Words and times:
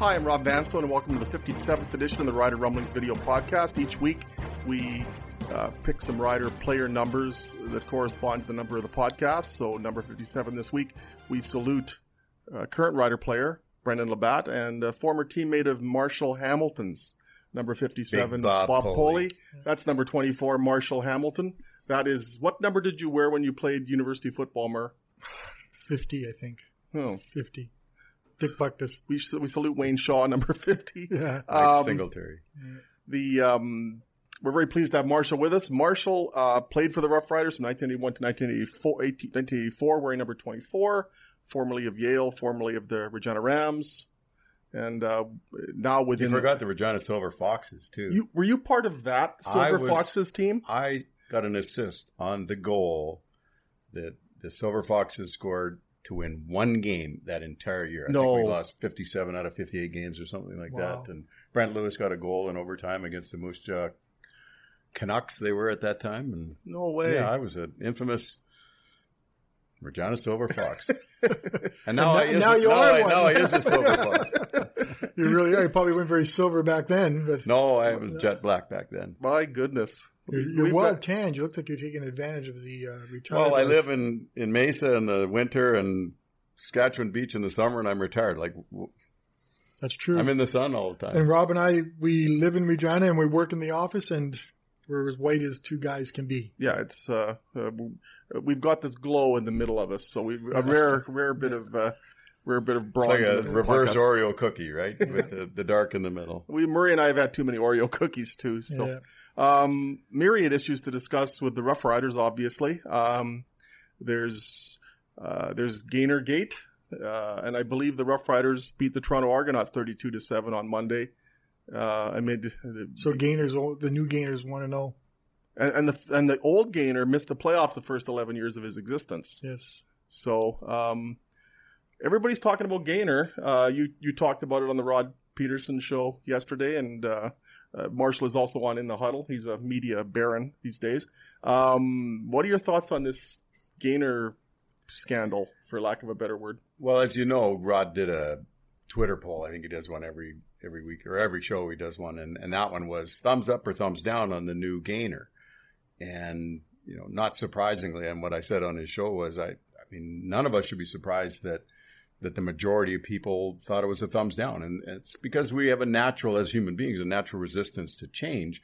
Hi, 0.00 0.14
I'm 0.14 0.24
Rob 0.24 0.46
Vanstone, 0.46 0.78
and 0.84 0.90
welcome 0.90 1.18
to 1.18 1.22
the 1.22 1.38
57th 1.38 1.92
edition 1.92 2.20
of 2.20 2.26
the 2.26 2.32
Rider 2.32 2.56
Rumblings 2.56 2.90
video 2.90 3.14
podcast. 3.14 3.76
Each 3.76 4.00
week, 4.00 4.22
we 4.66 5.04
uh, 5.52 5.72
pick 5.82 6.00
some 6.00 6.18
rider 6.18 6.48
player 6.48 6.88
numbers 6.88 7.54
that 7.64 7.86
correspond 7.86 8.40
to 8.40 8.46
the 8.46 8.54
number 8.54 8.78
of 8.78 8.82
the 8.82 8.88
podcast. 8.88 9.44
So, 9.44 9.76
number 9.76 10.00
57 10.00 10.56
this 10.56 10.72
week, 10.72 10.94
we 11.28 11.42
salute 11.42 11.98
uh, 12.50 12.64
current 12.64 12.96
rider 12.96 13.18
player 13.18 13.60
Brendon 13.84 14.08
LaBatte 14.08 14.48
and 14.48 14.82
a 14.82 14.94
former 14.94 15.22
teammate 15.22 15.66
of 15.66 15.82
Marshall 15.82 16.34
Hamilton's, 16.34 17.12
number 17.52 17.74
57, 17.74 18.40
Big 18.40 18.42
Bob 18.42 18.68
Bob 18.68 18.84
Poley. 18.84 18.94
Poley. 18.94 19.30
That's 19.66 19.86
number 19.86 20.06
24, 20.06 20.56
Marshall 20.56 21.02
Hamilton. 21.02 21.52
That 21.88 22.08
is, 22.08 22.38
what 22.40 22.58
number 22.62 22.80
did 22.80 23.02
you 23.02 23.10
wear 23.10 23.28
when 23.28 23.44
you 23.44 23.52
played 23.52 23.90
university 23.90 24.30
football, 24.30 24.70
Mer? 24.70 24.94
50, 25.88 26.26
I 26.26 26.32
think. 26.32 26.60
Oh, 26.94 27.18
50. 27.18 27.68
Dick 28.40 28.50
Butkus. 28.58 29.00
we, 29.06 29.20
we 29.38 29.46
salute 29.46 29.76
Wayne 29.76 29.96
Shaw, 29.96 30.26
number 30.26 30.52
50. 30.52 31.08
Yeah. 31.10 31.42
Mike 31.48 31.66
Um, 31.66 31.84
Singletary. 31.84 32.40
The 33.06 33.40
um, 33.42 34.02
we're 34.42 34.52
very 34.52 34.66
pleased 34.66 34.92
to 34.92 34.98
have 34.98 35.06
Marshall 35.06 35.38
with 35.38 35.52
us. 35.52 35.70
Marshall 35.70 36.32
uh, 36.34 36.60
played 36.60 36.92
for 36.94 37.00
the 37.00 37.08
Rough 37.08 37.30
Riders 37.30 37.56
from 37.56 37.64
1981 37.66 38.14
to 38.14 38.22
1984, 38.24 39.04
18 39.04 39.30
1984 39.30 40.00
wearing 40.00 40.18
number 40.18 40.34
24, 40.34 41.08
formerly 41.44 41.86
of 41.86 41.98
Yale, 41.98 42.30
formerly 42.32 42.74
of 42.76 42.88
the 42.88 43.08
Regina 43.10 43.40
Rams, 43.40 44.06
and 44.72 45.02
uh, 45.04 45.24
now 45.74 46.04
You 46.04 46.28
forgot 46.30 46.58
the 46.60 46.66
Regina 46.66 46.98
Silver 47.00 47.30
Foxes 47.30 47.88
too. 47.88 48.08
You 48.12 48.28
were 48.32 48.44
you 48.44 48.56
part 48.58 48.86
of 48.86 49.04
that 49.04 49.42
Silver 49.44 49.78
was- 49.78 49.90
Foxes 49.90 50.32
team? 50.32 50.62
I 50.68 51.02
got 51.30 51.44
an 51.44 51.56
assist 51.56 52.10
on 52.18 52.46
the 52.46 52.56
goal 52.56 53.22
that 53.92 54.14
the 54.40 54.50
Silver 54.50 54.82
Foxes 54.82 55.32
scored 55.32 55.80
to 56.04 56.14
win 56.14 56.44
one 56.48 56.80
game 56.80 57.20
that 57.26 57.42
entire 57.42 57.84
year. 57.84 58.06
I 58.08 58.12
No. 58.12 58.34
think 58.34 58.46
we 58.46 58.50
lost 58.50 58.80
57 58.80 59.36
out 59.36 59.46
of 59.46 59.54
58 59.54 59.92
games 59.92 60.18
or 60.20 60.26
something 60.26 60.58
like 60.58 60.72
Wow. 60.72 61.02
that. 61.02 61.12
And 61.12 61.24
Brent 61.52 61.74
Lewis 61.74 61.96
got 61.96 62.10
a 62.12 62.16
goal 62.16 62.48
in 62.48 62.56
overtime 62.56 63.04
against 63.04 63.32
the 63.32 63.38
Moose 63.38 63.58
Jaw 63.58 63.90
Canucks 64.94 65.38
they 65.38 65.52
were 65.52 65.70
at 65.70 65.82
that 65.82 66.00
time. 66.00 66.32
And 66.32 66.56
No 66.64 66.90
way. 66.90 67.14
yeah, 67.14 67.30
I 67.30 67.36
was 67.36 67.56
an 67.56 67.74
infamous 67.82 68.38
Regina 69.82 70.16
Silver 70.16 70.48
Fox. 70.48 70.90
and 71.86 71.96
now, 71.96 72.16
And 72.16 72.18
I 72.18 72.24
now- 72.24 72.30
is, 72.32 72.40
now 72.40 72.54
you 72.56 72.68
now 72.68 72.74
are 72.74 72.90
I, 72.92 73.00
one. 73.00 73.10
now 73.10 73.22
I 73.22 73.32
is 73.32 73.52
a 73.52 73.62
Silver 73.62 73.96
Fox. 73.96 74.32
You 75.16 75.28
really 75.28 75.54
are. 75.54 75.62
You 75.62 75.68
probably 75.70 75.92
weren't 75.92 76.08
very 76.08 76.24
silver 76.26 76.62
back 76.62 76.86
then, 76.86 77.24
but 77.26 77.46
No, 77.46 77.76
I 77.76 77.94
was 77.94 78.14
jet 78.14 78.42
black 78.42 78.68
back 78.70 78.88
then. 78.90 79.16
My 79.20 79.44
goodness. 79.44 80.06
You're, 80.30 80.50
you're 80.66 80.74
well 80.74 80.92
got- 80.92 81.02
tanned. 81.02 81.36
You 81.36 81.42
look 81.42 81.56
like 81.56 81.68
you're 81.68 81.78
taking 81.78 82.02
advantage 82.02 82.48
of 82.48 82.62
the 82.62 82.88
uh, 82.88 82.92
retirement. 83.10 83.52
Well, 83.52 83.60
I 83.60 83.64
live 83.64 83.88
in, 83.88 84.26
in 84.36 84.52
Mesa 84.52 84.96
in 84.96 85.06
the 85.06 85.26
winter 85.28 85.74
and 85.74 86.12
Saskatchewan 86.56 87.10
Beach 87.10 87.34
in 87.34 87.42
the 87.42 87.50
summer, 87.50 87.78
and 87.80 87.88
I'm 87.88 88.00
retired. 88.00 88.38
Like 88.38 88.54
That's 89.80 89.94
true. 89.94 90.18
I'm 90.18 90.28
in 90.28 90.36
the 90.36 90.46
sun 90.46 90.74
all 90.74 90.92
the 90.94 91.06
time. 91.06 91.16
and 91.16 91.28
Rob 91.28 91.50
and 91.50 91.58
I, 91.58 91.80
we 91.98 92.28
live 92.28 92.56
in 92.56 92.66
Regina 92.66 93.06
and 93.06 93.18
we 93.18 93.26
work 93.26 93.52
in 93.52 93.60
the 93.60 93.70
office, 93.70 94.10
and 94.10 94.38
we're 94.88 95.08
as 95.08 95.16
white 95.16 95.42
as 95.42 95.58
two 95.60 95.78
guys 95.78 96.10
can 96.12 96.26
be. 96.26 96.52
Yeah, 96.58 96.80
it's 96.80 97.08
uh, 97.08 97.36
uh, 97.56 97.70
we've 98.42 98.60
got 98.60 98.80
this 98.82 98.92
glow 98.94 99.36
in 99.36 99.44
the 99.44 99.52
middle 99.52 99.78
of 99.78 99.90
us, 99.92 100.08
so 100.10 100.22
we 100.22 100.34
a 100.54 100.60
rare 100.62 101.04
rare 101.08 101.32
bit 101.32 101.52
of 101.52 101.74
uh, 101.74 101.92
rare 102.44 102.60
bit 102.60 102.76
of 102.76 102.86
It's 102.94 103.06
like 103.06 103.20
a 103.20 103.42
reverse 103.42 103.92
podcast. 103.92 103.96
Oreo 103.96 104.36
cookie, 104.36 104.70
right? 104.72 104.98
With 104.98 105.30
the, 105.30 105.50
the 105.54 105.64
dark 105.64 105.94
in 105.94 106.02
the 106.02 106.10
middle. 106.10 106.44
We 106.48 106.66
Murray 106.66 106.92
and 106.92 107.00
I 107.00 107.06
have 107.06 107.16
had 107.16 107.32
too 107.32 107.44
many 107.44 107.56
Oreo 107.58 107.90
cookies 107.90 108.34
too. 108.36 108.60
So, 108.62 108.84
Yeah. 108.86 108.98
Um, 109.36 110.00
myriad 110.10 110.52
issues 110.52 110.82
to 110.82 110.90
discuss 110.90 111.40
with 111.40 111.54
the 111.54 111.62
Rough 111.62 111.84
Riders. 111.84 112.16
Obviously, 112.16 112.80
um, 112.88 113.44
there's 114.00 114.78
uh, 115.16 115.54
there's 115.54 115.82
Gainer 115.82 116.20
Gate, 116.20 116.56
uh, 116.92 117.40
and 117.44 117.56
I 117.56 117.62
believe 117.62 117.96
the 117.96 118.04
Rough 118.04 118.28
Riders 118.28 118.72
beat 118.72 118.92
the 118.92 119.00
Toronto 119.00 119.30
Argonauts 119.30 119.70
thirty-two 119.70 120.10
to 120.10 120.20
seven 120.20 120.52
on 120.54 120.68
Monday. 120.68 121.10
Uh, 121.72 122.12
amid 122.16 122.52
the, 122.64 122.88
So 122.94 123.12
Gainers, 123.12 123.52
the 123.52 123.90
new 123.90 124.06
Gainers 124.08 124.44
want 124.44 124.64
to 124.64 124.68
know. 124.68 124.94
and, 125.56 125.72
and 125.72 125.88
the 125.88 126.16
and 126.16 126.28
the 126.28 126.38
old 126.40 126.72
Gainer 126.72 127.06
missed 127.06 127.28
the 127.28 127.36
playoffs 127.36 127.74
the 127.74 127.80
first 127.80 128.08
eleven 128.08 128.34
years 128.34 128.56
of 128.56 128.62
his 128.62 128.76
existence. 128.76 129.40
Yes. 129.42 129.82
So 130.08 130.58
um, 130.66 131.18
everybody's 132.04 132.40
talking 132.40 132.66
about 132.66 132.84
Gainer. 132.84 133.30
Uh, 133.40 133.70
you 133.72 133.90
you 134.00 134.12
talked 134.12 134.42
about 134.42 134.62
it 134.62 134.70
on 134.70 134.76
the 134.76 134.82
Rod 134.82 135.12
Pedersen 135.36 135.80
show 135.80 136.18
yesterday, 136.24 136.76
and 136.76 137.04
uh, 137.74 137.88
Marshall 137.90 138.26
is 138.26 138.36
also 138.36 138.64
on 138.64 138.78
in 138.78 138.86
the 138.86 138.96
huddle. 138.96 139.26
He's 139.28 139.46
a 139.46 139.58
media 139.58 140.02
baron 140.04 140.52
these 140.62 140.78
days. 140.78 141.06
Um, 141.44 142.30
what 142.30 142.44
are 142.44 142.48
your 142.48 142.58
thoughts 142.58 142.92
on 142.92 143.02
this 143.02 143.40
Gainer 143.78 144.34
scandal, 144.94 145.48
for 145.68 145.80
lack 145.80 146.02
of 146.02 146.08
a 146.08 146.14
better 146.14 146.36
word? 146.36 146.58
Well, 146.78 147.00
as 147.00 147.16
you 147.16 147.24
know, 147.24 147.54
Rod 147.54 147.94
did 147.94 148.08
a 148.08 148.40
Twitter 148.88 149.16
poll. 149.16 149.44
I 149.44 149.50
think 149.50 149.62
he 149.62 149.68
does 149.68 149.88
one 149.88 150.04
every 150.04 150.36
every 150.62 150.84
week 150.84 151.06
or 151.06 151.16
every 151.16 151.40
show 151.40 151.68
he 151.70 151.76
does 151.76 151.98
one, 151.98 152.18
and, 152.18 152.36
and 152.36 152.52
that 152.52 152.72
one 152.72 152.88
was 152.88 153.18
thumbs 153.18 153.48
up 153.48 153.66
or 153.66 153.72
thumbs 153.72 154.02
down 154.02 154.32
on 154.32 154.46
the 154.46 154.54
new 154.54 154.80
Gainer. 154.82 155.30
And 156.00 156.62
you 156.84 156.96
know, 156.96 157.06
not 157.08 157.36
surprisingly, 157.36 158.06
and 158.08 158.20
what 158.20 158.34
I 158.34 158.40
said 158.40 158.62
on 158.62 158.76
his 158.76 158.90
show 158.90 159.10
was, 159.10 159.38
I, 159.38 159.48
I 159.50 159.84
mean, 159.90 160.22
none 160.24 160.46
of 160.46 160.54
us 160.54 160.66
should 160.66 160.78
be 160.78 160.84
surprised 160.84 161.44
that 161.44 161.62
that 162.20 162.34
the 162.34 162.40
majority 162.40 162.94
of 162.94 163.02
people 163.02 163.58
thought 163.62 163.84
it 163.84 163.88
was 163.88 164.02
a 164.02 164.06
thumbs 164.06 164.34
down, 164.34 164.62
and 164.62 164.82
it's 164.86 165.16
because 165.16 165.52
we 165.52 165.68
have 165.68 165.80
a 165.80 165.86
natural, 165.86 166.36
as 166.36 166.50
human 166.50 166.76
beings, 166.76 167.00
a 167.00 167.04
natural 167.04 167.40
resistance 167.40 167.96
to 167.96 168.06
change, 168.06 168.62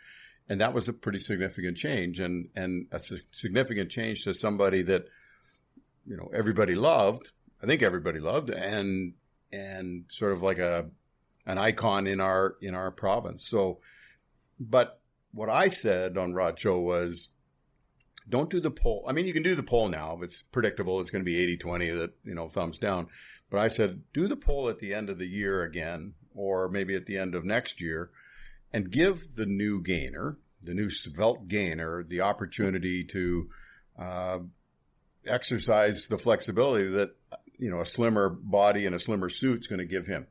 and 0.48 0.60
that 0.60 0.74
was 0.74 0.88
a 0.88 0.92
pretty 0.92 1.18
significant 1.18 1.76
change, 1.76 2.20
and 2.20 2.48
and 2.54 2.86
a 2.92 2.98
significant 2.98 3.90
change 3.90 4.24
to 4.24 4.34
somebody 4.34 4.82
that 4.82 5.06
you 6.06 6.16
know 6.16 6.30
everybody 6.34 6.74
loved. 6.74 7.32
I 7.62 7.66
think 7.66 7.82
everybody 7.82 8.20
loved, 8.20 8.50
and 8.50 9.14
and 9.52 10.04
sort 10.08 10.32
of 10.32 10.42
like 10.42 10.58
a 10.58 10.86
an 11.46 11.58
icon 11.58 12.06
in 12.06 12.20
our 12.20 12.56
in 12.60 12.74
our 12.74 12.90
province. 12.90 13.48
So, 13.48 13.78
but 14.60 15.00
what 15.32 15.48
I 15.48 15.68
said 15.68 16.18
on 16.18 16.34
Rod 16.34 16.58
Show 16.58 16.78
was, 16.80 17.28
don't 18.28 18.50
do 18.50 18.60
the 18.60 18.70
poll. 18.70 19.04
I 19.08 19.12
mean, 19.12 19.26
you 19.26 19.32
can 19.32 19.42
do 19.42 19.54
the 19.54 19.62
poll 19.62 19.88
now. 19.88 20.16
If 20.16 20.22
it's 20.22 20.42
predictable, 20.42 21.00
it's 21.00 21.10
going 21.10 21.24
to 21.24 21.30
be 21.30 21.56
80-20 21.56 21.98
that 21.98 22.10
you 22.24 22.34
know 22.34 22.48
thumbs 22.48 22.78
down. 22.78 23.08
But 23.50 23.60
I 23.60 23.68
said, 23.68 24.02
do 24.12 24.26
the 24.26 24.36
poll 24.36 24.68
at 24.68 24.80
the 24.80 24.92
end 24.92 25.08
of 25.08 25.18
the 25.18 25.26
year 25.26 25.62
again, 25.62 26.14
or 26.34 26.68
maybe 26.68 26.96
at 26.96 27.06
the 27.06 27.18
end 27.18 27.34
of 27.34 27.44
next 27.44 27.80
year, 27.80 28.10
and 28.72 28.90
give 28.90 29.36
the 29.36 29.46
new 29.46 29.80
gainer, 29.80 30.38
the 30.62 30.74
new 30.74 30.90
svelte 30.90 31.48
gainer, 31.48 32.02
the 32.02 32.20
opportunity 32.20 33.04
to. 33.04 33.50
Uh, 33.98 34.38
exercise 35.28 36.06
the 36.06 36.18
flexibility 36.18 36.88
that 36.88 37.10
you 37.58 37.70
know 37.70 37.80
a 37.80 37.86
slimmer 37.86 38.28
body 38.28 38.86
and 38.86 38.94
a 38.94 38.98
slimmer 38.98 39.28
suit 39.28 39.60
is 39.60 39.66
going 39.66 39.78
to 39.78 39.86
give 39.86 40.06
him. 40.06 40.26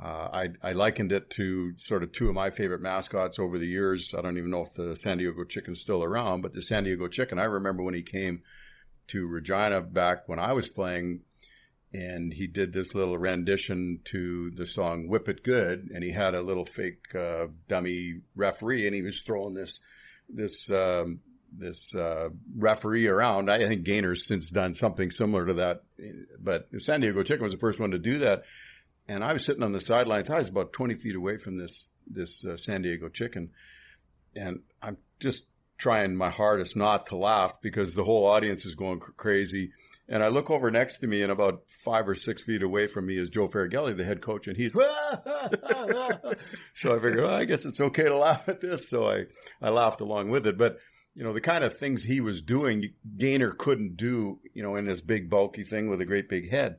Uh, 0.00 0.28
I, 0.32 0.48
I 0.62 0.72
likened 0.72 1.12
it 1.12 1.30
to 1.30 1.76
sort 1.78 2.02
of 2.02 2.12
two 2.12 2.28
of 2.28 2.34
my 2.34 2.50
favorite 2.50 2.80
mascots 2.80 3.38
over 3.38 3.58
the 3.58 3.66
years. 3.66 4.14
I 4.16 4.20
don't 4.20 4.38
even 4.38 4.50
know 4.50 4.62
if 4.62 4.74
the 4.74 4.96
San 4.96 5.18
Diego 5.18 5.44
Chicken's 5.44 5.80
still 5.80 6.02
around, 6.02 6.42
but 6.42 6.54
the 6.54 6.62
San 6.62 6.84
Diego 6.84 7.08
Chicken. 7.08 7.38
I 7.38 7.44
remember 7.44 7.82
when 7.82 7.94
he 7.94 8.02
came 8.02 8.40
to 9.08 9.26
Regina 9.26 9.80
back 9.80 10.28
when 10.28 10.38
I 10.38 10.52
was 10.54 10.68
playing, 10.68 11.20
and 11.92 12.32
he 12.32 12.46
did 12.46 12.72
this 12.72 12.94
little 12.94 13.18
rendition 13.18 14.00
to 14.06 14.50
the 14.50 14.66
song 14.66 15.08
"Whip 15.08 15.28
It 15.28 15.44
Good," 15.44 15.90
and 15.94 16.02
he 16.02 16.10
had 16.10 16.34
a 16.34 16.42
little 16.42 16.64
fake 16.64 17.14
uh, 17.14 17.46
dummy 17.68 18.22
referee, 18.34 18.86
and 18.86 18.94
he 18.94 19.02
was 19.02 19.20
throwing 19.20 19.54
this 19.54 19.80
this 20.28 20.70
um, 20.70 21.20
this 21.56 21.94
uh, 21.94 22.30
referee 22.56 23.06
around. 23.06 23.50
I 23.50 23.58
think 23.58 23.84
Gainer's 23.84 24.26
since 24.26 24.50
done 24.50 24.74
something 24.74 25.10
similar 25.10 25.46
to 25.46 25.54
that, 25.54 25.82
but 26.40 26.68
San 26.78 27.00
Diego 27.00 27.22
Chicken 27.22 27.44
was 27.44 27.52
the 27.52 27.58
first 27.58 27.78
one 27.78 27.90
to 27.92 27.98
do 27.98 28.18
that. 28.18 28.44
And 29.08 29.24
I 29.24 29.32
was 29.32 29.44
sitting 29.44 29.62
on 29.62 29.72
the 29.72 29.80
sidelines. 29.80 30.30
I 30.30 30.38
was 30.38 30.48
about 30.48 30.72
20 30.72 30.94
feet 30.96 31.16
away 31.16 31.36
from 31.36 31.56
this 31.56 31.88
this 32.06 32.44
uh, 32.44 32.56
San 32.56 32.82
Diego 32.82 33.08
Chicken, 33.08 33.50
and 34.34 34.60
I'm 34.80 34.96
just 35.20 35.46
trying 35.78 36.16
my 36.16 36.30
hardest 36.30 36.76
not 36.76 37.06
to 37.06 37.16
laugh 37.16 37.60
because 37.60 37.94
the 37.94 38.04
whole 38.04 38.26
audience 38.26 38.64
is 38.64 38.74
going 38.74 39.00
crazy. 39.00 39.72
And 40.08 40.22
I 40.22 40.28
look 40.28 40.50
over 40.50 40.70
next 40.70 40.98
to 40.98 41.06
me, 41.06 41.22
and 41.22 41.32
about 41.32 41.62
five 41.84 42.08
or 42.08 42.14
six 42.14 42.42
feet 42.42 42.62
away 42.62 42.86
from 42.86 43.06
me 43.06 43.16
is 43.16 43.30
Joe 43.30 43.48
Faragalli, 43.48 43.96
the 43.96 44.04
head 44.04 44.20
coach, 44.20 44.46
and 44.46 44.56
he's 44.56 44.72
so 44.74 44.80
I 44.84 46.74
figured, 46.74 47.16
well, 47.16 47.34
I 47.34 47.44
guess 47.44 47.64
it's 47.64 47.80
okay 47.80 48.04
to 48.04 48.16
laugh 48.16 48.48
at 48.48 48.60
this. 48.60 48.88
So 48.88 49.08
I 49.08 49.24
I 49.60 49.70
laughed 49.70 50.00
along 50.00 50.30
with 50.30 50.46
it, 50.46 50.58
but 50.58 50.78
you 51.14 51.24
know, 51.24 51.32
the 51.32 51.40
kind 51.40 51.64
of 51.64 51.76
things 51.76 52.02
he 52.02 52.20
was 52.20 52.42
doing, 52.42 52.94
Gainer 53.16 53.52
couldn't 53.52 53.96
do, 53.96 54.40
you 54.54 54.62
know, 54.62 54.76
in 54.76 54.86
this 54.86 55.02
big 55.02 55.28
bulky 55.28 55.64
thing 55.64 55.88
with 55.88 56.00
a 56.00 56.06
great 56.06 56.28
big 56.28 56.50
head. 56.50 56.78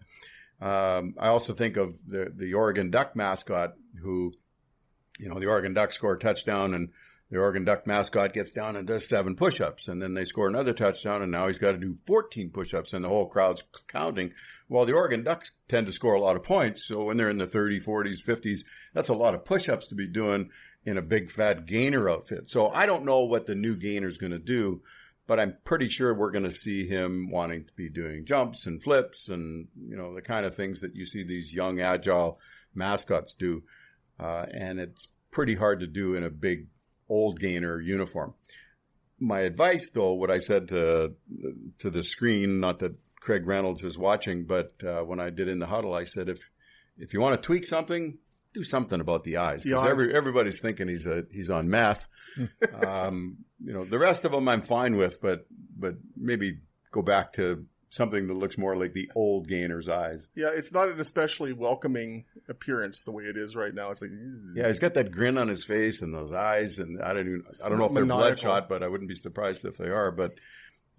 Um, 0.61 1.15
I 1.19 1.27
also 1.27 1.53
think 1.53 1.77
of 1.77 1.97
the, 2.07 2.31
the 2.33 2.53
Oregon 2.53 2.89
Duck 2.89 3.15
mascot 3.15 3.73
who, 4.01 4.33
you 5.19 5.29
know, 5.29 5.39
the 5.39 5.47
Oregon 5.47 5.73
Ducks 5.73 5.95
score 5.95 6.13
a 6.13 6.19
touchdown 6.19 6.73
and 6.73 6.89
the 7.29 7.39
Oregon 7.39 7.65
Duck 7.65 7.87
mascot 7.87 8.31
gets 8.31 8.51
down 8.51 8.75
and 8.75 8.87
does 8.87 9.07
seven 9.07 9.35
push-ups 9.35 9.87
and 9.87 10.01
then 10.01 10.13
they 10.13 10.23
score 10.23 10.47
another 10.47 10.71
touchdown 10.71 11.21
and 11.23 11.31
now 11.31 11.47
he's 11.47 11.57
got 11.57 11.71
to 11.71 11.77
do 11.77 11.97
14 12.05 12.51
push-ups 12.51 12.93
and 12.93 13.03
the 13.03 13.09
whole 13.09 13.25
crowd's 13.25 13.63
counting. 13.87 14.33
Well, 14.69 14.85
the 14.85 14.93
Oregon 14.93 15.23
Ducks 15.23 15.51
tend 15.67 15.87
to 15.87 15.93
score 15.93 16.13
a 16.13 16.21
lot 16.21 16.35
of 16.35 16.43
points. 16.43 16.85
So 16.85 17.05
when 17.05 17.17
they're 17.17 17.31
in 17.31 17.39
the 17.39 17.47
30s, 17.47 17.83
40s, 17.83 18.23
50s, 18.23 18.59
that's 18.93 19.09
a 19.09 19.15
lot 19.15 19.33
of 19.33 19.45
push-ups 19.45 19.87
to 19.87 19.95
be 19.95 20.07
doing 20.07 20.51
in 20.85 20.97
a 20.97 21.01
big 21.01 21.31
fat 21.31 21.65
gainer 21.65 22.09
outfit. 22.09 22.49
So 22.49 22.67
I 22.67 22.85
don't 22.85 23.05
know 23.05 23.23
what 23.23 23.47
the 23.47 23.55
new 23.55 23.75
gainer 23.75 24.07
is 24.07 24.17
going 24.17 24.33
to 24.33 24.39
do, 24.39 24.81
but 25.27 25.39
I'm 25.39 25.57
pretty 25.63 25.87
sure 25.87 26.13
we're 26.13 26.31
going 26.31 26.43
to 26.43 26.51
see 26.51 26.87
him 26.87 27.29
wanting 27.31 27.65
to 27.65 27.73
be 27.73 27.89
doing 27.89 28.25
jumps 28.25 28.65
and 28.65 28.83
flips 28.83 29.29
and 29.29 29.67
you 29.87 29.95
know 29.95 30.13
the 30.13 30.21
kind 30.21 30.45
of 30.45 30.55
things 30.55 30.81
that 30.81 30.95
you 30.95 31.05
see 31.05 31.23
these 31.23 31.53
young 31.53 31.79
agile 31.79 32.39
mascots 32.75 33.33
do, 33.33 33.63
uh, 34.19 34.45
and 34.51 34.79
it's 34.79 35.07
pretty 35.31 35.55
hard 35.55 35.79
to 35.79 35.87
do 35.87 36.15
in 36.15 36.23
a 36.23 36.29
big 36.29 36.67
old 37.09 37.39
gainer 37.39 37.79
uniform. 37.79 38.33
My 39.19 39.41
advice, 39.41 39.89
though, 39.93 40.13
what 40.13 40.31
I 40.31 40.39
said 40.39 40.67
to 40.69 41.13
to 41.79 41.89
the 41.89 42.03
screen, 42.03 42.59
not 42.59 42.79
that 42.79 42.95
Craig 43.19 43.47
Reynolds 43.47 43.83
is 43.83 43.97
watching, 43.97 44.45
but 44.45 44.73
uh, 44.85 45.01
when 45.01 45.19
I 45.19 45.29
did 45.29 45.47
in 45.47 45.59
the 45.59 45.67
huddle, 45.67 45.93
I 45.93 46.03
said 46.03 46.29
if 46.29 46.39
if 46.97 47.13
you 47.13 47.21
want 47.21 47.41
to 47.41 47.45
tweak 47.45 47.65
something, 47.65 48.17
do 48.53 48.63
something 48.63 48.99
about 48.99 49.23
the 49.23 49.37
eyes 49.37 49.63
because 49.63 49.85
every, 49.85 50.13
everybody's 50.13 50.59
thinking 50.59 50.87
he's 50.87 51.05
a 51.05 51.25
he's 51.31 51.49
on 51.49 51.69
meth. 51.69 52.07
um, 52.85 53.37
you 53.63 53.73
know, 53.73 53.85
the 53.85 53.99
rest 53.99 54.25
of 54.25 54.31
them 54.31 54.47
I'm 54.47 54.61
fine 54.61 54.97
with, 54.97 55.21
but 55.21 55.45
but 55.77 55.95
maybe 56.17 56.59
go 56.91 57.01
back 57.01 57.33
to 57.33 57.65
something 57.89 58.27
that 58.27 58.33
looks 58.33 58.57
more 58.57 58.75
like 58.75 58.93
the 58.93 59.09
old 59.15 59.47
Gainer's 59.47 59.87
eyes. 59.87 60.27
Yeah, 60.35 60.49
it's 60.53 60.71
not 60.71 60.89
an 60.89 60.99
especially 60.99 61.53
welcoming 61.53 62.25
appearance 62.49 63.03
the 63.03 63.11
way 63.11 63.23
it 63.23 63.37
is 63.37 63.55
right 63.55 63.73
now. 63.73 63.91
It's 63.91 64.01
like 64.01 64.11
yeah, 64.55 64.67
he's 64.67 64.79
got 64.79 64.95
that 64.95 65.11
grin 65.11 65.37
on 65.37 65.47
his 65.47 65.63
face 65.63 66.01
and 66.01 66.13
those 66.13 66.31
eyes, 66.31 66.79
and 66.79 67.01
I 67.01 67.13
don't 67.13 67.27
even 67.27 67.43
I 67.63 67.69
don't 67.69 67.77
know 67.77 67.85
if 67.85 67.93
they're 67.93 68.05
bloodshot, 68.05 68.67
but 68.67 68.83
I 68.83 68.87
wouldn't 68.87 69.09
be 69.09 69.15
surprised 69.15 69.63
if 69.65 69.77
they 69.77 69.89
are. 69.89 70.11
But 70.11 70.33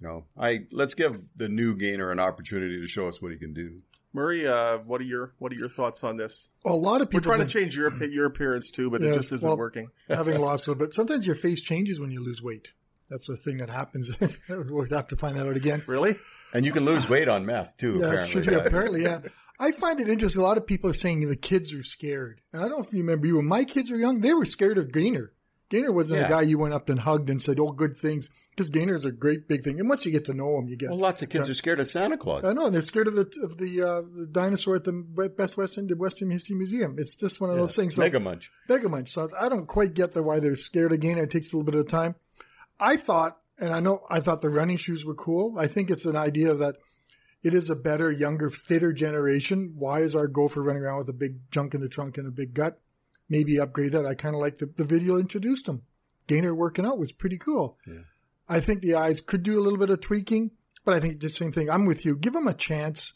you 0.00 0.08
know, 0.08 0.24
I 0.38 0.66
let's 0.70 0.94
give 0.94 1.20
the 1.36 1.48
new 1.48 1.76
Gainer 1.76 2.10
an 2.10 2.20
opportunity 2.20 2.80
to 2.80 2.86
show 2.86 3.08
us 3.08 3.20
what 3.20 3.32
he 3.32 3.38
can 3.38 3.52
do. 3.52 3.78
Murray, 4.14 4.46
uh, 4.46 4.78
what 4.78 5.00
are 5.00 5.04
your 5.04 5.34
what 5.38 5.52
are 5.52 5.56
your 5.56 5.68
thoughts 5.68 6.04
on 6.04 6.16
this? 6.16 6.48
Well, 6.64 6.74
a 6.74 6.76
lot 6.76 7.00
of 7.00 7.10
people 7.10 7.30
we're 7.30 7.36
trying 7.36 7.48
to 7.48 7.52
change 7.52 7.74
your 7.74 7.92
your 8.04 8.26
appearance 8.26 8.70
too, 8.70 8.88
but 8.88 9.02
yes, 9.02 9.10
it 9.10 9.14
just 9.16 9.32
isn't 9.32 9.48
well, 9.48 9.58
working. 9.58 9.90
having 10.08 10.40
lost 10.40 10.66
a 10.66 10.70
little 10.70 10.86
bit, 10.86 10.94
sometimes 10.94 11.26
your 11.26 11.34
face 11.34 11.60
changes 11.60 11.98
when 11.98 12.12
you 12.12 12.24
lose 12.24 12.40
weight. 12.40 12.70
That's 13.10 13.28
a 13.28 13.36
thing 13.36 13.58
that 13.58 13.68
happens. 13.68 14.16
we'll 14.48 14.86
have 14.86 15.08
to 15.08 15.16
find 15.16 15.36
that 15.36 15.46
out 15.46 15.56
again. 15.56 15.82
Really? 15.86 16.16
And 16.54 16.64
you 16.64 16.70
can 16.70 16.84
lose 16.84 17.08
weight 17.08 17.28
on 17.28 17.44
meth 17.44 17.76
too. 17.76 17.98
Yeah, 17.98 18.06
apparently, 18.06 18.42
true, 18.42 18.58
apparently, 18.64 19.02
yeah. 19.02 19.20
I 19.58 19.72
find 19.72 20.00
it 20.00 20.08
interesting. 20.08 20.40
A 20.40 20.44
lot 20.44 20.58
of 20.58 20.66
people 20.66 20.88
are 20.90 20.94
saying 20.94 21.28
the 21.28 21.36
kids 21.36 21.72
are 21.74 21.82
scared, 21.82 22.40
and 22.52 22.62
I 22.62 22.68
don't 22.68 22.78
know 22.78 22.84
if 22.84 22.92
you 22.92 23.00
remember. 23.00 23.26
You 23.26 23.36
when 23.36 23.46
my 23.46 23.64
kids 23.64 23.90
were 23.90 23.98
young, 23.98 24.20
they 24.20 24.32
were 24.32 24.44
scared 24.44 24.78
of 24.78 24.92
Gainer. 24.92 25.32
Gainer 25.70 25.92
wasn't 25.92 26.20
yeah. 26.20 26.26
a 26.26 26.28
guy 26.28 26.42
you 26.42 26.58
went 26.58 26.74
up 26.74 26.88
and 26.88 27.00
hugged 27.00 27.30
and 27.30 27.40
said, 27.40 27.58
"Oh, 27.58 27.72
good 27.72 27.96
things," 27.96 28.28
because 28.50 28.68
Gainer 28.68 28.94
is 28.94 29.04
a 29.04 29.10
great 29.10 29.48
big 29.48 29.64
thing. 29.64 29.80
And 29.80 29.88
once 29.88 30.04
you 30.04 30.12
get 30.12 30.26
to 30.26 30.34
know 30.34 30.58
him, 30.58 30.68
you 30.68 30.76
get. 30.76 30.90
Well, 30.90 30.98
lots 30.98 31.22
of 31.22 31.30
kids 31.30 31.48
are 31.48 31.54
scared 31.54 31.80
of 31.80 31.86
Santa 31.86 32.16
Claus. 32.16 32.44
I 32.44 32.52
know, 32.52 32.66
and 32.66 32.74
they're 32.74 32.82
scared 32.82 33.08
of 33.08 33.14
the 33.14 33.32
of 33.42 33.58
the, 33.58 33.82
uh, 33.82 34.02
the 34.02 34.26
dinosaur 34.26 34.76
at 34.76 34.84
the 34.84 34.92
Best 35.36 35.56
Western 35.56 35.86
the 35.86 35.96
Western 35.96 36.30
History 36.30 36.56
Museum. 36.56 36.96
It's 36.98 37.16
just 37.16 37.40
one 37.40 37.50
of 37.50 37.56
yeah. 37.56 37.62
those 37.62 37.74
things. 37.74 37.94
So, 37.94 38.02
Mega 38.02 38.20
Munch. 38.20 38.52
Mega 38.68 38.88
Munch. 38.88 39.10
So 39.10 39.30
I 39.38 39.48
don't 39.48 39.66
quite 39.66 39.94
get 39.94 40.12
the 40.12 40.22
why 40.22 40.38
they're 40.38 40.56
scared 40.56 40.92
of 40.92 41.00
Gainer. 41.00 41.22
It 41.22 41.30
takes 41.30 41.52
a 41.52 41.56
little 41.56 41.70
bit 41.70 41.80
of 41.80 41.88
time. 41.88 42.14
I 42.78 42.96
thought, 42.96 43.38
and 43.58 43.72
I 43.72 43.80
know, 43.80 44.04
I 44.10 44.20
thought 44.20 44.42
the 44.42 44.50
running 44.50 44.76
shoes 44.76 45.04
were 45.04 45.14
cool. 45.14 45.58
I 45.58 45.66
think 45.66 45.90
it's 45.90 46.04
an 46.04 46.16
idea 46.16 46.54
that 46.54 46.76
it 47.42 47.54
is 47.54 47.70
a 47.70 47.76
better, 47.76 48.10
younger, 48.10 48.50
fitter 48.50 48.92
generation. 48.92 49.74
Why 49.76 50.00
is 50.00 50.14
our 50.14 50.26
gopher 50.26 50.62
running 50.62 50.82
around 50.82 50.98
with 50.98 51.08
a 51.08 51.14
big 51.14 51.50
junk 51.50 51.74
in 51.74 51.80
the 51.80 51.88
trunk 51.88 52.18
and 52.18 52.26
a 52.26 52.30
big 52.30 52.54
gut? 52.54 52.80
Maybe 53.28 53.58
upgrade 53.58 53.92
that. 53.92 54.06
I 54.06 54.14
kind 54.14 54.34
of 54.34 54.40
like 54.40 54.58
the, 54.58 54.66
the 54.66 54.84
video 54.84 55.16
introduced 55.18 55.66
him. 55.66 55.82
Gainer 56.26 56.54
working 56.54 56.86
out 56.86 56.98
was 56.98 57.12
pretty 57.12 57.38
cool. 57.38 57.78
Yeah. 57.86 58.02
I 58.48 58.60
think 58.60 58.80
the 58.80 58.94
eyes 58.94 59.20
could 59.20 59.42
do 59.42 59.58
a 59.58 59.62
little 59.62 59.78
bit 59.78 59.90
of 59.90 60.00
tweaking, 60.00 60.50
but 60.84 60.94
I 60.94 61.00
think 61.00 61.20
the 61.20 61.28
same 61.28 61.52
thing. 61.52 61.70
I'm 61.70 61.86
with 61.86 62.04
you. 62.04 62.16
Give 62.16 62.34
him 62.34 62.46
a 62.46 62.54
chance. 62.54 63.14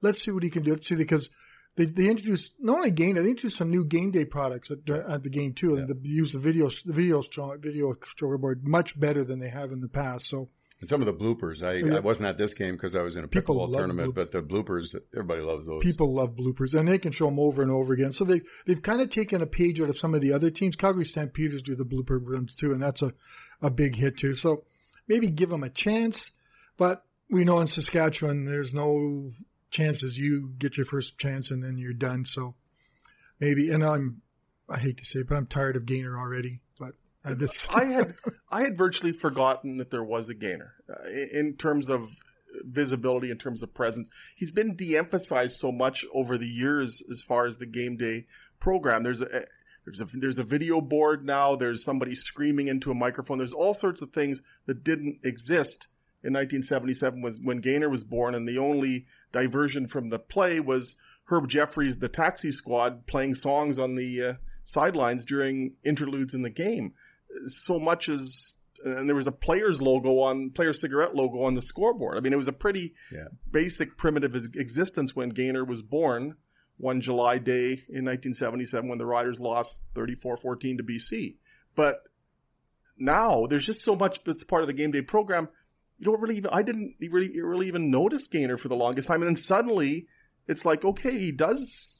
Let's 0.00 0.24
see 0.24 0.30
what 0.30 0.42
he 0.42 0.50
can 0.50 0.62
do. 0.62 0.72
Let's 0.72 0.86
see 0.86 0.94
because 0.94 1.30
they, 1.76 1.86
they 1.86 2.08
introduced 2.08 2.52
not 2.58 2.76
only 2.76 2.90
game 2.90 3.14
they 3.14 3.20
introduced 3.20 3.56
some 3.56 3.70
new 3.70 3.84
game 3.84 4.10
day 4.10 4.24
products 4.24 4.70
at, 4.70 4.88
at 4.88 5.22
the 5.22 5.30
game 5.30 5.52
too, 5.52 5.74
yeah. 5.74 5.80
and 5.82 5.88
they 5.88 6.10
use 6.10 6.32
the 6.32 6.38
video 6.38 6.68
the 6.68 6.92
video 6.92 7.22
video 7.58 7.94
storyboard 7.94 8.62
much 8.62 8.98
better 8.98 9.24
than 9.24 9.38
they 9.38 9.48
have 9.48 9.72
in 9.72 9.80
the 9.80 9.88
past. 9.88 10.26
So 10.26 10.50
and 10.80 10.88
some 10.88 11.02
of 11.02 11.06
the 11.06 11.12
bloopers, 11.12 11.62
I. 11.62 11.96
I 11.96 12.00
wasn't 12.00 12.28
at 12.28 12.38
this 12.38 12.54
game 12.54 12.74
because 12.74 12.94
I 12.94 13.02
was 13.02 13.16
in 13.16 13.24
a 13.24 13.28
pickleball 13.28 13.76
tournament, 13.76 14.14
but 14.14 14.30
the 14.30 14.42
bloopers, 14.42 14.94
everybody 15.12 15.42
loves 15.42 15.66
those. 15.66 15.82
People 15.82 16.14
love 16.14 16.36
bloopers, 16.36 16.78
and 16.78 16.86
they 16.86 16.98
can 16.98 17.10
show 17.10 17.26
them 17.26 17.40
over 17.40 17.62
and 17.62 17.70
over 17.70 17.92
again. 17.92 18.12
So 18.12 18.24
they 18.24 18.42
they've 18.66 18.80
kind 18.80 19.00
of 19.00 19.10
taken 19.10 19.42
a 19.42 19.46
page 19.46 19.80
out 19.80 19.88
of 19.88 19.98
some 19.98 20.14
of 20.14 20.20
the 20.20 20.32
other 20.32 20.50
teams. 20.50 20.76
Calgary 20.76 21.04
Stampeders 21.04 21.62
do 21.62 21.74
the 21.74 21.84
blooper 21.84 22.20
runs 22.22 22.54
too, 22.54 22.72
and 22.72 22.82
that's 22.82 23.02
a, 23.02 23.12
a 23.60 23.70
big 23.70 23.96
hit 23.96 24.16
too. 24.16 24.34
So 24.34 24.64
maybe 25.08 25.28
give 25.30 25.50
them 25.50 25.64
a 25.64 25.70
chance, 25.70 26.30
but 26.76 27.04
we 27.28 27.44
know 27.44 27.58
in 27.58 27.66
Saskatchewan 27.66 28.44
there's 28.44 28.72
no 28.72 29.32
chances 29.70 30.16
you 30.16 30.52
get 30.58 30.76
your 30.76 30.86
first 30.86 31.18
chance 31.18 31.50
and 31.50 31.62
then 31.62 31.76
you're 31.76 31.92
done. 31.92 32.24
So 32.24 32.54
maybe, 33.40 33.70
and 33.70 33.84
I'm 33.84 34.22
I 34.68 34.78
hate 34.78 34.98
to 34.98 35.04
say, 35.04 35.20
it, 35.20 35.28
but 35.28 35.36
I'm 35.36 35.46
tired 35.46 35.76
of 35.76 35.86
Gainer 35.86 36.18
already. 36.18 36.60
I, 37.24 37.34
just... 37.34 37.72
I 37.74 37.84
had 37.84 38.14
I 38.50 38.62
had 38.62 38.76
virtually 38.76 39.12
forgotten 39.12 39.78
that 39.78 39.90
there 39.90 40.04
was 40.04 40.28
a 40.28 40.34
gainer 40.34 40.74
uh, 40.88 41.08
in 41.08 41.56
terms 41.56 41.88
of 41.88 42.10
visibility, 42.62 43.30
in 43.30 43.38
terms 43.38 43.62
of 43.62 43.74
presence. 43.74 44.10
He's 44.36 44.50
been 44.50 44.74
de-emphasized 44.74 45.56
so 45.56 45.70
much 45.70 46.04
over 46.12 46.38
the 46.38 46.48
years 46.48 47.02
as 47.10 47.22
far 47.22 47.46
as 47.46 47.58
the 47.58 47.66
game 47.66 47.96
day 47.96 48.26
program. 48.60 49.02
There's 49.02 49.20
a 49.20 49.44
there's 49.84 50.00
a 50.00 50.06
there's 50.12 50.38
a 50.38 50.44
video 50.44 50.80
board 50.80 51.24
now. 51.24 51.56
There's 51.56 51.84
somebody 51.84 52.14
screaming 52.14 52.68
into 52.68 52.90
a 52.90 52.94
microphone. 52.94 53.38
There's 53.38 53.52
all 53.52 53.74
sorts 53.74 54.02
of 54.02 54.12
things 54.12 54.42
that 54.66 54.84
didn't 54.84 55.20
exist 55.24 55.88
in 56.22 56.32
1977 56.32 57.22
was 57.22 57.38
when 57.42 57.58
Gainer 57.58 57.88
was 57.88 58.04
born, 58.04 58.34
and 58.34 58.46
the 58.46 58.58
only 58.58 59.06
diversion 59.30 59.86
from 59.86 60.10
the 60.10 60.18
play 60.18 60.58
was 60.58 60.96
Herb 61.26 61.48
Jeffries, 61.48 61.98
the 61.98 62.08
Taxi 62.08 62.50
Squad, 62.50 63.06
playing 63.06 63.34
songs 63.34 63.78
on 63.78 63.94
the 63.94 64.22
uh, 64.22 64.34
sidelines 64.64 65.24
during 65.24 65.74
interludes 65.84 66.34
in 66.34 66.42
the 66.42 66.50
game 66.50 66.92
so 67.46 67.78
much 67.78 68.08
as 68.08 68.56
and 68.84 69.08
there 69.08 69.16
was 69.16 69.26
a 69.26 69.32
player's 69.32 69.82
logo 69.82 70.20
on 70.20 70.50
player 70.50 70.72
cigarette 70.72 71.14
logo 71.14 71.42
on 71.42 71.54
the 71.54 71.62
scoreboard. 71.62 72.16
I 72.16 72.20
mean, 72.20 72.32
it 72.32 72.36
was 72.36 72.48
a 72.48 72.52
pretty 72.52 72.94
yeah. 73.12 73.24
basic 73.50 73.96
primitive 73.96 74.34
existence 74.54 75.16
when 75.16 75.30
Gainer 75.30 75.64
was 75.64 75.82
born 75.82 76.36
one 76.76 77.00
July 77.00 77.38
day 77.38 77.84
in 77.88 78.04
1977 78.04 78.88
when 78.88 78.98
the 78.98 79.06
Riders 79.06 79.40
lost 79.40 79.80
34-14 79.94 80.78
to 80.78 80.84
BC. 80.84 81.36
But 81.74 82.04
now 82.96 83.46
there's 83.46 83.66
just 83.66 83.82
so 83.82 83.96
much 83.96 84.20
that's 84.24 84.44
part 84.44 84.62
of 84.62 84.68
the 84.68 84.74
game 84.74 84.92
day 84.92 85.02
program. 85.02 85.48
You 85.98 86.06
don't 86.06 86.20
really 86.20 86.36
even 86.36 86.50
I 86.52 86.62
didn't 86.62 86.94
really 87.00 87.40
really 87.40 87.66
even 87.66 87.90
notice 87.90 88.28
Gainer 88.28 88.56
for 88.56 88.68
the 88.68 88.76
longest 88.76 89.08
time, 89.08 89.22
and 89.22 89.28
then 89.28 89.36
suddenly 89.36 90.06
it's 90.46 90.64
like 90.64 90.84
okay, 90.84 91.18
he 91.18 91.32
does 91.32 91.97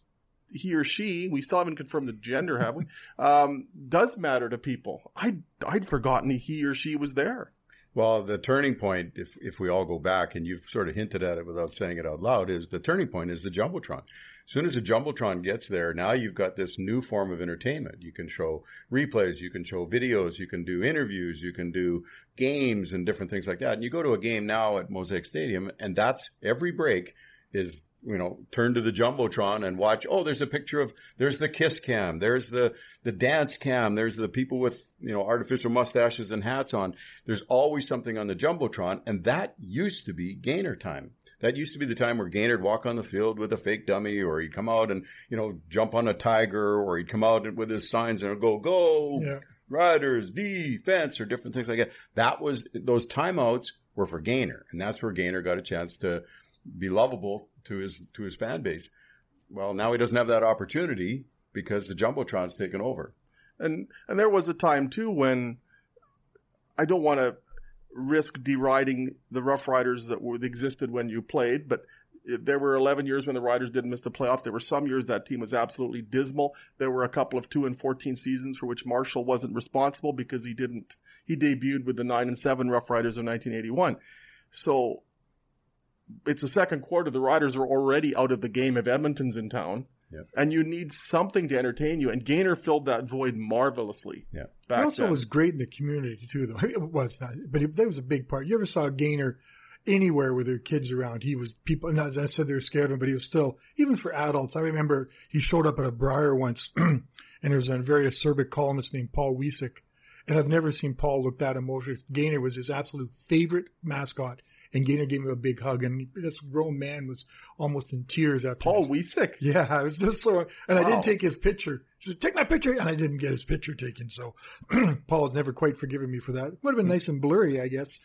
he 0.53 0.75
or 0.75 0.85
she, 0.85 1.29
we 1.29 1.43
still 1.43 1.59
haven't 1.59 1.77
confirmed 1.77 2.09
the 2.09 2.13
gender, 2.13 2.59
have 2.59 2.75
we? 2.75 2.87
Um, 3.19 3.67
does 3.89 4.17
matter 4.17 4.49
to 4.49 4.59
people. 4.59 5.13
I 5.17 5.39
I'd 5.67 5.89
forgotten 5.89 6.31
he 6.31 6.65
or 6.65 6.75
she 6.75 6.95
was 6.97 7.15
there. 7.15 7.53
Well, 7.95 8.23
the 8.23 8.39
turning 8.39 8.77
point, 8.77 9.15
if 9.17 9.37
if 9.41 9.59
we 9.59 9.69
all 9.69 9.85
go 9.85 9.99
back, 9.99 10.35
and 10.35 10.47
you've 10.47 10.65
sort 10.69 10.89
of 10.89 10.95
hinted 10.95 11.23
at 11.23 11.39
it 11.39 11.47
without 11.47 11.75
saying 11.75 11.99
it 11.99 12.07
out 12.07 12.21
loud, 12.21 12.49
is 12.49 12.69
the 12.69 12.79
turning 12.79 13.09
point 13.09 13.31
is 13.31 13.43
the 13.43 13.51
jumbotron. 13.51 14.03
As 14.03 14.53
soon 14.53 14.65
as 14.65 14.75
the 14.75 14.81
jumbotron 14.81 15.43
gets 15.43 15.69
there, 15.69 15.93
now 15.93 16.13
you've 16.13 16.35
got 16.35 16.55
this 16.55 16.79
new 16.79 17.03
form 17.03 17.33
of 17.33 17.43
entertainment. 17.43 17.97
You 18.01 18.13
can 18.13 18.29
show 18.29 18.63
replays, 18.93 19.41
you 19.41 19.51
can 19.51 19.65
show 19.65 19.85
videos, 19.85 20.39
you 20.39 20.47
can 20.47 20.65
do 20.65 20.83
interviews, 20.83 21.43
you 21.43 21.53
can 21.53 21.73
do 21.73 22.05
games 22.37 22.93
and 22.93 23.05
different 23.05 23.31
things 23.31 23.49
like 23.49 23.59
that. 23.59 23.75
And 23.75 23.83
you 23.83 23.91
go 23.91 24.03
to 24.03 24.13
a 24.13 24.19
game 24.19 24.47
now 24.47 24.79
at 24.79 24.91
Mosaic 24.91 25.25
Stadium, 25.25 25.71
and 25.81 25.97
that's 25.97 26.31
every 26.43 26.71
break 26.71 27.15
is 27.53 27.83
you 28.05 28.17
know, 28.17 28.39
turn 28.53 28.75
to 28.75 28.81
the 28.81 28.93
jumbotron 28.93 29.67
and 29.67 29.77
watch. 29.77 30.07
Oh, 30.09 30.23
there's 30.23 30.43
a 30.43 30.47
picture 30.47 30.81
of 30.81 30.95
there's 31.17 31.39
the 31.39 31.49
kiss 31.49 31.81
cam, 31.81 32.19
there's 32.19 32.49
the 32.49 32.75
the 33.03 33.13
dance 33.13 33.57
cam, 33.57 33.95
there's 33.95 34.17
the 34.17 34.29
people 34.29 34.61
with 34.61 34.91
you 35.01 35.13
know 35.13 35.25
artificial 35.25 35.71
mustaches 35.71 36.33
and 36.33 36.45
hats 36.45 36.75
on. 36.75 36.95
There's 37.27 37.43
always 37.43 37.89
something 37.89 38.17
on 38.17 38.29
the 38.29 38.37
jumbotron, 38.37 39.03
and 39.07 39.25
that 39.25 39.55
used 39.61 40.07
to 40.07 40.13
be 40.13 40.35
gainer 40.35 40.77
time. 40.77 41.13
That 41.41 41.57
used 41.57 41.73
to 41.75 41.79
be 41.79 41.87
the 41.87 41.95
time 41.95 42.19
where 42.19 42.29
Gainerd 42.29 42.63
walk 42.63 42.85
on 42.85 42.97
the 42.97 43.05
field 43.05 43.39
with 43.39 43.53
a 43.53 43.57
fake 43.57 43.87
dummy, 43.87 44.21
or 44.23 44.41
he'd 44.41 44.53
come 44.53 44.69
out 44.69 44.91
and 44.91 45.05
you 45.29 45.37
know 45.37 45.61
jump 45.69 45.95
on 45.95 46.09
a 46.09 46.15
tiger, 46.15 46.81
or 46.81 46.99
he'd 46.99 47.09
come 47.09 47.25
out 47.25 47.53
with 47.55 47.71
his 47.71 47.91
signs 47.91 48.23
and 48.23 48.41
go 48.41 48.59
go 48.59 49.19
yeah. 49.21 49.41
riders 49.69 50.31
defense 50.31 51.21
or 51.21 51.25
different 51.25 51.55
things 51.55 51.69
like 51.69 51.79
that. 51.79 51.93
That 52.15 52.41
was 52.41 52.67
those 52.75 53.07
timeouts 53.07 53.73
were 53.95 54.07
for 54.07 54.21
Gainer, 54.21 54.67
and 54.71 54.81
that's 54.81 55.03
where 55.03 55.13
Gainer 55.13 55.43
got 55.43 55.59
a 55.59 55.63
chance 55.63 55.97
to 55.99 56.23
be 56.77 56.89
lovable 56.89 57.49
to 57.69 57.79
his 57.79 58.01
to 58.15 58.23
his 58.23 58.37
fan 58.37 58.63
base. 58.63 58.91
Well, 59.51 59.73
now 59.73 59.93
he 59.93 59.99
doesn't 59.99 60.17
have 60.17 60.29
that 60.29 60.43
opportunity 60.43 61.25
because 61.53 61.87
the 61.87 61.95
jumbotron's 61.95 62.57
taken 62.57 62.81
over. 62.81 63.15
And 63.59 63.89
and 64.09 64.19
there 64.19 64.29
was 64.29 64.49
a 64.49 64.55
time 64.55 64.91
too 64.91 65.11
when 65.11 65.59
I 66.77 66.85
don't 66.85 67.03
want 67.03 67.21
to 67.21 67.37
risk 67.93 68.43
deriding 68.43 69.17
the 69.31 69.43
Rough 69.43 69.67
Riders 69.67 70.07
that 70.07 70.23
were, 70.23 70.39
that 70.39 70.47
existed 70.47 70.91
when 70.91 71.09
you 71.09 71.23
played, 71.23 71.69
but 71.69 71.85
there 72.25 72.59
were 72.59 72.75
11 72.75 73.07
years 73.07 73.27
when 73.27 73.35
the 73.35 73.41
Riders 73.41 73.71
didn't 73.71 73.91
miss 73.91 74.01
the 74.01 74.11
playoffs. 74.11 74.43
There 74.43 74.53
were 74.53 74.61
some 74.61 74.87
years 74.87 75.07
that 75.07 75.25
team 75.25 75.41
was 75.41 75.55
absolutely 75.55 76.03
dismal. 76.03 76.55
There 76.77 76.91
were 76.91 77.05
a 77.05 77.09
couple 77.09 77.39
of 77.39 77.49
2 77.49 77.65
and 77.65 77.77
14 77.77 78.17
seasons 78.17 78.59
for 78.59 78.67
which 78.67 78.85
Marshall 78.85 79.25
wasn't 79.25 79.55
responsible 79.55 80.13
because 80.13 80.45
he 80.45 80.53
didn't 80.53 80.97
he 81.25 81.37
debuted 81.37 81.85
with 81.85 81.97
the 81.97 82.05
9 82.05 82.29
and 82.29 82.39
7 82.39 82.71
Rough 82.71 82.91
Riders 82.91 83.17
of 83.17 83.25
1981. 83.25 83.97
So 84.51 85.03
it's 86.27 86.43
the 86.43 86.49
second 86.49 86.83
quarter. 86.83 87.11
The 87.11 87.21
Riders 87.21 87.57
are 87.57 87.67
already 87.67 88.15
out 88.17 88.33
of 88.33 88.41
the 88.41 88.49
game 88.49 88.77
if 88.77 88.87
Edmonton's 88.87 89.37
in 89.37 89.49
town. 89.49 89.87
Yep. 90.11 90.27
and 90.39 90.53
you 90.55 90.65
need 90.65 90.91
something 90.91 91.49
to 91.49 91.59
entertain 91.59 92.01
you. 92.01 92.09
And 92.09 92.25
Gainer 92.25 92.57
filled 92.57 92.87
that 92.87 93.05
void 93.05 93.35
marvelously. 93.37 94.25
Yeah. 94.33 94.45
back 94.67 94.79
He 94.79 94.85
also 94.85 95.03
then. 95.03 95.11
was 95.11 95.27
great 95.27 95.53
in 95.53 95.59
the 95.59 95.67
community 95.67 96.27
too, 96.27 96.47
though. 96.47 96.57
It 96.67 96.81
was 96.81 97.21
not, 97.21 97.33
but 97.51 97.63
it, 97.63 97.77
that 97.77 97.87
was 97.87 97.99
a 97.99 98.03
big 98.03 98.27
part. 98.27 98.47
You 98.47 98.55
ever 98.55 98.65
saw 98.65 98.89
Gainer 98.89 99.39
anywhere 99.87 100.33
with 100.33 100.47
their 100.47 100.59
kids 100.59 100.91
around? 100.91 101.23
He 101.25 101.37
was 101.37 101.57
people. 101.67 101.93
Not 101.93 102.07
as 102.07 102.17
I 102.17 102.25
said, 102.25 102.47
they 102.47 102.55
were 102.55 102.63
scared 102.63 102.87
of 102.87 102.93
him, 102.93 102.99
but 103.01 103.09
he 103.09 103.15
was 103.15 103.25
still 103.25 103.59
even 103.77 103.97
for 103.97 104.15
adults. 104.15 104.57
I 104.57 104.61
remember 104.61 105.11
he 105.29 105.41
showed 105.41 105.67
up 105.67 105.79
at 105.79 105.85
a 105.85 105.93
Brier 105.93 106.35
once, 106.35 106.71
and 106.77 107.03
there 107.43 107.57
was 107.57 107.69
a 107.69 107.77
very 107.77 108.07
acerbic 108.07 108.49
columnist 108.49 108.95
named 108.95 109.13
Paul 109.13 109.37
Wiecek, 109.39 109.79
and 110.27 110.39
I've 110.39 110.49
never 110.49 110.73
seen 110.73 110.95
Paul 110.95 111.23
look 111.23 111.39
that 111.41 111.57
emotional. 111.57 111.97
Gainer 112.11 112.41
was 112.41 112.57
his 112.57 112.71
absolute 112.71 113.11
favorite 113.27 113.69
mascot, 113.83 114.41
and 114.75 114.85
Gainer 114.87 115.07
gave 115.07 115.21
him 115.23 115.31
a 115.31 115.37
big 115.37 115.61
hug, 115.61 115.83
and 115.83 116.09
this 116.15 116.41
grown 116.41 116.79
man 116.79 117.07
was 117.07 117.25
almost 117.59 117.93
in 117.93 118.05
tears 118.05 118.45
after 118.45 118.57
Paul 118.57 118.87
Wiecek. 118.87 119.35
yeah, 119.41 119.67
I 119.69 119.83
was 119.83 119.99
just 119.99 120.23
so, 120.23 120.47
and 120.69 120.79
I 120.79 120.85
didn't 120.85 121.03
take 121.03 121.21
his 121.21 121.37
picture. 121.39 121.85
He 121.99 122.11
said, 122.11 122.21
"Take 122.21 122.35
my 122.35 122.45
picture," 122.45 122.73
and 122.73 122.89
I 122.89 122.95
didn't 122.95 123.19
get 123.19 123.31
his 123.31 123.45
picture 123.45 123.75
taken. 123.75 124.09
So 124.11 124.35
Paul's 125.07 125.33
never 125.35 125.53
quite 125.53 125.77
forgiven 125.77 126.11
me 126.11 126.19
for 126.19 126.33
that. 126.33 126.49
It 126.49 126.59
Would 126.63 126.73
have 126.73 126.77
been 126.77 126.89
nice 126.89 127.09
and 127.09 127.21
blurry, 127.21 127.61
I 127.61 127.69
guess, 127.69 128.01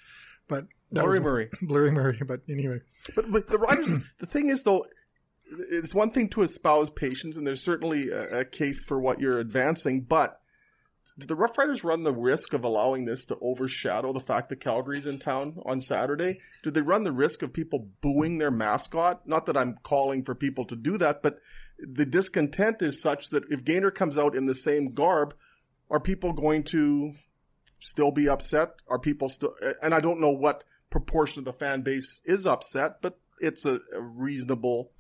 but 0.47 0.65
blurry 0.91 1.19
Murray 1.19 1.19
was- 1.19 1.23
Murray. 1.23 1.49
blurry 1.61 1.91
Murray. 1.91 2.19
But 2.25 2.41
anyway, 2.49 2.79
But, 3.15 3.31
but 3.31 3.47
the 3.47 3.57
Riders, 3.59 3.89
the 4.19 4.25
thing 4.25 4.49
is 4.49 4.63
though, 4.63 4.85
it's 5.45 5.93
one 5.93 6.11
thing 6.11 6.29
to 6.29 6.41
espouse 6.41 6.89
patience, 6.89 7.35
and 7.37 7.45
there's 7.45 7.61
certainly 7.63 8.09
a, 8.09 8.39
a 8.39 8.45
case 8.45 8.81
for 8.81 8.99
what 8.99 9.19
you're 9.19 9.39
advancing, 9.39 10.01
but 10.01 10.39
the 11.17 11.35
Rough 11.35 11.57
Riders 11.57 11.83
run 11.83 12.03
the 12.03 12.13
risk 12.13 12.53
of 12.53 12.63
allowing 12.63 13.05
this 13.05 13.25
to 13.25 13.37
overshadow 13.41 14.13
the 14.13 14.19
fact 14.19 14.49
that 14.49 14.59
Calgary's 14.59 15.05
in 15.05 15.19
town 15.19 15.61
on 15.65 15.79
Saturday? 15.79 16.39
Did 16.63 16.73
they 16.73 16.81
run 16.81 17.03
the 17.03 17.11
risk 17.11 17.41
of 17.41 17.53
people 17.53 17.87
booing 18.01 18.37
their 18.37 18.51
mascot? 18.51 19.27
Not 19.27 19.45
that 19.45 19.57
I'm 19.57 19.77
calling 19.83 20.23
for 20.23 20.33
people 20.33 20.65
to 20.65 20.75
do 20.75 20.97
that, 20.97 21.21
but 21.21 21.39
the 21.77 22.05
discontent 22.05 22.81
is 22.81 23.01
such 23.01 23.29
that 23.29 23.43
if 23.49 23.63
Gainer 23.63 23.91
comes 23.91 24.17
out 24.17 24.35
in 24.35 24.45
the 24.45 24.55
same 24.55 24.93
garb, 24.93 25.35
are 25.89 25.99
people 25.99 26.33
going 26.33 26.63
to 26.65 27.13
still 27.79 28.11
be 28.11 28.27
upset? 28.29 28.69
Are 28.87 28.99
people 28.99 29.29
still, 29.29 29.55
and 29.81 29.93
I 29.93 29.99
don't 29.99 30.21
know 30.21 30.31
what 30.31 30.63
proportion 30.89 31.39
of 31.39 31.45
the 31.45 31.53
fan 31.53 31.81
base 31.81 32.21
is 32.25 32.47
upset, 32.47 33.01
but 33.01 33.19
it's 33.39 33.65
a, 33.65 33.79
a 33.93 34.01
reasonable 34.01 34.91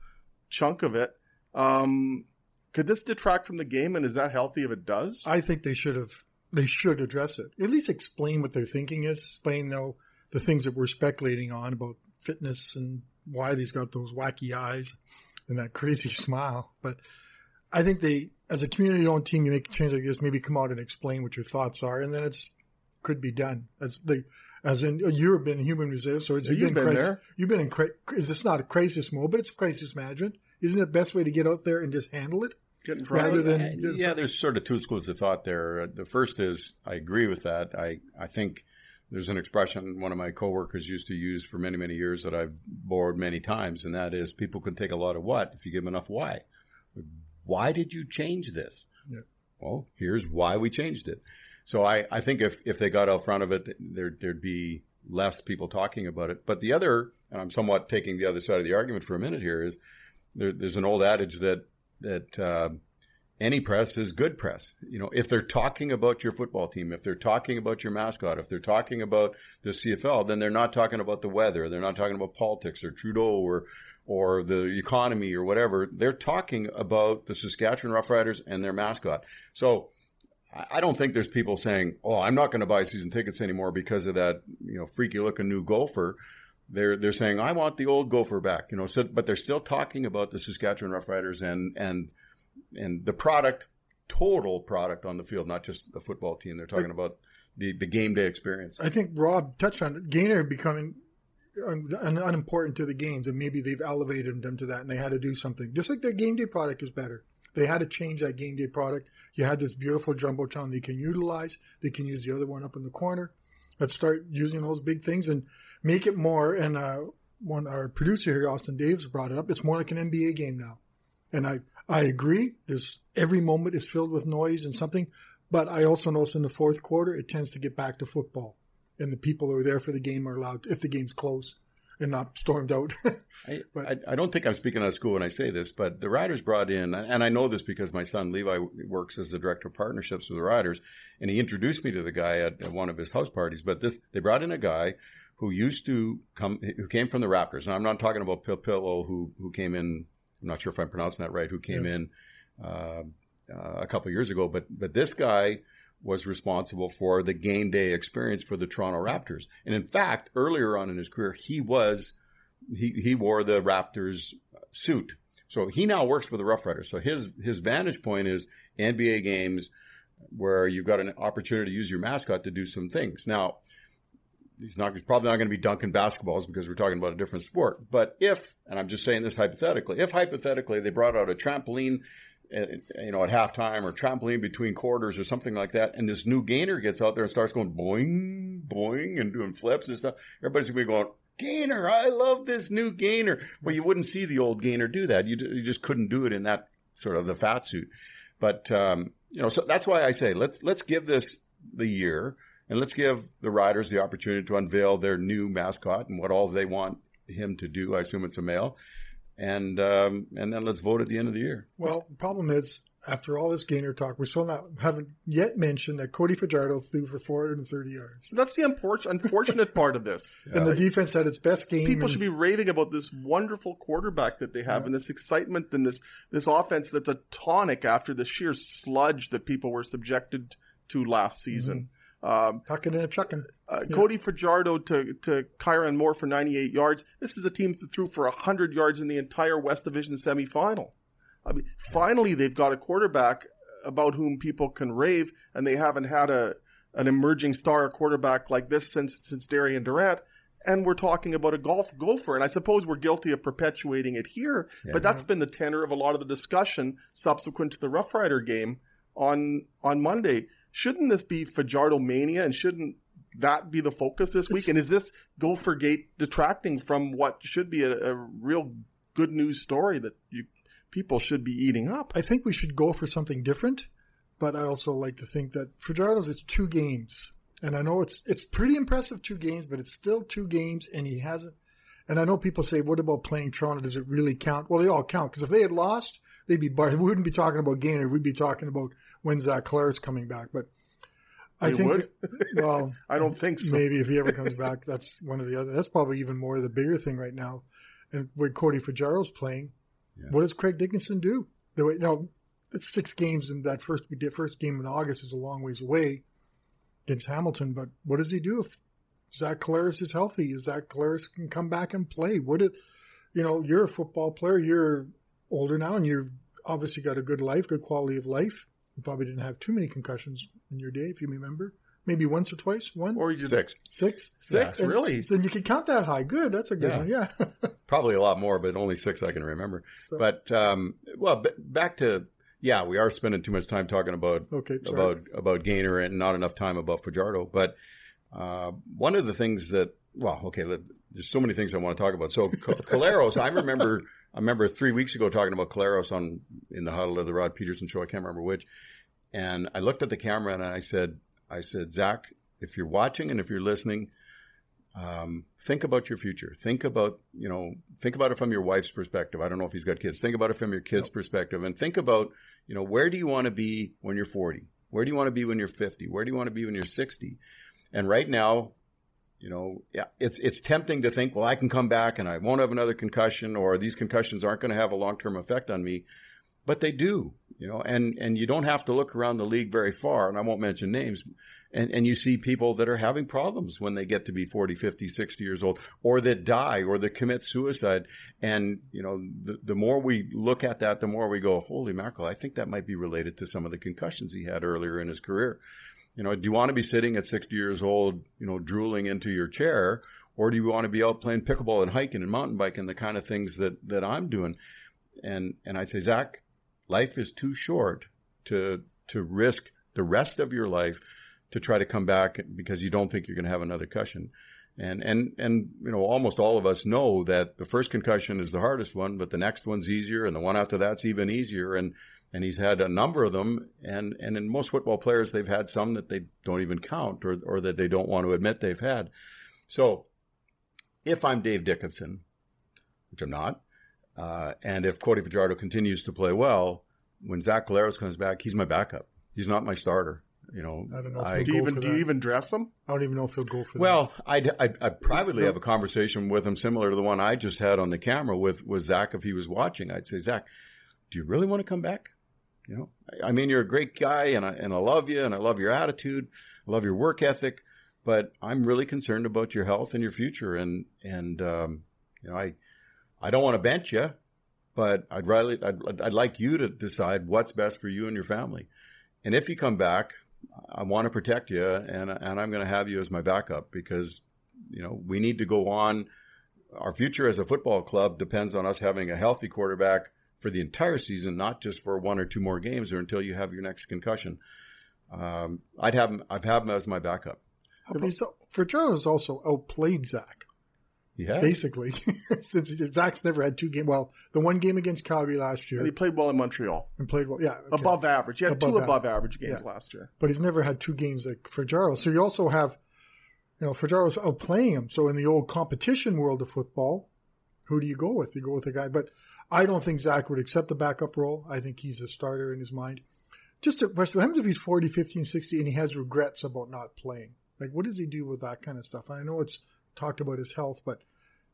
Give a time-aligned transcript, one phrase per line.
[0.49, 1.11] chunk of it.
[1.55, 2.25] Um,
[2.73, 5.23] could this detract from the game, and is that healthy if it does?
[5.25, 6.11] I think they should have
[6.51, 7.47] they should address it.
[7.61, 9.17] At least explain what their thinking is.
[9.17, 9.95] Explain though
[10.31, 14.95] the things that we're speculating on about fitness and why he's got those wacky eyes
[15.47, 16.71] and that crazy smile.
[16.81, 16.97] But
[17.71, 20.57] I think they, as a community-owned team, you make a change like this, maybe come
[20.57, 22.51] out and explain what your thoughts are, and then it's
[23.01, 23.67] could be done.
[23.81, 24.23] As they,
[24.63, 27.21] as in you've been human reserve, so it's Yeah, you've been crisis, there.
[27.35, 27.71] You've been in.
[28.15, 30.37] Is this not a crisis mode, but it's crisis management?
[30.61, 32.53] Isn't it the best way to get out there and just handle it?
[32.83, 35.81] Get in rather than- Uh, yeah, there's sort of two schools of thought there.
[35.81, 37.73] Uh, The first is I agree with that.
[37.77, 38.65] I I think
[39.11, 42.33] there's an expression one of my coworkers used to use for many many years that
[42.33, 45.65] I've borrowed many times, and that is people can take a lot of what if
[45.65, 46.41] you give them enough why.
[47.45, 48.85] Why did you change this?
[49.09, 49.21] Yeah.
[49.59, 51.21] Well, here's why we changed it.
[51.65, 54.83] So I, I think if, if they got out front of it, there, there'd be
[55.09, 56.45] less people talking about it.
[56.45, 59.19] But the other, and I'm somewhat taking the other side of the argument for a
[59.19, 59.77] minute here, is
[60.35, 61.65] there, there's an old adage that
[62.03, 62.69] that uh,
[63.41, 64.73] any press is good press.
[64.87, 68.39] You know, if they're talking about your football team, if they're talking about your mascot,
[68.39, 71.67] if they're talking about the CFL, then they're not talking about the weather.
[71.67, 73.65] They're not talking about politics or Trudeau or
[74.05, 75.89] or the economy or whatever.
[75.91, 79.23] They're talking about the Saskatchewan Roughriders and their mascot.
[79.53, 79.89] So
[80.69, 83.71] I don't think there's people saying, "Oh, I'm not going to buy season tickets anymore
[83.71, 86.17] because of that, you know, freaky looking new golfer."
[86.73, 88.87] They're they're saying, "I want the old gopher back," you know.
[88.87, 92.11] So, but they're still talking about the Saskatchewan Roughriders and and
[92.75, 93.67] and the product,
[94.07, 96.57] total product on the field, not just the football team.
[96.57, 97.17] They're talking about
[97.55, 98.79] the the game day experience.
[98.79, 100.09] I think Rob touched on it.
[100.09, 100.95] Gainer becoming
[101.67, 104.97] un, un, unimportant to the games, and maybe they've elevated them to that, and they
[104.97, 105.71] had to do something.
[105.73, 107.23] Just like their game day product is better.
[107.53, 109.09] They had to change that game day product.
[109.35, 111.59] You had this beautiful jumbotron they can utilize.
[111.83, 113.31] They can use the other one up in the corner.
[113.79, 115.43] Let's start using those big things and
[115.83, 116.53] make it more.
[116.53, 116.99] And uh,
[117.39, 119.51] one our producer here, Austin Davis, brought it up.
[119.51, 120.79] It's more like an NBA game now,
[121.31, 122.53] and I I agree.
[122.67, 125.07] There's every moment is filled with noise and something,
[125.51, 128.55] but I also notice in the fourth quarter it tends to get back to football
[128.99, 131.55] and the people who are there for the game are allowed, if the game's close
[131.99, 132.93] and not stormed out.
[133.47, 135.71] I, But- I, I don't think I'm speaking out of school when I say this,
[135.71, 138.57] but the Riders brought in, and I know this because my son Levi
[138.87, 140.79] works as the director of partnerships with the Riders,
[141.21, 143.61] and he introduced me to the guy at, at one of his house parties.
[143.61, 144.95] But this, they brought in a guy
[145.37, 148.57] who used to come, who came from the Raptors, and I'm not talking about Pil
[148.57, 150.05] Pillow, who who came in.
[150.41, 151.49] I'm not sure if I'm pronouncing that right.
[151.49, 152.09] Who came in
[152.63, 153.03] uh,
[153.53, 155.59] uh, a couple years ago, but but this guy
[156.03, 159.45] was responsible for the game day experience for the Toronto Raptors.
[159.65, 162.13] And in fact, earlier on in his career, he was
[162.71, 164.33] he he wore the Raptors
[164.71, 165.13] suit.
[165.47, 166.89] So he now works with the Rough Riders.
[166.89, 169.69] So his his vantage point is NBA games
[170.35, 173.25] where you've got an opportunity to use your mascot to do some things.
[173.27, 173.57] Now,
[174.59, 177.17] he's not he's probably not going to be dunking basketballs because we're talking about a
[177.17, 177.89] different sport.
[177.91, 182.01] But if, and I'm just saying this hypothetically, if hypothetically they brought out a trampoline,
[182.55, 182.65] uh,
[183.03, 186.43] you know, at halftime or trampoline between quarters or something like that, and this new
[186.43, 190.69] gainer gets out there and starts going boing, boing, and doing flips and stuff, everybody's
[190.69, 191.07] going to be going,
[191.39, 193.39] Gainer, I love this new gainer.
[193.61, 195.27] Well, you wouldn't see the old gainer do that.
[195.27, 197.89] You, you just couldn't do it in that sort of the fat suit.
[198.39, 201.37] But um, you know, so that's why I say let's let's give this
[201.73, 202.35] the year,
[202.69, 206.47] and let's give the riders the opportunity to unveil their new mascot and what all
[206.47, 207.95] they want him to do.
[207.95, 208.77] I assume it's a male,
[209.37, 211.67] and um, and then let's vote at the end of the year.
[211.77, 215.99] well, the problem is after all this Gainer talk, we still not haven't yet mentioned
[215.99, 218.29] that Cody Fajardo threw for 430 yards.
[218.29, 220.21] That's the unfortunate part of this.
[220.47, 220.57] Yeah.
[220.57, 221.85] And the defense had its best game.
[221.85, 224.85] People should be raving about this wonderful quarterback that they have, yeah.
[224.87, 225.99] and this excitement and this
[226.31, 230.55] this offense that's a tonic after the sheer sludge that people were subjected
[230.89, 231.73] to last season.
[231.73, 232.02] Mm-hmm.
[232.23, 233.43] Um, Tucking and chucking.
[233.67, 233.95] Uh, yeah.
[233.95, 237.03] Cody Fajardo to to Kyran Moore for 98 yards.
[237.19, 240.91] This is a team that threw for 100 yards in the entire West Division semifinal.
[241.45, 243.47] I mean, finally, they've got a quarterback
[243.83, 246.55] about whom people can rave, and they haven't had a
[246.93, 250.21] an emerging star quarterback like this since since Darian Durant.
[250.65, 254.27] And we're talking about a golf gopher, and I suppose we're guilty of perpetuating it
[254.27, 254.69] here.
[254.85, 254.93] Yeah.
[254.93, 258.13] But that's been the tenor of a lot of the discussion subsequent to the Rough
[258.13, 258.79] Rider game
[259.13, 262.97] on on Monday shouldn't this be Fajardo mania and shouldn't
[263.37, 264.67] that be the focus this week?
[264.67, 268.73] And is this Gopher Gate detracting from what should be a, a real
[269.13, 270.45] good news story that you
[270.91, 272.11] people should be eating up?
[272.15, 273.85] I think we should go for something different,
[274.39, 277.31] but I also like to think that Fajardo's it's two games.
[277.61, 281.07] And I know it's it's pretty impressive two games, but it's still two games and
[281.07, 281.53] he hasn't
[282.09, 283.81] and I know people say, what about playing Toronto?
[283.81, 284.69] Does it really count?
[284.69, 287.31] Well, they all count because if they had lost, they'd be bar- we wouldn't be
[287.31, 288.09] talking about Gainer.
[288.09, 288.91] We'd be talking about
[289.23, 290.47] when Zach Collaros coming back.
[290.53, 290.67] But
[291.59, 292.09] I they think, would?
[292.55, 293.71] well, I don't think so.
[293.71, 295.71] Maybe if he ever comes back, that's one of the other.
[295.71, 297.63] That's probably even more the bigger thing right now.
[298.11, 299.71] And where Cody Fajardo's playing,
[300.17, 300.27] yeah.
[300.29, 301.47] what does Craig Dickenson do?
[301.75, 302.27] The way now,
[302.71, 305.63] it's six games, and that first we did first game in August is a long
[305.63, 306.23] ways away
[307.07, 307.73] against Hamilton.
[307.73, 308.77] But what does he do if
[309.33, 310.51] Zach Collaros is healthy?
[310.51, 312.37] Is Zach Collaros can come back and play?
[312.39, 312.73] What it,
[313.33, 314.59] you know, you're a football player.
[314.59, 315.07] You're
[315.49, 316.31] older now, and you've
[316.65, 318.65] obviously got a good life, good quality of life.
[318.95, 321.73] You probably didn't have too many concussions in your day, if you remember.
[322.05, 322.93] Maybe once or twice.
[322.95, 324.77] One or you six, six, six.
[324.77, 324.85] Yeah.
[324.85, 325.21] Really?
[325.21, 326.23] Then you can count that high.
[326.23, 326.51] Good.
[326.51, 326.97] That's a good yeah.
[326.97, 327.07] one.
[327.07, 327.69] Yeah.
[327.87, 329.83] probably a lot more, but only six I can remember.
[330.07, 330.17] So.
[330.17, 332.27] But um, well, b- back to
[332.59, 336.35] yeah, we are spending too much time talking about okay, about about Gainer and not
[336.35, 337.45] enough time about Fajardo.
[337.45, 337.75] But
[338.33, 342.03] uh, one of the things that well, okay, there's so many things I want to
[342.03, 342.31] talk about.
[342.31, 346.91] So Collaros, I remember I remember three weeks ago talking about Collaros on in the
[346.91, 348.01] huddle of the Rod Pedersen show.
[348.01, 348.65] I can't remember which.
[349.31, 353.29] And I looked at the camera and I said, I said, Zach, if you're watching
[353.29, 354.09] and if you're listening,
[354.95, 356.55] um, think about your future.
[356.59, 359.41] Think about, you know, think about it from your wife's perspective.
[359.41, 360.19] I don't know if he's got kids.
[360.19, 362.31] Think about it from your kids' perspective and think about,
[362.67, 364.65] you know, where do you want to be when you're 40?
[364.89, 366.07] Where do you want to be when you're 50?
[366.07, 367.37] Where do you want to be when you're 60?
[367.91, 368.73] And right now,
[369.43, 372.37] you know, yeah, it's it's tempting to think, well, I can come back and I
[372.37, 375.69] won't have another concussion, or these concussions aren't going to have a long term effect
[375.69, 376.05] on me,
[376.65, 379.69] but they do, you know, and and you don't have to look around the league
[379.69, 381.25] very far, and I won't mention names,
[381.73, 384.75] and and you see people that are having problems when they get to be 40,
[384.75, 388.07] 50, 60 years old, or that die, or that commit suicide,
[388.41, 391.91] and you know, the the more we look at that, the more we go, holy
[391.91, 395.01] mackerel, I think that might be related to some of the concussions he had earlier
[395.01, 395.59] in his career.
[396.15, 399.07] You know, do you want to be sitting at 60 years old, you know, drooling
[399.07, 400.01] into your chair,
[400.37, 402.95] or do you want to be out playing pickleball and hiking and mountain biking, the
[402.95, 404.55] kind of things that that I'm doing?
[405.23, 406.41] And and I'd say, Zach,
[406.87, 408.07] life is too short
[408.45, 410.99] to to risk the rest of your life
[411.51, 414.31] to try to come back because you don't think you're going to have another concussion.
[414.77, 418.51] And and and you know, almost all of us know that the first concussion is
[418.51, 421.75] the hardest one, but the next one's easier, and the one after that's even easier.
[421.75, 421.93] And
[422.33, 423.69] and he's had a number of them.
[423.83, 427.37] And and in most football players, they've had some that they don't even count or
[427.45, 429.11] or that they don't want to admit they've had.
[429.67, 430.07] So,
[431.05, 432.21] if I'm Dave Dickenson,
[433.11, 433.61] which I'm not,
[434.17, 436.83] uh, and if Cody Fajardo continues to play well,
[437.21, 439.07] when Zach Collaros comes back, he's my backup.
[439.35, 440.23] He's not my starter.
[440.53, 441.21] You know, I don't know.
[441.21, 442.71] I, do you even do you even dress him?
[442.87, 444.11] I don't even know if he'll go for well, that.
[444.11, 447.35] Well, I'd, I'd, I'd, privately have a conversation with him similar to the one I
[447.35, 449.89] just had on the camera with with Zach if he was watching.
[449.89, 450.45] I'd say, Zach,
[451.09, 452.11] do you really want to come back?
[452.67, 452.89] You know,
[453.21, 455.59] I mean, you're a great guy, and I and I love you, and I love
[455.59, 456.27] your attitude,
[456.67, 457.61] I love your work ethic,
[458.05, 461.83] but I'm really concerned about your health and your future, and and um,
[462.21, 462.53] you know, I
[463.21, 464.13] I don't want to bench you,
[464.75, 468.23] but I'd really I'd, I'd like you to decide what's best for you and your
[468.23, 468.67] family,
[469.25, 470.13] and if you come back,
[470.69, 473.71] I want to protect you, and and I'm going to have you as my backup
[473.71, 474.21] because
[474.69, 476.05] you know we need to go on.
[476.77, 480.09] Our future as a football club depends on us having a healthy quarterback
[480.43, 483.33] for the entire season, not just for one or two more games or until you
[483.33, 484.37] have your next concussion.
[485.11, 486.23] Um, I'd have him.
[486.29, 487.39] I'd have him as my backup.
[488.11, 488.35] So,
[488.91, 490.45] has also outplayed Zach.
[491.15, 491.93] Yeah, basically,
[492.39, 493.87] since Zach's never had two games.
[493.87, 497.07] Well, the one game against Calgary last year, and he played well in Montreal and
[497.07, 497.39] played well.
[497.41, 497.67] Yeah, okay.
[497.71, 498.39] above average.
[498.39, 499.71] He had above two above average games yeah.
[499.71, 501.95] last year, but he's never had two games like Fajardo.
[501.95, 502.77] So you also have,
[503.61, 504.89] you know, Fajardo's outplaying him.
[504.89, 507.09] So in the old competition world of football,
[507.73, 508.35] who do you go with?
[508.35, 509.09] You go with a guy, but
[509.51, 511.45] I don't think Zach would accept the backup role.
[511.49, 513.01] I think he's a starter in his mind.
[513.61, 516.69] Just to, question what happens if he's 40, 50, 60 and he has regrets about
[516.69, 517.31] not playing?
[517.59, 519.09] Like, what does he do with that kind of stuff?
[519.09, 519.59] And I know it's
[519.95, 520.99] talked about his health, but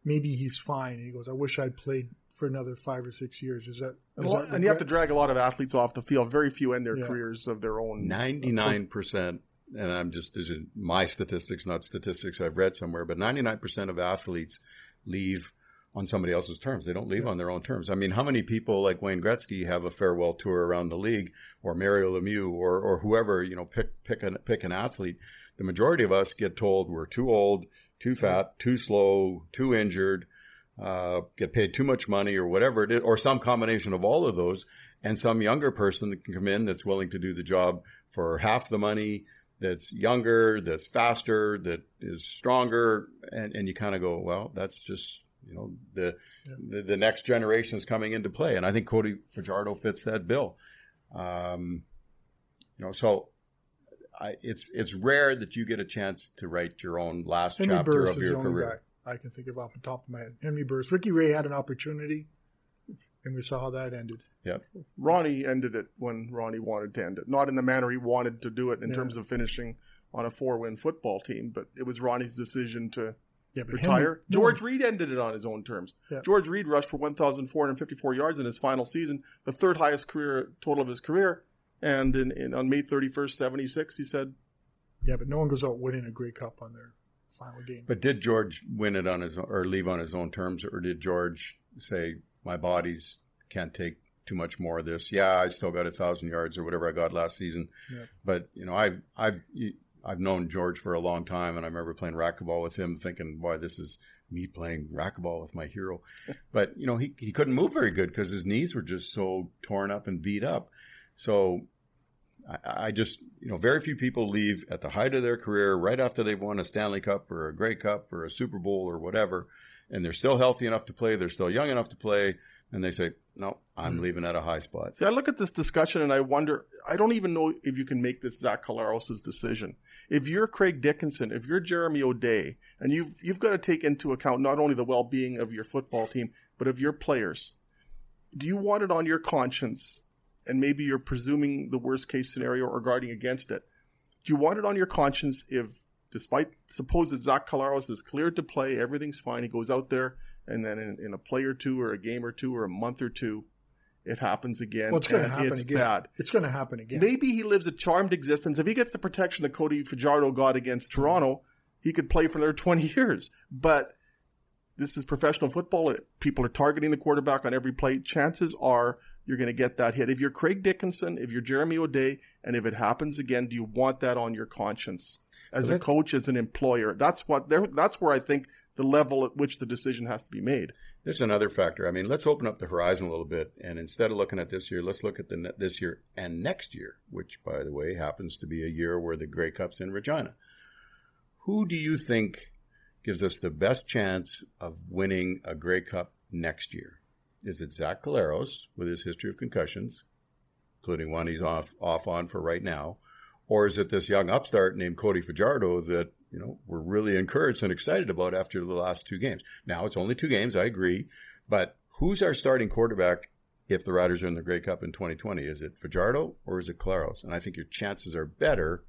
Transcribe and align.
maybe 0.03 0.35
he's 0.35 0.57
fine. 0.57 0.93
And 0.95 1.05
he 1.05 1.11
goes, 1.11 1.29
I 1.29 1.33
wish 1.33 1.57
I'd 1.59 1.77
played 1.77 2.09
for 2.35 2.47
another 2.47 2.75
five 2.75 3.05
or 3.05 3.11
six 3.11 3.41
years. 3.43 3.67
Is 3.67 3.77
that, 3.79 3.95
And, 4.17 4.25
lot- 4.25 4.45
that 4.47 4.55
and 4.55 4.63
you 4.63 4.69
have 4.69 4.79
to 4.79 4.85
drag 4.85 5.11
a 5.11 5.15
lot 5.15 5.29
of 5.29 5.37
athletes 5.37 5.75
off 5.75 5.93
the 5.93 6.01
field. 6.01 6.31
Very 6.31 6.49
few 6.49 6.73
end 6.73 6.85
their 6.85 6.97
Yeah. 6.97 7.07
careers 7.07 7.47
of 7.47 7.61
their 7.61 7.79
own. 7.79 8.07
Ninety 8.07 8.51
nine 8.51 8.87
percent, 8.87 9.41
and 9.77 9.91
I'm 9.91 10.09
just 10.11 10.33
these 10.33 10.49
are 10.49 10.55
my 10.75 11.05
statistics, 11.05 11.65
not 11.65 11.83
statistics 11.83 12.39
I've 12.41 12.57
read 12.57 12.75
somewhere, 12.75 13.03
but 13.05 13.17
ninety 13.17 13.41
nine 13.41 13.57
percent 13.59 13.89
of 13.89 13.99
athletes 13.99 14.57
leave 15.05 15.51
on 15.95 16.07
somebody 16.07 16.33
else's 16.33 16.59
terms. 16.59 16.85
They 16.85 16.93
don't 16.93 17.09
leave 17.09 17.25
on 17.25 17.37
their 17.37 17.49
own 17.49 17.61
terms. 17.61 17.89
I 17.89 17.95
mean, 17.95 18.11
how 18.11 18.23
many 18.23 18.43
people 18.43 18.81
like 18.81 19.01
Wayne 19.01 19.21
Gretzky 19.21 19.65
have 19.65 19.85
a 19.85 19.91
farewell 19.91 20.33
tour 20.33 20.65
around 20.65 20.89
the 20.89 20.97
league, 20.97 21.31
or 21.63 21.73
Mario 21.73 22.19
Lemieux, 22.19 22.51
or 22.51 22.79
or 22.79 22.99
whoever 22.99 23.43
you 23.43 23.55
know 23.55 23.65
pick 23.65 24.03
pick 24.03 24.23
an 24.23 24.37
pick 24.45 24.63
an 24.63 24.71
athlete? 24.71 25.17
The 25.57 25.63
majority 25.63 26.03
of 26.03 26.11
us 26.11 26.33
get 26.33 26.55
told 26.55 26.89
we're 26.89 27.05
too 27.05 27.29
old, 27.29 27.65
too 27.99 28.15
fat, 28.15 28.57
too 28.59 28.77
slow, 28.77 29.45
too 29.51 29.73
injured. 29.73 30.25
Uh, 30.81 31.21
get 31.35 31.51
paid 31.51 31.73
too 31.73 31.83
much 31.83 32.07
money 32.07 32.37
or 32.37 32.47
whatever 32.47 32.83
it 32.83 32.91
is, 32.91 33.01
or 33.01 33.17
some 33.17 33.39
combination 33.39 33.91
of 33.91 34.05
all 34.05 34.25
of 34.25 34.37
those, 34.37 34.65
and 35.03 35.17
some 35.17 35.41
younger 35.41 35.71
person 35.71 36.09
that 36.09 36.23
can 36.23 36.33
come 36.33 36.47
in 36.47 36.63
that's 36.63 36.85
willing 36.85 37.09
to 37.09 37.19
do 37.19 37.33
the 37.33 37.43
job 37.43 37.81
for 38.09 38.37
half 38.37 38.69
the 38.69 38.79
money, 38.79 39.25
that's 39.59 39.91
younger, 39.91 40.61
that's 40.61 40.87
faster, 40.87 41.57
that 41.57 41.81
is 41.99 42.25
stronger, 42.25 43.09
and, 43.29 43.53
and 43.55 43.67
you 43.67 43.73
kind 43.73 43.93
of 43.93 43.99
go, 43.99 44.19
well, 44.19 44.51
that's 44.53 44.79
just 44.79 45.25
you 45.49 45.55
know 45.55 45.71
the, 45.93 46.15
the 46.69 46.81
the 46.83 46.97
next 46.97 47.25
generation 47.25 47.77
is 47.77 47.85
coming 47.85 48.13
into 48.13 48.29
play, 48.29 48.55
and 48.55 48.65
I 48.65 48.71
think 48.71 48.87
Cody 48.87 49.15
Fajardo 49.31 49.75
fits 49.75 50.03
that 50.03 50.27
bill. 50.27 50.55
Um, 51.13 51.83
you 52.77 52.85
know, 52.85 52.91
so 52.91 53.29
I, 54.19 54.35
it's 54.41 54.69
it's 54.73 54.93
rare 54.93 55.35
that 55.35 55.55
you 55.55 55.65
get 55.65 55.79
a 55.79 55.85
chance 55.85 56.31
to 56.37 56.47
write 56.47 56.83
your 56.83 56.99
own 56.99 57.23
last 57.25 57.57
Henry 57.57 57.75
chapter 57.75 57.91
Burris 57.91 58.09
of 58.11 58.15
is 58.17 58.21
the 58.23 58.27
your 58.29 58.37
only 58.37 58.51
career. 58.51 58.81
guy 59.05 59.11
I 59.13 59.17
can 59.17 59.31
think 59.31 59.47
of 59.47 59.57
off 59.57 59.73
the 59.73 59.79
top 59.79 60.03
of 60.03 60.09
my 60.09 60.19
head. 60.19 60.35
Henry 60.41 60.63
Burris. 60.63 60.91
Ricky 60.91 61.11
Ray 61.11 61.29
had 61.31 61.45
an 61.45 61.53
opportunity, 61.53 62.27
and 63.25 63.35
we 63.35 63.41
saw 63.41 63.59
how 63.59 63.69
that 63.71 63.93
ended. 63.93 64.19
Yep. 64.45 64.63
Ronnie 64.97 65.45
ended 65.45 65.75
it 65.75 65.87
when 65.97 66.29
Ronnie 66.31 66.59
wanted 66.59 66.93
to 66.95 67.05
end 67.05 67.17
it. 67.17 67.27
Not 67.27 67.49
in 67.49 67.55
the 67.55 67.61
manner 67.61 67.89
he 67.89 67.97
wanted 67.97 68.41
to 68.43 68.49
do 68.49 68.71
it 68.71 68.81
in 68.83 68.89
Yeah. 68.89 68.95
terms 68.95 69.17
of 69.17 69.27
finishing 69.27 69.77
on 70.13 70.25
a 70.25 70.29
four 70.29 70.57
win 70.59 70.77
football 70.77 71.19
team, 71.19 71.49
but 71.53 71.65
it 71.77 71.83
was 71.83 71.99
Ronnie's 72.01 72.35
decision 72.35 72.89
to 72.91 73.15
Yeah, 73.55 73.63
but 73.63 73.73
retire. 73.73 73.97
Henry, 73.99 74.15
no 74.29 74.39
George 74.39 74.61
one- 74.61 74.71
Reed 74.71 74.81
ended 74.83 75.11
it 75.11 75.17
on 75.17 75.33
his 75.33 75.45
own 75.45 75.63
terms. 75.63 75.95
Yeah. 76.11 76.21
George 76.23 76.47
Reed 76.47 76.67
rushed 76.67 76.89
for 76.89 76.97
1,454 76.97 78.13
yards 78.15 78.39
in 78.39 78.45
his 78.45 78.57
final 78.57 78.85
season, 78.85 79.23
the 79.45 79.51
third 79.51 79.77
highest 79.77 80.07
career 80.07 80.51
total 80.61 80.81
of 80.83 80.87
his 80.87 80.99
career. 80.99 81.43
And 81.81 82.15
in, 82.15 82.31
in, 82.31 82.53
on 82.53 82.69
May 82.69 82.81
31st, 82.83 83.31
76, 83.31 83.97
he 83.97 84.03
said, 84.03 84.33
yeah, 85.03 85.15
but 85.15 85.27
no 85.27 85.37
one 85.39 85.47
goes 85.47 85.63
out 85.63 85.79
winning 85.79 86.05
a 86.05 86.11
Grey 86.11 86.31
Cup 86.31 86.61
on 86.61 86.73
their 86.73 86.93
final 87.29 87.61
game. 87.63 87.85
But 87.87 88.01
did 88.01 88.21
George 88.21 88.63
win 88.75 88.95
it 88.95 89.07
on 89.07 89.21
his 89.21 89.37
own, 89.37 89.45
or 89.49 89.65
leave 89.65 89.87
on 89.87 89.99
his 89.99 90.13
own 90.13 90.29
terms, 90.29 90.65
or 90.65 90.79
did 90.81 90.99
George 90.99 91.57
say 91.77 92.15
my 92.43 92.57
body's 92.57 93.17
can't 93.49 93.73
take 93.73 93.95
too 94.25 94.35
much 94.35 94.59
more 94.59 94.79
of 94.79 94.85
this? 94.85 95.11
Yeah, 95.11 95.37
I 95.39 95.47
still 95.47 95.71
got 95.71 95.87
a 95.87 95.91
thousand 95.91 96.27
yards 96.29 96.57
or 96.57 96.63
whatever 96.65 96.87
I 96.87 96.91
got 96.91 97.13
last 97.13 97.37
season, 97.37 97.69
Yeah. 97.91 98.05
but 98.25 98.49
you 98.53 98.65
know 98.65 98.75
I've 98.75 99.01
I've 99.15 99.41
I've 100.03 100.19
known 100.19 100.49
George 100.49 100.79
for 100.79 100.93
a 100.93 100.99
long 100.99 101.25
time, 101.25 101.57
and 101.57 101.65
I 101.65 101.69
remember 101.69 101.93
playing 101.93 102.15
racquetball 102.15 102.61
with 102.61 102.77
him, 102.77 102.95
thinking, 102.95 103.37
"Boy, 103.37 103.57
this 103.57 103.79
is 103.79 103.97
me 104.31 104.47
playing 104.47 104.89
racquetball 104.93 105.41
with 105.41 105.55
my 105.55 105.67
hero." 105.67 106.01
but 106.51 106.77
you 106.77 106.87
know 106.87 106.97
he 106.97 107.13
he 107.17 107.31
couldn't 107.31 107.53
move 107.53 107.73
very 107.73 107.91
good 107.91 108.09
because 108.09 108.29
his 108.29 108.45
knees 108.45 108.73
were 108.73 108.81
just 108.81 109.13
so 109.13 109.51
torn 109.61 109.91
up 109.91 110.07
and 110.07 110.21
beat 110.21 110.43
up. 110.43 110.69
So 111.17 111.67
I, 112.49 112.87
I 112.87 112.91
just, 112.91 113.19
you 113.39 113.49
know, 113.49 113.57
very 113.57 113.81
few 113.81 113.95
people 113.95 114.27
leave 114.27 114.65
at 114.69 114.81
the 114.81 114.89
height 114.89 115.13
of 115.13 115.23
their 115.23 115.37
career, 115.37 115.75
right 115.75 115.99
after 115.99 116.23
they've 116.23 116.41
won 116.41 116.59
a 116.59 116.65
Stanley 116.65 117.01
Cup 117.01 117.31
or 117.31 117.49
a 117.49 117.55
Grey 117.55 117.75
Cup 117.75 118.11
or 118.11 118.25
a 118.25 118.29
Super 118.29 118.59
Bowl 118.59 118.89
or 118.89 118.97
whatever, 118.97 119.47
and 119.89 120.03
they're 120.03 120.13
still 120.13 120.37
healthy 120.37 120.65
enough 120.65 120.85
to 120.85 120.93
play, 120.93 121.15
they're 121.15 121.29
still 121.29 121.49
young 121.49 121.69
enough 121.69 121.89
to 121.89 121.95
play, 121.95 122.35
and 122.71 122.83
they 122.83 122.91
say, 122.91 123.11
"No, 123.35 123.57
I'm 123.77 123.93
Mm-hmm. 123.93 124.01
leaving 124.03 124.25
at 124.25 124.35
a 124.35 124.41
high 124.41 124.59
spot." 124.59 124.95
See, 124.97 125.05
I 125.05 125.09
look 125.09 125.27
at 125.27 125.37
this 125.37 125.51
discussion 125.51 126.01
and 126.01 126.11
I 126.13 126.19
wonder, 126.19 126.65
I 126.87 126.95
don't 126.95 127.13
even 127.13 127.33
know 127.33 127.53
if 127.63 127.77
you 127.77 127.85
can 127.85 128.01
make 128.01 128.21
this 128.21 128.39
Zach 128.39 128.63
Collaros' 128.65 129.21
decision. 129.23 129.75
If 130.09 130.27
you're 130.27 130.47
Craig 130.47 130.81
Dickenson, 130.81 131.31
if 131.31 131.45
you're 131.45 131.59
Jeremy 131.59 132.01
O'Day, 132.03 132.57
and 132.79 132.91
you've, 132.91 133.13
you've 133.23 133.39
got 133.39 133.49
to 133.51 133.57
take 133.57 133.83
into 133.83 134.11
account 134.13 134.41
not 134.41 134.59
only 134.59 134.75
the 134.75 134.83
well 134.83 135.03
being 135.03 135.39
of 135.39 135.51
your 135.51 135.63
football 135.65 136.07
team, 136.07 136.31
but 136.57 136.67
of 136.67 136.79
your 136.79 136.93
players, 136.93 137.53
do 138.37 138.45
you 138.47 138.57
want 138.57 138.83
it 138.83 138.91
on 138.91 139.05
your 139.05 139.19
conscience? 139.19 140.03
And 140.47 140.59
maybe 140.59 140.83
you're 140.83 140.97
presuming 140.99 141.69
the 141.69 141.77
worst 141.77 142.07
case 142.07 142.33
scenario 142.33 142.65
or 142.65 142.79
guarding 142.81 143.11
against 143.11 143.51
it. 143.51 143.63
Do 144.23 144.33
you 144.33 144.37
want 144.37 144.57
it 144.57 144.65
on 144.65 144.75
your 144.75 144.87
conscience 144.87 145.45
if, 145.47 145.67
despite 146.11 146.49
suppose 146.67 147.09
that 147.11 147.21
Zach 147.21 147.47
Collaros 147.47 147.89
is 147.89 148.01
cleared 148.01 148.35
to 148.35 148.43
play, 148.43 148.79
everything's 148.79 149.19
fine, 149.19 149.43
he 149.43 149.49
goes 149.49 149.69
out 149.69 149.89
there, 149.89 150.15
and 150.49 150.65
then 150.65 150.79
in, 150.79 150.97
in 151.05 151.13
a 151.13 151.17
play 151.17 151.43
or 151.43 151.53
two, 151.53 151.79
or 151.81 151.93
a 151.93 151.97
game 151.97 152.25
or 152.25 152.31
two, 152.31 152.55
or 152.55 152.63
a 152.65 152.69
month 152.69 153.01
or 153.01 153.09
two, 153.09 153.45
it 154.05 154.19
happens 154.19 154.59
again. 154.61 154.91
well, 154.91 154.97
it's 154.97 155.07
going 155.07 155.23
to 155.23 155.29
happen 155.29 155.47
it's 155.51 155.61
again. 155.61 155.77
bad. 155.77 156.07
It's 156.17 156.31
going 156.31 156.43
to 156.43 156.49
happen 156.49 156.79
again. 156.79 156.99
Maybe 156.99 157.31
he 157.33 157.43
lives 157.43 157.67
a 157.67 157.71
charmed 157.71 158.11
existence. 158.13 158.57
If 158.59 158.65
he 158.67 158.73
gets 158.73 158.91
the 158.91 158.99
protection 158.99 159.43
that 159.43 159.53
Cody 159.53 159.83
Fajardo 159.83 160.31
got 160.31 160.55
against 160.55 160.91
Toronto, 160.91 161.41
he 161.81 161.93
could 161.93 162.09
play 162.09 162.27
for 162.27 162.39
another 162.39 162.53
20 162.53 162.87
years. 162.95 163.29
But 163.51 163.95
this 164.77 164.95
is 164.97 165.05
professional 165.05 165.49
football. 165.49 165.93
People 166.19 166.45
are 166.45 166.49
targeting 166.49 166.91
the 166.91 166.97
quarterback 166.97 167.45
on 167.45 167.53
every 167.53 167.71
play. 167.73 167.99
Chances 167.99 168.55
are 168.59 168.97
you're 169.25 169.37
going 169.37 169.47
to 169.47 169.53
get 169.53 169.77
that 169.77 169.93
hit. 169.95 170.09
If 170.09 170.19
you're 170.19 170.31
Craig 170.31 170.63
Dickenson, 170.63 171.17
if 171.19 171.29
you're 171.31 171.41
Jeremy 171.41 171.77
O'Day, 171.77 172.19
and 172.43 172.55
if 172.55 172.65
it 172.65 172.73
happens 172.75 173.19
again, 173.19 173.47
do 173.47 173.55
you 173.55 173.65
want 173.65 173.99
that 173.99 174.17
on 174.17 174.33
your 174.33 174.47
conscience 174.47 175.19
as 175.53 175.69
a 175.69 175.77
coach, 175.77 176.13
as 176.15 176.27
an 176.27 176.35
employer? 176.37 176.95
That's 176.95 177.27
what. 177.27 177.49
there- 177.49 177.67
That's 177.67 178.01
where 178.01 178.11
I 178.13 178.19
think 178.19 178.47
the 178.79 178.85
level 178.85 179.25
at 179.25 179.35
which 179.35 179.59
the 179.59 179.65
decision 179.65 180.05
has 180.05 180.23
to 180.23 180.31
be 180.31 180.39
made. 180.39 180.71
There's 181.03 181.19
another 181.19 181.49
factor. 181.49 181.85
I 181.85 181.91
mean, 181.91 182.07
let's 182.07 182.25
open 182.25 182.47
up 182.47 182.59
the 182.59 182.67
horizon 182.67 183.07
a 183.07 183.09
little 183.09 183.25
bit, 183.25 183.51
and 183.61 183.77
instead 183.77 184.09
of 184.09 184.15
looking 184.15 184.39
at 184.39 184.49
this 184.49 184.71
year, 184.71 184.81
let's 184.81 185.03
look 185.03 185.19
at 185.19 185.27
the 185.27 185.35
ne- 185.35 185.51
this 185.57 185.81
year 185.81 185.99
and 186.15 186.41
next 186.41 186.73
year, 186.73 186.95
which, 187.09 187.43
by 187.43 187.61
the 187.65 187.73
way, 187.73 187.95
happens 187.95 188.37
to 188.37 188.47
be 188.47 188.63
a 188.63 188.69
year 188.69 188.97
where 188.97 189.17
the 189.17 189.27
Grey 189.27 189.51
Cup's 189.51 189.81
in 189.81 189.91
Regina. 189.91 190.33
Who 191.39 191.67
do 191.67 191.75
you 191.75 191.97
think 191.97 192.51
gives 193.03 193.21
us 193.21 193.37
the 193.37 193.49
best 193.49 193.85
chance 193.85 194.45
of 194.61 194.77
winning 194.89 195.41
a 195.43 195.55
Grey 195.55 195.81
Cup 195.81 196.13
next 196.31 196.73
year? 196.73 197.01
Is 197.43 197.59
it 197.59 197.73
Zach 197.73 198.01
Collaros 198.01 198.59
with 198.77 198.87
his 198.87 199.03
history 199.03 199.29
of 199.29 199.35
concussions, 199.35 200.05
including 200.79 201.11
one 201.11 201.27
he's 201.27 201.41
off 201.41 201.73
off 201.81 202.07
on 202.07 202.29
for 202.29 202.41
right 202.41 202.63
now, 202.63 202.95
or 203.49 203.65
is 203.65 203.77
it 203.77 203.89
this 203.89 204.07
young 204.07 204.29
upstart 204.29 204.77
named 204.77 204.95
Cody 204.95 205.19
Fajardo 205.19 205.81
that 205.81 206.13
you 206.31 206.39
know 206.39 206.59
we're 206.67 206.79
really 206.79 207.17
encouraged 207.17 207.63
and 207.63 207.71
excited 207.71 208.09
about 208.09 208.33
after 208.33 208.63
the 208.63 208.73
last 208.73 209.07
two 209.07 209.17
games? 209.17 209.43
Now 209.65 209.85
it's 209.85 209.97
only 209.97 210.15
two 210.15 210.27
games, 210.27 210.55
I 210.55 210.65
agree, 210.65 211.07
but 211.47 211.77
who's 211.99 212.21
our 212.21 212.33
starting 212.33 212.69
quarterback 212.69 213.29
if 213.67 213.85
the 213.85 213.93
Riders 213.93 214.23
are 214.23 214.27
in 214.27 214.35
the 214.35 214.41
Grey 214.41 214.59
Cup 214.59 214.83
in 214.83 214.91
2020? 214.91 215.43
Is 215.43 215.61
it 215.61 215.77
Fajardo 215.77 216.35
or 216.45 216.59
is 216.59 216.69
it 216.69 216.79
Collaros? 216.79 217.23
And 217.23 217.33
I 217.33 217.39
think 217.39 217.55
your 217.55 217.65
chances 217.65 218.15
are 218.15 218.25
better. 218.25 218.83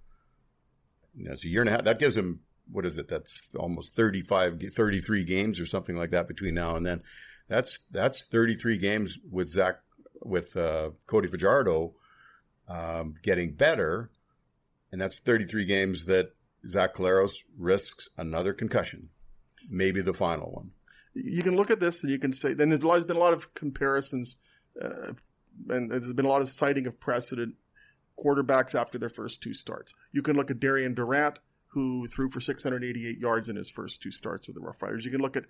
You 1.15 1.27
know, 1.27 1.33
it's 1.33 1.45
a 1.45 1.49
year 1.49 1.61
and 1.61 1.69
a 1.69 1.73
half. 1.73 1.85
That 1.85 1.99
gives 1.99 2.17
him 2.17 2.41
what 2.73 2.87
is 2.87 2.97
it? 2.99 3.09
That's 3.09 3.51
almost 3.57 3.95
35, 3.95 4.63
33 4.75 5.25
games 5.25 5.61
or 5.61 5.67
something 5.67 5.97
like 5.97 6.11
that 6.11 6.29
between 6.29 6.55
now 6.55 6.77
and 6.77 6.87
then. 6.87 7.03
That's 7.49 7.81
that's 7.91 8.23
33 8.23 8.79
games 8.79 9.19
with 9.29 9.49
Zach 9.51 9.81
with 10.23 10.57
uh, 10.57 10.91
Cody 11.07 11.29
Fajardo 11.29 11.95
um, 12.69 13.15
getting 13.23 13.55
better, 13.55 14.11
and 14.93 15.01
that's 15.01 15.19
33 15.19 15.65
games 15.65 16.05
that 16.05 16.31
Zach 16.69 16.95
Collaros 16.95 17.33
risks 17.57 18.09
another 18.17 18.53
concussion, 18.53 19.09
maybe 19.69 20.01
the 20.03 20.15
final 20.15 20.51
one. 20.51 20.71
you 21.15 21.43
can 21.43 21.57
look 21.57 21.71
at 21.71 21.81
this 21.81 22.03
and 22.03 22.13
you 22.13 22.19
can 22.19 22.33
say, 22.33 22.55
then 22.55 22.69
there's 22.69 23.05
been 23.05 23.17
a 23.17 23.21
lot 23.21 23.33
of 23.33 23.53
comparisons, 23.55 24.39
uh, 24.81 25.13
and 25.69 25.91
there's 25.91 26.13
been 26.13 26.27
a 26.27 26.29
lot 26.29 26.43
of 26.43 26.51
citing 26.51 26.87
of 26.87 27.01
precedent 27.01 27.55
quarterbacks 28.23 28.79
after 28.79 28.99
their 28.99 29.09
first 29.09 29.43
two 29.43 29.55
starts. 29.55 29.95
You 30.13 30.23
can 30.23 30.37
look 30.37 30.51
at 30.51 30.61
Darian 30.61 30.95
Durant, 30.95 31.39
who 31.69 32.07
threw 32.09 32.29
for 32.31 32.41
688 32.41 33.19
yards 33.19 33.49
in 33.49 33.57
his 33.57 33.71
first 33.71 34.03
two 34.03 34.11
starts 34.11 34.47
with 34.47 34.57
the 34.57 34.61
Rough 34.61 34.83
Riders. 34.83 35.05
You 35.05 35.11
can 35.11 35.21
look 35.21 35.37
at 35.37 35.45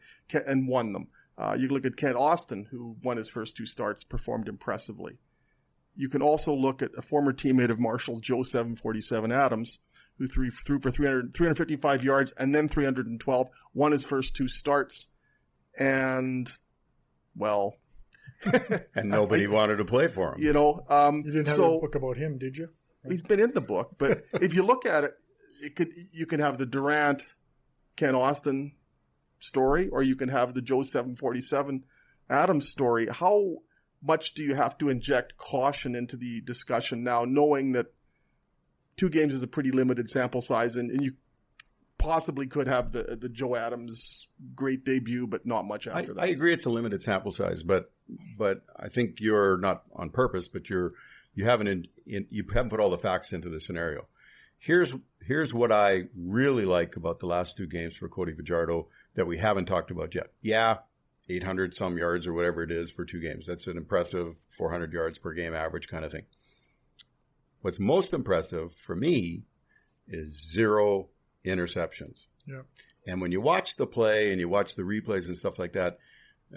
and 0.46 0.68
won 0.68 0.92
them. 0.92 1.08
Uh, 1.38 1.56
you 1.58 1.66
can 1.66 1.74
look 1.74 1.86
at 1.86 1.96
Kent 1.96 2.16
Austin, 2.16 2.66
who 2.70 2.96
won 3.02 3.16
his 3.16 3.28
first 3.28 3.56
two 3.56 3.64
starts, 3.64 4.04
performed 4.04 4.46
impressively. 4.46 5.18
You 5.96 6.08
can 6.08 6.22
also 6.22 6.54
look 6.54 6.82
at 6.82 6.90
a 6.96 7.02
former 7.02 7.32
teammate 7.32 7.70
of 7.70 7.80
Marshall's, 7.80 8.20
Joe 8.20 8.42
747 8.42 9.32
Adams, 9.32 9.78
who 10.20 10.28
threw, 10.28 10.50
threw 10.50 10.78
for 10.78 10.90
300, 10.90 11.34
355 11.34 12.04
yards 12.04 12.32
and 12.36 12.54
then 12.54 12.68
312, 12.68 13.48
won 13.74 13.90
his 13.90 14.04
first 14.04 14.36
two 14.36 14.46
starts 14.46 15.06
and 15.78 16.52
well, 17.34 17.74
And 18.94 19.08
nobody 19.08 19.46
wanted 19.48 19.76
to 19.76 19.84
play 19.84 20.08
for 20.08 20.34
him. 20.34 20.42
you 20.42 20.52
know, 20.52 20.84
um, 20.88 21.22
You 21.24 21.32
didn't 21.32 21.48
have 21.48 21.56
so 21.56 21.78
a 21.78 21.80
book 21.80 21.94
about 21.94 22.16
him, 22.18 22.38
did 22.38 22.56
you? 22.56 22.68
he's 23.08 23.22
been 23.22 23.40
in 23.40 23.52
the 23.54 23.62
book, 23.62 23.92
but 23.98 24.22
if 24.42 24.52
you 24.54 24.62
look 24.62 24.84
at 24.84 25.04
it, 25.04 25.14
it 25.62 25.74
could 25.74 25.88
you 26.12 26.26
can 26.26 26.40
have 26.40 26.58
the 26.58 26.66
Durant, 26.66 27.22
Kent 27.96 28.14
Austin 28.14 28.72
story, 29.40 29.88
or 29.88 30.02
you 30.02 30.16
can 30.16 30.28
have 30.28 30.52
the 30.52 30.60
Joe 30.62 30.82
seven 30.82 31.16
forty 31.16 31.40
seven 31.40 31.84
Adams 32.28 32.68
story, 32.68 33.08
how 33.10 33.56
much 34.02 34.34
do 34.34 34.42
you 34.42 34.54
have 34.54 34.76
to 34.78 34.88
inject 34.90 35.36
caution 35.38 35.94
into 35.94 36.16
the 36.16 36.40
discussion 36.42 37.02
now, 37.02 37.24
knowing 37.26 37.72
that 37.72 37.86
two 39.00 39.08
games 39.08 39.32
is 39.32 39.42
a 39.42 39.46
pretty 39.46 39.70
limited 39.70 40.10
sample 40.10 40.42
size, 40.42 40.76
and, 40.76 40.90
and 40.90 41.00
you 41.00 41.14
possibly 41.96 42.46
could 42.46 42.66
have 42.66 42.92
the 42.92 43.16
the 43.18 43.30
Joe 43.30 43.56
Adams 43.56 44.28
great 44.54 44.84
debut, 44.84 45.26
but 45.26 45.46
not 45.46 45.66
much 45.66 45.88
after 45.88 46.12
I, 46.12 46.14
that. 46.14 46.20
I 46.20 46.26
agree, 46.26 46.52
it's 46.52 46.66
a 46.66 46.70
limited 46.70 47.02
sample 47.02 47.30
size, 47.30 47.62
but 47.62 47.90
but 48.36 48.62
I 48.78 48.88
think 48.88 49.18
you're 49.18 49.56
not 49.56 49.84
on 49.96 50.10
purpose, 50.10 50.48
but 50.48 50.68
you're 50.68 50.92
you 51.34 51.46
haven't 51.46 51.68
in, 51.68 51.86
in, 52.06 52.26
you 52.28 52.44
haven't 52.52 52.68
put 52.68 52.78
all 52.78 52.90
the 52.90 52.98
facts 52.98 53.32
into 53.32 53.48
the 53.48 53.58
scenario. 53.58 54.06
Here's 54.58 54.94
here's 55.24 55.54
what 55.54 55.72
I 55.72 56.04
really 56.14 56.66
like 56.66 56.96
about 56.96 57.20
the 57.20 57.26
last 57.26 57.56
two 57.56 57.66
games 57.66 57.96
for 57.96 58.06
Cody 58.08 58.34
Fajardo 58.34 58.88
that 59.14 59.26
we 59.26 59.38
haven't 59.38 59.64
talked 59.64 59.90
about 59.90 60.14
yet. 60.14 60.26
Yeah, 60.42 60.78
800 61.30 61.72
some 61.72 61.96
yards 61.96 62.26
or 62.26 62.34
whatever 62.34 62.62
it 62.62 62.70
is 62.70 62.90
for 62.90 63.06
two 63.06 63.20
games. 63.20 63.46
That's 63.46 63.66
an 63.66 63.78
impressive 63.78 64.36
400 64.58 64.92
yards 64.92 65.18
per 65.18 65.32
game 65.32 65.54
average 65.54 65.88
kind 65.88 66.04
of 66.04 66.12
thing. 66.12 66.26
What's 67.62 67.78
most 67.78 68.12
impressive 68.12 68.74
for 68.74 68.96
me 68.96 69.42
is 70.08 70.50
zero 70.50 71.08
interceptions. 71.44 72.26
Yeah. 72.46 72.62
And 73.06 73.20
when 73.20 73.32
you 73.32 73.40
watch 73.40 73.76
the 73.76 73.86
play 73.86 74.30
and 74.30 74.40
you 74.40 74.48
watch 74.48 74.74
the 74.74 74.82
replays 74.82 75.26
and 75.26 75.36
stuff 75.36 75.58
like 75.58 75.72
that, 75.72 75.98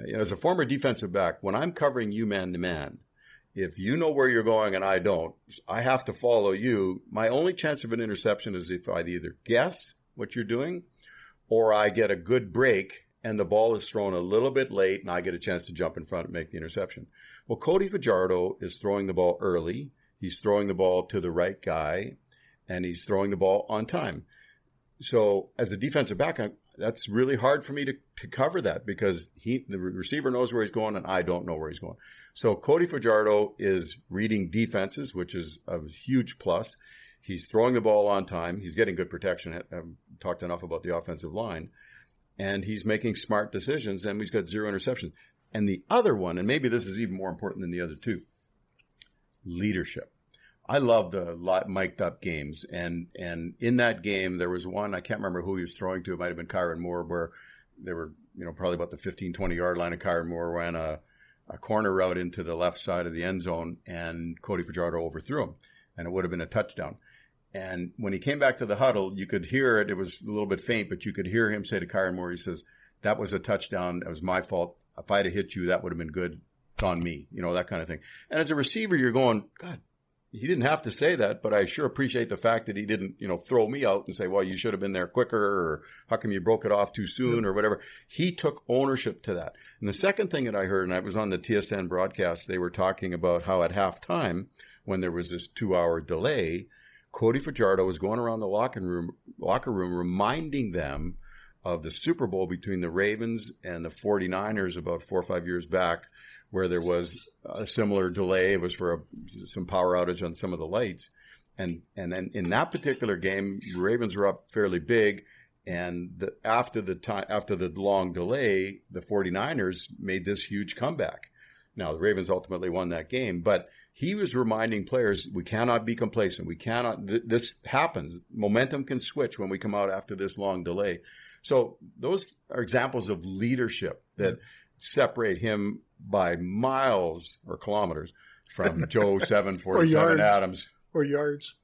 you 0.06 0.14
know, 0.14 0.20
as 0.20 0.32
a 0.32 0.38
former 0.38 0.66
defensive 0.66 1.12
back, 1.12 1.38
when 1.42 1.56
I'm 1.56 1.72
covering 1.72 2.12
you 2.12 2.26
man 2.26 2.52
to 2.54 2.60
man, 2.60 3.00
if 3.56 3.78
you 3.78 3.96
know 3.96 4.10
where 4.10 4.28
you're 4.28 4.44
going 4.44 4.76
and 4.76 4.84
I 4.84 5.00
don't, 5.00 5.36
I 5.68 5.82
have 5.82 6.04
to 6.06 6.14
follow 6.14 6.52
you. 6.52 7.04
My 7.12 7.28
only 7.28 7.54
chance 7.54 7.84
of 7.84 7.94
an 7.94 8.02
interception 8.02 8.56
is 8.56 8.72
if 8.72 8.90
I 8.90 9.02
either 9.02 9.38
guess 9.46 9.94
what 10.16 10.36
you're 10.36 10.44
doing 10.44 10.84
or 11.48 11.74
I 11.74 11.90
get 11.90 12.12
a 12.12 12.16
good 12.16 12.52
break 12.52 13.06
and 13.24 13.40
the 13.40 13.46
ball 13.46 13.76
is 13.76 13.88
thrown 13.88 14.14
a 14.14 14.20
little 14.20 14.52
bit 14.52 14.72
late 14.72 15.02
and 15.02 15.12
I 15.12 15.22
get 15.22 15.36
a 15.36 15.40
chance 15.40 15.66
to 15.66 15.74
jump 15.74 15.98
in 15.98 16.06
front 16.06 16.26
and 16.26 16.34
make 16.34 16.52
the 16.52 16.58
interception. 16.58 17.08
Well, 17.48 17.58
Cody 17.58 17.88
Fajardo 17.88 18.58
is 18.60 18.78
throwing 18.78 19.08
the 19.08 19.14
ball 19.14 19.38
early. 19.40 19.92
He's 20.24 20.40
throwing 20.40 20.70
the 20.70 20.74
ball 20.74 21.04
to 21.08 21.20
the 21.20 21.32
right 21.32 21.62
guy 21.62 22.14
and 22.70 22.86
he's 22.86 23.04
throwing 23.04 23.30
the 23.30 23.36
ball 23.36 23.66
on 23.68 23.86
time. 23.86 24.24
So 25.02 25.50
as 25.60 25.70
a 25.70 25.76
defensive 25.76 26.18
back, 26.18 26.40
I, 26.40 26.52
that's 26.78 27.10
really 27.10 27.36
hard 27.36 27.66
for 27.66 27.74
me 27.74 27.84
to, 27.84 27.94
to 28.22 28.28
cover 28.30 28.62
that 28.62 28.86
because 28.86 29.28
he 29.36 29.66
the 29.68 29.78
receiver 29.78 30.32
knows 30.32 30.54
where 30.54 30.62
he's 30.62 30.72
going 30.72 30.96
and 30.96 31.06
I 31.06 31.24
don't 31.24 31.46
know 31.46 31.56
where 31.56 31.68
he's 31.68 31.80
going. 31.80 31.98
So 32.34 32.56
Cody 32.56 32.86
Fajardo 32.86 33.54
is 33.60 33.98
reading 34.10 34.50
defenses, 34.50 35.14
which 35.14 35.36
is 35.36 35.60
a 35.68 35.80
huge 35.90 36.40
plus. 36.40 36.78
He's 37.20 37.46
throwing 37.46 37.74
the 37.74 37.82
ball 37.82 38.08
on 38.08 38.26
time. 38.26 38.62
He's 38.62 38.76
getting 38.76 38.96
good 38.96 39.10
protection. 39.10 39.62
I've 39.74 39.90
talked 40.22 40.42
enough 40.42 40.64
about 40.64 40.84
the 40.84 40.96
offensive 40.96 41.34
line. 41.34 41.72
And 42.40 42.64
he's 42.64 42.86
making 42.86 43.16
smart 43.16 43.52
decisions 43.52 44.06
and 44.06 44.22
he's 44.22 44.32
got 44.32 44.48
zero 44.48 44.72
interceptions. 44.72 45.12
And 45.54 45.68
the 45.68 45.84
other 45.90 46.16
one, 46.16 46.38
and 46.38 46.48
maybe 46.48 46.70
this 46.70 46.88
is 46.88 46.98
even 46.98 47.18
more 47.18 47.30
important 47.30 47.60
than 47.60 47.72
the 47.72 47.82
other 47.82 47.96
two, 47.96 48.22
leadership. 49.46 50.14
I 50.68 50.78
love 50.78 51.12
the 51.12 51.36
mic'd 51.68 52.02
up 52.02 52.22
games, 52.22 52.66
and 52.72 53.08
and 53.20 53.56
in 53.60 53.78
that 53.78 54.02
game 54.02 54.38
there 54.38 54.50
was 54.50 54.66
one 54.66 54.96
I 54.96 55.02
can't 55.02 55.20
remember 55.20 55.42
who 55.42 55.58
he 55.58 55.64
was 55.64 55.76
throwing 55.76 56.04
to. 56.04 56.14
It 56.14 56.20
might 56.20 56.28
have 56.28 56.38
been 56.38 56.48
Kyran 56.48 56.80
Moore, 56.80 57.04
where 57.04 57.32
they 57.82 57.94
were 57.94 58.14
you 58.36 58.46
know 58.46 58.54
probably 58.54 58.76
about 58.76 58.92
the 58.92 58.98
15, 58.98 59.34
20 59.34 59.56
yard 59.56 59.78
line. 59.78 59.94
of 59.94 60.00
Kyran 60.00 60.28
Moore 60.28 60.52
ran 60.52 60.76
a, 60.76 61.00
a 61.50 61.58
corner 61.58 61.92
route 61.92 62.18
into 62.18 62.44
the 62.44 62.56
left 62.56 62.80
side 62.80 63.06
of 63.06 63.14
the 63.14 63.24
end 63.24 63.42
zone, 63.42 63.78
and 63.86 64.42
Cody 64.42 64.64
Fajardo 64.64 65.00
overthrew 65.00 65.44
him, 65.44 65.56
and 65.98 66.08
it 66.08 66.12
would 66.12 66.24
have 66.24 66.32
been 66.32 66.42
a 66.42 66.46
touchdown. 66.46 66.96
And 67.54 67.92
when 67.98 68.14
he 68.14 68.20
came 68.20 68.40
back 68.40 68.58
to 68.58 68.66
the 68.66 68.78
huddle, 68.78 69.14
you 69.16 69.28
could 69.28 69.46
hear 69.46 69.78
it. 69.80 69.92
It 69.92 69.98
was 69.98 70.22
a 70.22 70.32
little 70.32 70.48
bit 70.48 70.62
faint, 70.62 70.90
but 70.90 71.06
you 71.06 71.14
could 71.14 71.28
hear 71.28 71.52
him 71.52 71.66
say 71.66 71.80
to 71.80 71.86
Kyran 71.86 72.16
Moore, 72.16 72.32
he 72.32 72.38
says, 72.38 72.64
"That 73.02 73.20
was 73.20 73.34
a 73.34 73.40
touchdown. 73.40 74.02
It 74.06 74.10
was 74.10 74.24
my 74.24 74.42
fault. 74.42 74.78
If 74.98 75.12
I'd 75.12 75.26
have 75.26 75.34
hit 75.34 75.56
you, 75.56 75.66
that 75.66 75.84
would 75.84 75.92
have 75.92 76.00
been 76.00 76.08
good. 76.08 76.40
It's 76.76 76.84
on 76.84 77.02
me." 77.02 77.28
You 77.32 77.42
know 77.42 77.54
that 77.54 77.68
kind 77.68 77.82
of 77.82 77.88
thing. 77.88 78.00
And 78.30 78.40
as 78.40 78.52
a 78.52 78.56
receiver, 78.56 78.96
you're 78.96 79.12
going, 79.12 79.46
God, 79.60 79.80
he 80.34 80.48
didn't 80.48 80.66
have 80.66 80.82
to 80.82 80.92
say 80.92 81.16
that, 81.16 81.44
but 81.44 81.54
I 81.54 81.66
sure 81.66 81.86
appreciate 81.86 82.28
the 82.28 82.38
fact 82.38 82.66
that 82.66 82.76
he 82.76 82.88
didn't, 82.88 83.16
you 83.20 83.28
know, 83.28 83.38
throw 83.38 83.68
me 83.68 83.86
out 83.86 84.08
and 84.08 84.16
say, 84.16 84.26
well, 84.26 84.44
you 84.44 84.58
should 84.58 84.74
have 84.74 84.80
been 84.80 84.92
there 84.92 85.06
quicker 85.06 85.38
or 85.38 85.84
how 86.08 86.16
come 86.18 86.32
you 86.32 86.42
broke 86.42 86.66
it 86.66 86.72
off 86.72 86.92
too 86.92 87.06
soon 87.06 87.46
or 87.46 87.54
whatever. 87.54 87.82
He 88.08 88.32
took 88.32 88.64
ownership 88.68 89.22
to 89.24 89.36
that. 89.36 89.56
And 89.80 89.88
the 89.88 89.94
second 89.94 90.32
thing 90.32 90.46
that 90.46 90.56
I 90.56 90.66
heard, 90.66 90.86
and 90.86 90.94
I 90.94 91.02
was 91.02 91.16
on 91.16 91.30
the 91.30 91.38
TSN 91.38 91.88
broadcast, 91.88 92.48
they 92.48 92.58
were 92.58 92.72
talking 92.72 93.14
about 93.14 93.44
how 93.44 93.62
at 93.62 93.74
halftime, 93.74 94.48
when 94.86 95.02
there 95.02 95.12
was 95.12 95.30
this 95.30 95.48
two 95.48 95.76
hour 95.76 96.02
delay, 96.02 96.66
Cody 97.12 97.40
Fajardo 97.40 97.86
was 97.86 98.00
going 98.00 98.20
around 98.20 98.40
the 98.40 98.48
locker 98.48 98.82
room, 98.82 99.16
locker 99.38 99.72
room 99.72 99.96
reminding 99.96 100.72
them 100.72 101.18
of 101.66 101.84
the 101.84 101.92
Super 101.92 102.28
Bowl 102.28 102.48
between 102.48 102.82
the 102.82 102.90
Ravens 102.90 103.52
and 103.64 103.86
the 103.86 103.90
49ers 103.90 104.78
about 104.78 105.04
four 105.04 105.20
or 105.20 105.24
five 105.24 105.48
years 105.48 105.66
back, 105.66 106.06
where 106.52 106.68
there 106.68 106.82
was 106.82 107.18
a 107.46 107.66
similar 107.66 108.10
delay. 108.10 108.54
It 108.54 108.62
was 108.62 108.74
for 108.74 108.94
a, 108.94 109.00
some 109.48 109.66
power 109.66 109.96
outage 109.96 110.24
on 110.24 110.36
some 110.36 110.54
of 110.54 110.60
the 110.60 110.66
lights. 110.66 111.10
And, 111.58 111.84
and 111.96 112.12
then 112.12 112.32
in 112.34 112.50
that 112.50 112.72
particular 112.72 113.16
game, 113.16 113.60
Ravens 113.76 114.16
were 114.16 114.28
up 114.28 114.46
fairly 114.52 114.80
big. 114.80 115.24
And 115.66 116.12
the, 116.18 116.34
after 116.44 116.82
the 116.82 116.96
time, 116.96 117.26
after 117.30 117.56
the 117.56 117.70
long 117.70 118.12
delay, 118.12 118.82
the 118.92 119.02
49ers 119.02 119.88
made 119.98 120.26
this 120.26 120.44
huge 120.44 120.76
comeback. 120.76 121.30
Now 121.76 121.94
the 121.94 122.00
Ravens 122.00 122.30
ultimately 122.30 122.70
won 122.70 122.90
that 122.90 123.10
game, 123.10 123.42
but 123.42 123.70
he 123.94 124.16
was 124.16 124.36
reminding 124.36 124.86
players, 124.86 125.28
we 125.32 125.44
cannot 125.44 125.86
be 125.86 125.96
complacent. 125.96 126.48
We 126.48 126.56
cannot, 126.56 127.08
th- 127.08 127.24
this 127.26 127.56
happens. 127.66 128.18
Momentum 128.34 128.84
can 128.84 129.00
switch 129.00 129.38
when 129.38 129.50
we 129.50 129.60
come 129.60 129.76
out 129.76 129.92
after 129.92 130.16
this 130.16 130.38
long 130.38 130.64
delay. 130.64 131.02
So 131.44 131.78
those 132.00 132.26
are 132.50 132.62
examples 132.62 133.10
of 133.10 133.24
leadership 133.24 134.04
that 134.18 134.40
separate 134.80 135.38
him 135.38 135.82
by 136.00 136.38
miles 136.38 137.38
or 137.46 137.58
kilometers 137.58 138.14
from 138.54 138.86
Joe 138.90 139.20
seven 139.20 139.60
forty 139.60 139.92
seven 139.92 140.20
Adams 140.20 140.68
or 140.94 141.04
yards 141.04 141.56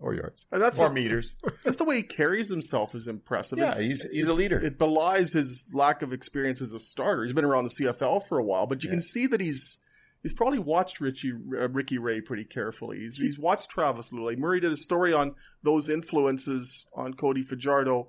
or 0.00 0.14
yards 0.14 0.46
and 0.52 0.62
that's 0.62 0.78
or 0.78 0.90
meters. 0.90 1.34
Just 1.64 1.78
the 1.78 1.84
way 1.84 1.96
he 1.96 2.02
carries 2.02 2.48
himself 2.48 2.94
is 2.94 3.08
impressive. 3.08 3.58
Yeah, 3.58 3.74
it, 3.76 3.84
he's 3.84 4.02
he's 4.10 4.28
a 4.28 4.34
leader. 4.34 4.60
It 4.60 4.78
belies 4.78 5.32
his 5.32 5.64
lack 5.72 6.02
of 6.02 6.12
experience 6.12 6.60
as 6.60 6.72
a 6.74 6.78
starter. 6.78 7.24
He's 7.24 7.32
been 7.32 7.44
around 7.44 7.68
the 7.68 7.84
CFL 7.84 8.28
for 8.28 8.38
a 8.38 8.44
while, 8.44 8.66
but 8.66 8.82
you 8.82 8.90
yeah. 8.90 8.94
can 8.94 9.02
see 9.02 9.26
that 9.28 9.40
he's 9.40 9.78
he's 10.22 10.34
probably 10.34 10.58
watched 10.58 11.00
Richie 11.00 11.32
uh, 11.32 11.68
Ricky 11.68 11.98
Ray 11.98 12.20
pretty 12.20 12.44
carefully. 12.44 12.98
He's 12.98 13.16
he's 13.16 13.38
watched 13.38 13.70
Travis 13.70 14.12
Lulay. 14.12 14.36
Murray 14.36 14.60
did 14.60 14.72
a 14.72 14.76
story 14.76 15.14
on 15.14 15.36
those 15.62 15.88
influences 15.88 16.86
on 16.94 17.14
Cody 17.14 17.42
Fajardo 17.42 18.08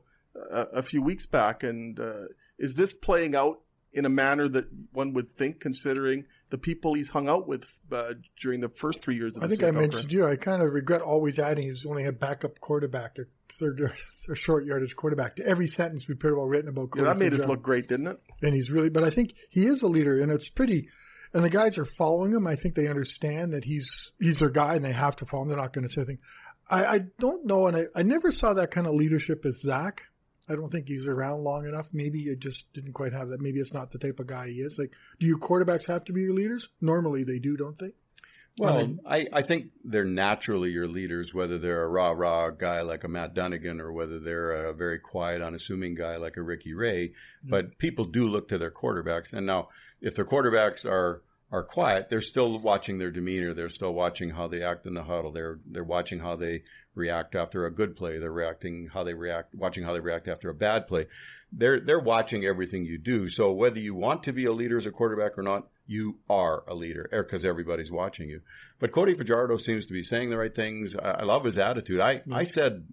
uh, 0.52 0.66
a 0.74 0.82
few 0.82 1.02
weeks 1.02 1.26
back, 1.26 1.64
and 1.64 2.00
uh, 2.00 2.28
is 2.58 2.74
this 2.74 2.94
playing 2.94 3.36
out 3.36 3.60
in 3.96 4.06
a 4.06 4.10
manner 4.10 4.48
that 4.50 4.66
one 4.92 5.14
would 5.14 5.36
think, 5.36 5.62
considering 5.62 6.26
the 6.50 6.58
people 6.58 6.94
he's 6.94 7.10
hung 7.10 7.30
out 7.30 7.48
with 7.48 7.66
uh, 7.92 8.14
during 8.40 8.60
the 8.60 8.70
first 8.70 9.02
three 9.02 9.16
years 9.16 9.36
of 9.36 9.44
I 9.44 9.48
think 9.48 9.64
I 9.64 9.72
mentioned 9.72 10.12
you. 10.12 10.28
I 10.28 10.36
kind 10.36 10.62
of 10.62 10.74
regret 10.74 11.02
always 11.02 11.40
adding 11.40 11.68
he's 11.68 11.86
only 11.86 12.06
a 12.06 12.12
backup 12.12 12.60
quarterback, 12.60 13.18
a 13.18 13.24
third 13.50 13.80
a 14.30 14.36
short 14.36 14.66
yardage 14.66 14.96
quarterback 14.96 15.36
to 15.38 15.46
every 15.46 15.68
sentence 15.68 16.08
we 16.08 16.16
pretty 16.16 16.36
well 16.36 16.46
written 16.46 16.70
about. 16.70 16.90
Yeah, 16.96 17.04
that 17.04 17.18
made 17.18 17.34
us 17.34 17.46
look 17.46 17.62
great, 17.62 17.88
didn't 17.88 18.08
it? 18.08 18.20
And 18.42 18.54
he's 18.54 18.70
really, 18.70 18.90
but 18.90 19.04
I 19.04 19.10
think 19.10 19.34
he 19.50 19.66
is 19.66 19.82
a 19.82 19.88
leader, 19.88 20.22
and 20.22 20.32
it's 20.32 20.50
pretty. 20.50 20.90
And 21.34 21.44
the 21.44 21.50
guys 21.50 21.78
are 21.78 21.86
following 21.86 22.32
him. 22.32 22.48
I 22.48 22.56
think 22.56 22.76
they 22.76 22.88
understand 22.88 23.54
that 23.54 23.66
he's 23.66 24.14
he's 24.20 24.40
their 24.40 24.50
guy, 24.50 24.76
and 24.76 24.86
they 24.86 24.94
have 24.94 25.16
to 25.18 25.26
follow 25.26 25.44
him. 25.44 25.50
They're 25.50 25.58
not 25.58 25.74
going 25.74 25.88
to 25.88 25.94
say 25.94 26.02
anything. 26.02 26.20
I, 26.70 26.86
I 26.86 27.00
don't 27.20 27.46
know, 27.46 27.68
and 27.68 27.78
I, 27.78 27.86
I 27.96 28.04
never 28.04 28.32
saw 28.32 28.54
that 28.54 28.72
kind 28.72 28.88
of 28.88 28.94
leadership 28.94 29.46
as 29.46 29.62
Zach. 29.62 30.04
I 30.48 30.56
don't 30.56 30.72
think 30.72 30.88
he's 30.88 31.08
around 31.08 31.44
long 31.44 31.66
enough. 31.66 31.90
Maybe 31.92 32.24
it 32.24 32.40
just 32.40 32.72
didn't 32.74 32.94
quite 32.94 33.14
have 33.14 33.30
that. 33.30 33.42
Maybe 33.42 33.60
it's 33.60 33.74
not 33.74 33.92
the 33.92 34.00
type 34.00 34.20
of 34.20 34.28
guy 34.28 34.48
he 34.48 34.62
is. 34.62 34.78
Like, 34.78 34.92
do 35.20 35.26
your 35.26 35.40
quarterbacks 35.40 35.88
have 35.88 36.04
to 36.06 36.14
be 36.14 36.22
your 36.22 36.34
leaders? 36.34 36.70
Normally 36.82 37.24
they 37.24 37.40
do, 37.40 37.58
don't 37.58 37.80
they? 37.80 37.94
Well, 38.58 38.96
I, 39.06 39.28
I 39.34 39.42
think 39.42 39.72
they're 39.84 40.06
naturally 40.06 40.70
your 40.70 40.88
leaders, 40.88 41.34
whether 41.34 41.58
they're 41.58 41.84
a 41.84 41.90
rah 41.90 42.12
rah 42.12 42.52
guy 42.52 42.82
like 42.82 43.04
a 43.04 43.10
Matt 43.10 43.36
Dunigan 43.36 43.82
or 43.82 43.92
whether 43.92 44.18
they're 44.18 44.68
a 44.68 44.74
very 44.74 44.98
quiet, 44.98 45.42
unassuming 45.42 45.94
guy 45.94 46.16
like 46.16 46.38
a 46.38 46.42
Ricky 46.42 46.74
Ray. 46.74 47.12
But 47.44 47.78
people 47.80 48.06
do 48.06 48.26
look 48.28 48.48
to 48.48 48.58
their 48.58 48.72
quarterbacks. 48.72 49.34
And 49.34 49.46
now, 49.46 49.70
if 50.00 50.16
their 50.16 50.24
quarterbacks 50.24 50.86
are 50.86 51.22
are 51.52 51.64
quiet, 51.64 52.10
they're 52.10 52.22
still 52.22 52.58
watching 52.60 52.98
their 52.98 53.12
demeanor. 53.12 53.54
They're 53.54 53.70
still 53.70 53.94
watching 53.94 54.32
how 54.32 54.48
they 54.48 54.64
act 54.64 54.86
in 54.86 54.94
the 54.94 55.04
huddle. 55.04 55.32
They're 55.32 55.60
they're 55.66 55.84
watching 55.84 56.20
how 56.20 56.36
they 56.36 56.64
react 56.96 57.36
after 57.36 57.66
a 57.66 57.72
good 57.72 57.96
play. 57.96 58.18
They're 58.18 58.32
reacting 58.32 58.90
how 58.94 59.04
they 59.04 59.14
react, 59.14 59.54
watching 59.54 59.84
how 59.84 59.94
they 59.94 60.00
react 60.00 60.28
after 60.28 60.50
a 60.50 60.56
bad 60.56 60.88
play. 60.88 61.08
They're 61.52 61.80
they're 61.80 62.00
watching 62.00 62.46
everything 62.46 62.86
you 62.86 62.98
do. 62.98 63.30
So 63.30 63.52
whether 63.52 63.80
you 63.80 63.94
want 63.94 64.24
to 64.24 64.34
be 64.34 64.46
a 64.46 64.52
leader 64.52 64.78
as 64.78 64.86
a 64.86 64.92
quarterback 64.92 65.38
or 65.38 65.44
not, 65.44 65.68
you 65.86 66.18
are 66.30 66.64
a 66.68 66.76
leader 66.76 67.08
er, 67.14 67.24
because 67.24 67.46
everybody's 67.46 67.92
watching 67.92 68.28
you. 68.28 68.42
But 68.80 68.92
Cody 68.92 69.14
Fajardo 69.14 69.58
seems 69.58 69.86
to 69.86 69.94
be 69.94 70.04
saying 70.04 70.32
the 70.32 70.38
right 70.38 70.54
things. 70.54 70.96
I, 70.96 71.12
I 71.12 71.24
love 71.24 71.44
his 71.44 71.60
attitude. 71.60 72.00
I 72.00 72.16
mm-hmm. 72.18 72.34
I 72.34 72.44
said 72.44 72.88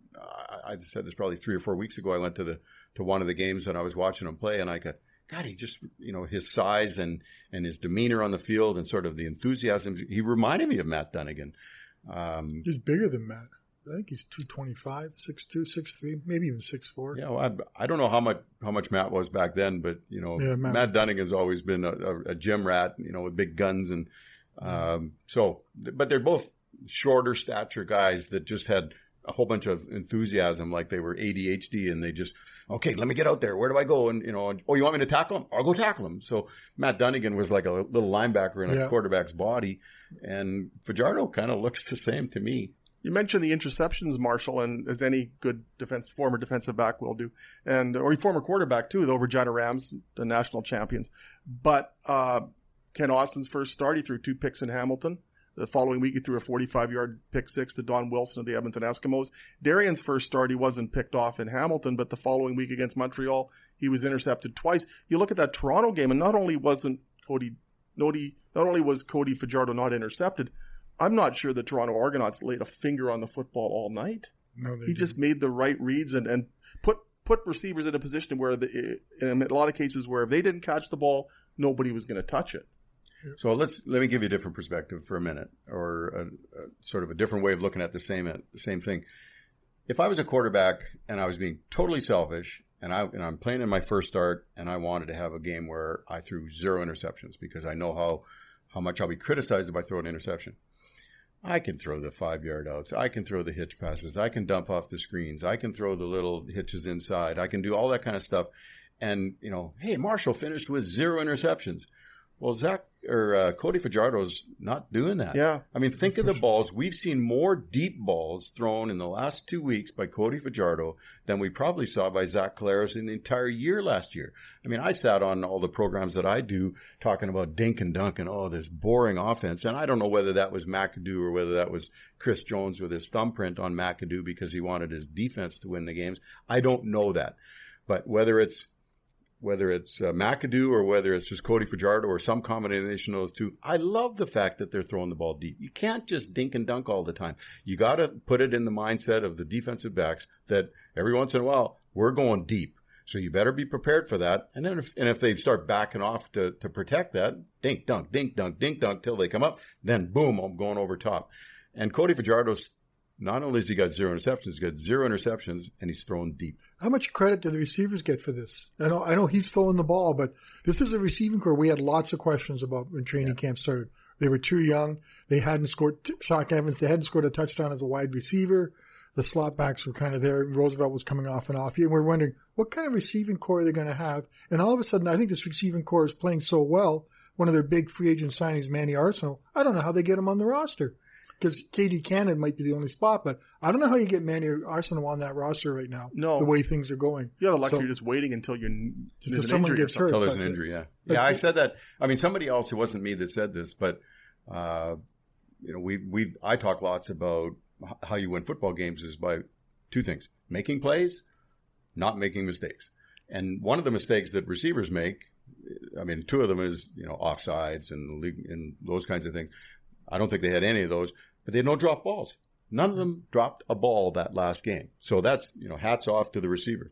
I 0.65 0.77
said 0.81 1.07
this 1.07 1.15
probably 1.15 1.37
three 1.37 1.55
or 1.55 1.61
four 1.61 1.75
weeks 1.75 1.97
ago. 1.97 2.13
I 2.13 2.19
went 2.19 2.35
to 2.35 2.45
the 2.45 2.61
to 2.97 3.03
one 3.03 3.23
of 3.23 3.27
the 3.27 3.35
games 3.35 3.67
and 3.67 3.79
I 3.79 3.83
was 3.83 3.97
watching 3.97 4.29
him 4.29 4.37
play, 4.37 4.61
and 4.61 4.69
I 4.71 4.79
got. 4.79 4.97
God, 5.33 5.47
he 5.47 5.55
just, 5.55 5.79
you 5.99 6.13
know, 6.13 6.25
his 6.25 6.53
size 6.53 6.99
and, 6.99 7.23
and 7.51 7.65
his 7.65 7.79
demeanor 7.79 8.23
on 8.23 8.31
the 8.33 8.39
field 8.39 8.77
and 8.77 8.87
sort 8.87 9.07
of 9.07 9.17
the 9.17 9.25
enthusiasm. 9.25 9.97
He 10.09 10.21
reminded 10.21 10.69
me 10.69 10.79
of 10.79 10.87
Matt 10.87 11.13
Dunigan. 11.13 11.53
Um, 12.09 12.63
He's 12.65 12.79
bigger 12.79 13.09
than 13.09 13.27
Matt. 13.27 13.47
I 13.91 13.97
think 13.97 14.11
he's 14.11 14.27
225, 14.27 15.15
6'2", 15.17 15.67
6'3", 15.77 16.21
maybe 16.27 16.47
even 16.49 16.61
6'4". 16.61 17.17
Yeah, 17.19 17.31
well, 17.31 17.41
I, 17.77 17.83
I 17.85 17.87
don't 17.87 17.99
know 17.99 18.09
how 18.11 18.21
much 18.21 18.41
how 18.63 18.71
much 18.71 18.91
Matt 18.93 19.11
was 19.11 19.29
back 19.29 19.55
then, 19.57 19.81
but 19.81 20.01
you 20.09 20.21
know, 20.21 20.39
Yeah, 20.41 20.55
Matt. 20.55 20.73
Matt- 20.75 20.93
Dunigan's 20.93 21.33
always 21.33 21.63
been 21.63 21.85
a, 21.85 21.91
a, 21.93 22.21
a 22.27 22.35
gym 22.35 22.65
rat, 22.67 22.95
you 22.99 23.11
know, 23.11 23.23
with 23.23 23.35
big 23.35 23.57
guns 23.57 23.91
and 23.91 24.07
um, 24.61 25.13
so. 25.27 25.63
But 25.75 26.09
they're 26.11 26.21
both 26.21 26.53
shorter 26.87 27.35
stature 27.35 27.85
guys 27.85 28.29
that 28.29 28.45
just 28.45 28.67
had 28.67 28.93
a 29.25 29.33
whole 29.33 29.47
bunch 29.47 29.67
of 29.67 29.87
enthusiasm, 29.91 30.71
like 30.73 30.89
they 30.89 30.99
were 31.01 31.15
ADHD, 31.15 31.91
and 31.91 32.03
they 32.03 32.13
just 32.13 32.35
okay, 32.71 32.95
let 32.95 33.07
me 33.09 33.15
get 33.15 33.27
out 33.27 33.41
there. 33.41 33.57
Where 33.57 33.69
do 33.69 33.77
I 33.77 33.85
go? 33.85 34.09
And 34.09 34.23
you 34.25 34.33
know, 34.33 34.51
and, 34.51 34.63
oh, 34.69 34.75
you 34.75 34.83
want 34.83 34.95
me 34.95 35.01
to 35.01 35.07
tackle 35.07 35.37
him? 35.39 35.47
I'll 35.53 35.65
go 35.65 35.73
tackle 35.75 36.07
him. 36.07 36.21
So 36.21 36.49
Matt 36.77 36.99
Dunigan 36.99 37.35
was 37.37 37.51
like 37.51 37.67
a 37.67 37.73
little 37.73 38.11
linebacker 38.11 38.65
in 38.65 38.71
a 38.71 38.75
Yeah. 38.83 38.89
quarterback's 38.89 39.33
body, 39.33 39.81
and 40.23 40.71
Fajardo 40.83 41.29
kind 41.29 41.51
of 41.51 41.61
looks 41.65 41.89
the 41.89 41.97
same 41.97 42.29
to 42.31 42.41
me. 42.41 42.71
You 43.05 43.11
mentioned 43.11 43.43
the 43.43 43.51
interceptions, 43.51 44.17
Marshall, 44.17 44.61
and 44.61 44.89
as 44.89 45.03
any 45.03 45.33
good 45.41 45.65
defense, 45.77 46.09
former 46.09 46.39
defensive 46.39 46.77
back 46.77 47.03
will 47.03 47.15
do, 47.15 47.33
and 47.67 47.97
or 47.97 48.17
former 48.17 48.41
quarterback 48.41 48.91
too, 48.91 49.07
the 49.07 49.19
Regina 49.19 49.51
Rams, 49.51 49.93
the 50.15 50.25
national 50.25 50.63
champions. 50.63 51.11
But 51.47 51.95
uh, 52.07 52.43
Kent 52.95 53.11
Austin's 53.11 53.49
first 53.49 53.73
start, 53.73 53.97
he 53.97 54.03
threw 54.05 54.19
two 54.19 54.37
picks 54.37 54.63
in 54.63 54.69
Hamilton. 54.69 55.19
The 55.55 55.67
following 55.67 56.01
week, 56.01 56.15
he 56.15 56.21
threw 56.21 56.37
a 56.37 56.41
45-yard 56.41 57.21
pick 57.31 57.49
six 57.49 57.75
to 57.75 57.83
Don 57.83 58.09
Wilson 58.09 58.41
of 58.41 58.47
the 58.47 58.57
Edmonton 58.57 58.83
Eskimos. 58.83 59.29
Darian's 59.63 60.01
first 60.01 60.27
start, 60.27 60.51
he 60.51 60.57
wasn't 60.57 60.93
picked 60.93 61.15
off 61.15 61.39
in 61.39 61.49
Hamilton, 61.49 61.95
but 61.95 62.09
the 62.09 62.17
following 62.17 62.57
week 62.57 62.71
against 62.71 62.97
Montreal, 62.97 63.51
he 63.77 63.89
was 63.89 64.03
intercepted 64.03 64.57
twice. 64.57 64.87
You 65.09 65.19
look 65.19 65.31
at 65.31 65.37
that 65.37 65.53
Toronto 65.53 65.93
game, 65.93 66.11
and 66.11 66.19
not 66.19 66.35
only 66.35 66.57
wasn't 66.57 67.01
Cody, 67.27 67.53
Nodi, 67.99 68.37
not 68.55 68.67
only 68.67 68.81
was 68.81 69.03
Cody 69.03 69.35
Fajardo 69.35 69.75
not 69.75 69.93
intercepted, 69.93 70.51
I'm 70.99 71.15
not 71.15 71.37
sure 71.37 71.53
the 71.53 71.63
Toronto 71.63 71.99
Argonauts 71.99 72.43
laid 72.43 72.63
a 72.63 72.67
finger 72.67 73.11
on 73.11 73.21
the 73.21 73.27
football 73.27 73.69
all 73.73 73.91
night. 73.91 74.31
No, 74.57 74.77
they 74.77 74.87
He 74.87 74.95
just 74.95 75.19
made 75.19 75.41
the 75.41 75.51
right 75.51 75.79
reads 75.81 76.15
and, 76.15 76.27
and 76.27 76.47
put 76.83 76.99
put 77.25 77.41
receivers 77.47 77.87
in 77.87 77.95
a 77.95 77.99
position 77.99 78.39
where, 78.39 78.57
the, 78.57 79.01
in 79.21 79.43
a 79.43 79.55
lot 79.55 79.69
of 79.69 79.75
cases, 79.75 80.09
where 80.09 80.23
if 80.23 80.31
they 80.31 80.43
didn't 80.43 80.63
catch 80.63 80.91
the 80.91 80.97
ball, 80.97 81.29
nobody 81.57 81.93
was 81.93 82.07
going 82.07 82.21
to 82.21 82.27
touch 82.27 82.55
it. 82.55 82.67
So 83.37 83.53
let's 83.53 83.87
let 83.87 84.01
me 84.01 84.09
give 84.09 84.23
you 84.23 84.27
a 84.27 84.31
different 84.31 84.55
perspective 84.55 85.05
for 85.05 85.17
a 85.17 85.21
minute, 85.21 85.51
or 85.69 86.09
a, 86.09 86.23
a 86.63 86.67
sort 86.81 87.05
of 87.05 87.11
a 87.11 87.15
different 87.15 87.45
way 87.45 87.53
of 87.53 87.63
looking 87.63 87.83
at 87.83 87.93
the 87.93 88.01
same 88.01 88.27
uh, 88.27 88.39
the 88.53 88.59
same 88.59 88.81
thing. 88.81 89.05
If 89.89 90.01
I 90.01 90.09
was 90.09 90.19
a 90.19 90.25
quarterback 90.25 90.83
and 91.09 91.21
I 91.21 91.27
was 91.27 91.37
being 91.37 91.59
totally 91.71 92.01
selfish, 92.01 92.63
and 92.81 92.93
I 92.93 93.03
and 93.03 93.23
I'm 93.23 93.39
playing 93.39 93.63
in 93.63 93.69
my 93.69 93.81
first 93.81 94.09
start, 94.09 94.47
and 94.57 94.69
I 94.69 94.77
wanted 94.77 95.07
to 95.07 95.15
have 95.15 95.33
a 95.33 95.39
game 95.39 95.67
where 95.67 96.01
I 96.09 96.21
threw 96.21 96.49
zero 96.49 96.85
interceptions 96.85 97.39
because 97.41 97.67
I 97.67 97.75
know 97.75 97.95
how 97.95 98.23
how 98.69 98.81
much 98.81 99.01
I'll 99.01 99.09
be 99.09 99.17
criticized 99.17 99.69
if 99.69 99.77
I 99.77 99.83
throw 99.83 99.99
an 99.99 100.07
interception. 100.07 100.57
I 101.45 101.59
can 101.59 101.77
throw 101.79 102.01
the 102.01 102.11
five 102.11 102.45
yard 102.45 102.69
outs. 102.69 102.93
I 102.93 103.09
can 103.09 103.25
throw 103.25 103.43
the 103.43 103.53
hitch 103.53 103.79
passes. 103.79 104.17
I 104.17 104.29
can 104.29 104.47
dump 104.47 104.71
off 104.71 104.89
the 104.89 104.99
screens. 104.99 105.43
I 105.43 105.57
can 105.57 105.73
throw 105.73 105.97
the 105.97 106.05
little 106.05 106.47
hitches 106.49 106.87
inside. 106.87 107.39
I 107.39 107.49
can 107.49 107.63
do 107.63 107.75
all 107.75 107.89
that 107.89 108.03
kind 108.03 108.17
of 108.17 108.23
stuff. 108.23 108.47
And, 109.01 109.35
you 109.41 109.51
know, 109.51 109.75
hey, 109.81 109.97
Marshall 109.97 110.35
finished 110.35 110.71
with 110.71 110.85
zero 110.85 111.21
interceptions. 111.21 111.87
Well, 112.39 112.55
Zach 112.55 112.85
or 113.09 113.35
uh, 113.35 113.53
Cody 113.53 113.79
Fajardo's 113.79 114.45
not 114.61 114.93
doing 114.93 115.19
that. 115.19 115.35
Yeah. 115.35 115.61
I 115.75 115.79
mean, 115.79 115.91
think 115.91 116.19
of 116.19 116.27
the 116.27 116.35
balls. 116.35 116.73
We've 116.73 116.95
seen 116.95 117.21
more 117.21 117.57
deep 117.57 117.99
balls 117.99 118.53
thrown 118.57 118.91
in 118.91 118.99
the 118.99 119.09
last 119.09 119.49
two 119.49 119.61
weeks 119.61 119.91
by 119.91 120.07
Cody 120.07 120.39
Fajardo 120.39 120.97
than 121.27 121.39
we 121.39 121.49
probably 121.49 121.87
saw 121.87 122.11
by 122.11 122.25
Zach 122.25 122.55
Collaros 122.57 122.95
in 122.95 123.07
the 123.07 123.13
entire 123.13 123.49
year 123.49 123.83
last 123.83 124.15
year. 124.15 124.33
I 124.65 124.69
mean, 124.69 124.81
I 124.81 124.93
sat 124.93 125.23
on 125.23 125.45
all 125.45 125.59
the 125.59 125.69
programs 125.69 126.15
that 126.15 126.27
I 126.27 126.41
do 126.41 126.75
talking 127.01 127.29
about 127.29 127.57
dink 127.57 127.81
and 127.81 127.93
dunk 127.93 128.19
and 128.19 128.29
oh, 128.29 128.49
this 128.49 128.69
boring 128.69 129.19
offense. 129.19 129.65
And 129.65 129.77
I 129.77 129.87
don't 129.87 129.99
know 129.99 130.09
whether 130.09 130.35
that 130.35 130.53
was 130.53 130.67
McAdoo 130.67 131.21
or 131.21 131.33
whether 131.33 131.55
that 131.55 131.71
was 131.71 131.91
Chris 132.19 132.45
Jones 132.45 132.81
with 132.81 132.93
his 132.93 133.09
thumbprint 133.09 133.59
on 133.59 133.75
McAdoo 133.75 134.25
because 134.25 134.53
he 134.53 134.61
wanted 134.61 134.93
his 134.93 135.07
defense 135.07 135.59
to 135.59 135.69
win 135.69 135.87
the 135.87 135.95
games. 135.95 136.21
I 136.49 136.61
don't 136.61 136.85
know 136.85 137.13
that. 137.13 137.37
But 137.87 138.07
whether 138.07 138.39
it's 138.39 138.69
whether 139.43 139.71
it's 139.71 140.01
uh, 140.01 140.13
McAdoo 140.13 140.71
or 140.71 140.85
whether 140.85 141.13
it's 141.13 141.29
just 141.29 141.43
Cody 141.43 141.67
Fajardo 141.67 142.07
or 142.07 142.19
some 142.19 142.43
combination 142.43 143.13
of 143.13 143.21
those 143.21 143.33
two, 143.33 143.55
I 143.63 143.77
love 143.77 144.17
the 144.17 144.27
fact 144.27 144.59
that 144.59 144.71
they're 144.71 144.83
throwing 144.83 145.09
the 145.09 145.17
ball 145.17 145.35
deep. 145.35 145.57
You 145.59 145.69
can't 145.69 146.07
just 146.07 146.33
dink 146.33 146.55
and 146.55 146.67
dunk 146.67 146.89
all 146.89 147.03
the 147.03 147.13
time. 147.13 147.37
You 147.65 147.77
got 147.77 147.97
to 147.97 148.09
put 148.09 148.41
it 148.41 148.55
in 148.55 148.65
the 148.65 148.71
mindset 148.71 149.25
of 149.25 149.37
the 149.37 149.45
defensive 149.45 149.95
backs 149.95 150.29
that 150.47 150.71
every 150.97 151.13
once 151.13 151.35
in 151.35 151.41
a 151.41 151.45
while 151.45 151.81
we're 151.93 152.13
going 152.13 152.45
deep. 152.45 152.79
So 153.05 153.19
you 153.19 153.31
better 153.31 153.53
be 153.53 153.65
prepared 153.65 154.09
for 154.09 154.17
that. 154.19 154.49
And 154.55 154.65
then 154.65 154.79
if, 154.79 154.97
and 154.97 155.09
if 155.09 155.19
they 155.19 155.35
start 155.35 155.67
backing 155.67 156.03
off 156.03 156.31
to, 156.33 156.53
to 156.53 156.69
protect 156.69 157.13
that, 157.15 157.35
dink, 157.61 157.85
dunk, 157.85 158.13
dink, 158.13 158.37
dunk, 158.37 158.61
dink, 158.61 158.81
dunk 158.81 159.03
till 159.03 159.17
they 159.17 159.29
come 159.29 159.43
up, 159.43 159.59
then 159.83 160.13
boom, 160.13 160.39
I'm 160.39 160.57
going 160.57 160.79
over 160.79 160.97
top. 160.97 161.31
And 161.75 161.93
Cody 161.93 162.15
Fajardo's 162.15 162.71
not 163.19 163.43
only 163.43 163.61
has 163.61 163.69
he 163.69 163.75
got 163.75 163.93
zero 163.93 164.15
interceptions, 164.15 164.45
he's 164.45 164.59
got 164.59 164.79
zero 164.79 165.09
interceptions 165.09 165.71
and 165.81 165.89
he's 165.89 166.05
thrown 166.05 166.33
deep. 166.33 166.59
How 166.81 166.89
much 166.89 167.13
credit 167.13 167.41
do 167.41 167.51
the 167.51 167.59
receivers 167.59 168.03
get 168.03 168.21
for 168.21 168.33
this? 168.33 168.71
I 168.81 168.89
know, 168.89 169.05
I 169.05 169.15
know 169.15 169.27
he's 169.27 169.49
throwing 169.49 169.77
the 169.77 169.85
ball, 169.85 170.15
but 170.15 170.33
this 170.65 170.81
is 170.81 170.93
a 170.93 170.99
receiving 170.99 171.41
core 171.41 171.55
we 171.55 171.69
had 171.69 171.81
lots 171.81 172.13
of 172.13 172.19
questions 172.19 172.63
about 172.63 172.91
when 172.91 173.05
training 173.05 173.37
camp 173.37 173.59
started. 173.59 173.89
They 174.19 174.29
were 174.29 174.39
too 174.39 174.61
young. 174.61 175.01
They 175.29 175.41
hadn't 175.41 175.67
scored. 175.67 176.03
Shaq 176.05 176.53
Evans. 176.53 176.79
They 176.79 176.87
hadn't 176.87 177.03
scored 177.03 177.25
a 177.25 177.31
touchdown 177.31 177.73
as 177.73 177.83
a 177.83 177.87
wide 177.87 178.15
receiver. 178.15 178.73
The 179.15 179.23
slot 179.23 179.57
backs 179.57 179.87
were 179.87 179.93
kind 179.93 180.15
of 180.15 180.23
there. 180.23 180.45
Roosevelt 180.45 180.93
was 180.93 181.05
coming 181.05 181.27
off 181.27 181.49
and 181.49 181.59
off. 181.59 181.77
And 181.77 181.91
we're 181.91 182.03
wondering 182.03 182.35
what 182.55 182.71
kind 182.71 182.87
of 182.87 182.95
receiving 182.95 183.37
core 183.37 183.61
are 183.61 183.65
they 183.65 183.73
going 183.73 183.89
to 183.89 183.95
have? 183.95 184.27
And 184.51 184.63
all 184.63 184.73
of 184.73 184.81
a 184.81 184.85
sudden, 184.85 185.09
I 185.09 185.17
think 185.17 185.29
this 185.29 185.45
receiving 185.45 185.83
core 185.83 186.07
is 186.07 186.15
playing 186.15 186.41
so 186.41 186.63
well. 186.63 187.07
One 187.37 187.49
of 187.49 187.55
their 187.55 187.63
big 187.63 187.91
free 187.91 188.11
agent 188.11 188.31
signings, 188.31 188.69
Manny 188.69 188.93
Arceneaux. 188.93 189.41
I 189.55 189.63
don't 189.63 189.75
know 189.75 189.81
how 189.81 189.93
they 189.93 190.03
get 190.03 190.19
him 190.19 190.29
on 190.29 190.39
the 190.39 190.47
roster 190.47 190.95
because 191.43 191.63
KD 191.73 192.05
Cannon 192.05 192.39
might 192.39 192.57
be 192.57 192.63
the 192.65 192.73
only 192.73 192.89
spot, 192.89 193.25
but 193.25 193.41
I 193.61 193.73
don't 193.73 193.81
know 193.81 193.89
how 193.89 193.97
you 193.97 194.07
get 194.07 194.23
Manny 194.23 194.47
Arceneaux 194.47 195.07
on 195.07 195.19
that 195.21 195.35
roster 195.35 195.75
right 195.75 195.91
now. 195.91 196.11
No. 196.15 196.39
the 196.39 196.45
way 196.45 196.63
things 196.63 196.91
are 196.91 196.97
going. 196.97 197.31
Yeah, 197.41 197.51
have 197.51 197.55
the 197.59 197.63
luxury 197.63 197.79
So- 197.81 197.83
of 197.85 197.89
just 197.91 198.03
waiting 198.03 198.33
until 198.33 198.57
you're 198.57 198.71
Until 198.71 198.93
there's 199.27 199.45
an 199.45 199.51
someone 199.51 199.71
injury 199.73 199.85
gets 199.87 199.95
hurt. 199.97 200.07
Until 200.07 200.21
there's 200.21 200.35
but- 200.35 200.41
an 200.43 200.47
injury, 200.47 200.71
yeah. 200.71 200.85
but 201.07 201.15
Yeah, 201.15 201.25
I 201.25 201.33
said 201.33 201.57
that. 201.57 201.75
I 202.01 202.07
mean, 202.07 202.17
somebody 202.17 202.47
else, 202.49 202.71
it 202.71 202.77
wasn't 202.77 203.03
me 203.03 203.15
that 203.15 203.33
said 203.33 203.53
this, 203.55 203.75
but, 203.75 204.01
uh, 204.51 204.97
you 205.63 205.73
know, 205.73 205.79
we, 205.81 205.99
we, 205.99 206.35
I 206.43 206.57
talk 206.57 206.83
lots 206.83 207.09
about 207.11 207.53
how 208.05 208.17
you 208.17 208.31
win 208.31 208.45
football 208.45 208.73
games 208.73 209.03
is 209.03 209.17
by 209.17 209.39
two 209.91 210.03
things 210.03 210.29
making 210.49 210.81
plays, 210.81 211.23
not 211.97 212.19
making 212.19 212.47
mistakes. 212.47 212.91
And 213.29 213.63
one 213.63 213.79
of 213.79 213.85
the 213.85 213.91
mistakes 213.91 214.33
that 214.33 214.47
receivers 214.47 214.91
make, 214.91 215.31
I 215.99 216.05
mean, 216.05 216.23
two 216.27 216.41
of 216.43 216.49
them 216.49 216.61
is, 216.61 216.89
you 216.95 217.07
know, 217.07 217.17
offsides 217.17 217.91
and, 217.91 218.21
league- 218.21 218.45
and 218.49 218.75
those 218.83 219.07
kinds 219.07 219.27
of 219.27 219.33
things. 219.33 219.51
I 220.09 220.19
don't 220.19 220.29
think 220.29 220.43
they 220.43 220.51
had 220.51 220.65
any 220.65 220.83
of 220.83 220.91
those, 220.91 221.13
but 221.45 221.53
they 221.53 221.59
had 221.59 221.67
no 221.67 221.77
drop 221.77 222.05
balls. 222.05 222.37
None 222.71 222.91
of 222.91 222.97
them 222.97 223.25
dropped 223.31 223.65
a 223.69 223.75
ball 223.75 224.13
that 224.13 224.35
last 224.35 224.65
game. 224.65 224.89
So 225.01 225.21
that's, 225.21 225.53
you 225.57 225.69
know, 225.69 225.77
hats 225.77 226.09
off 226.09 226.33
to 226.33 226.41
the 226.41 226.49
receiver. 226.49 226.91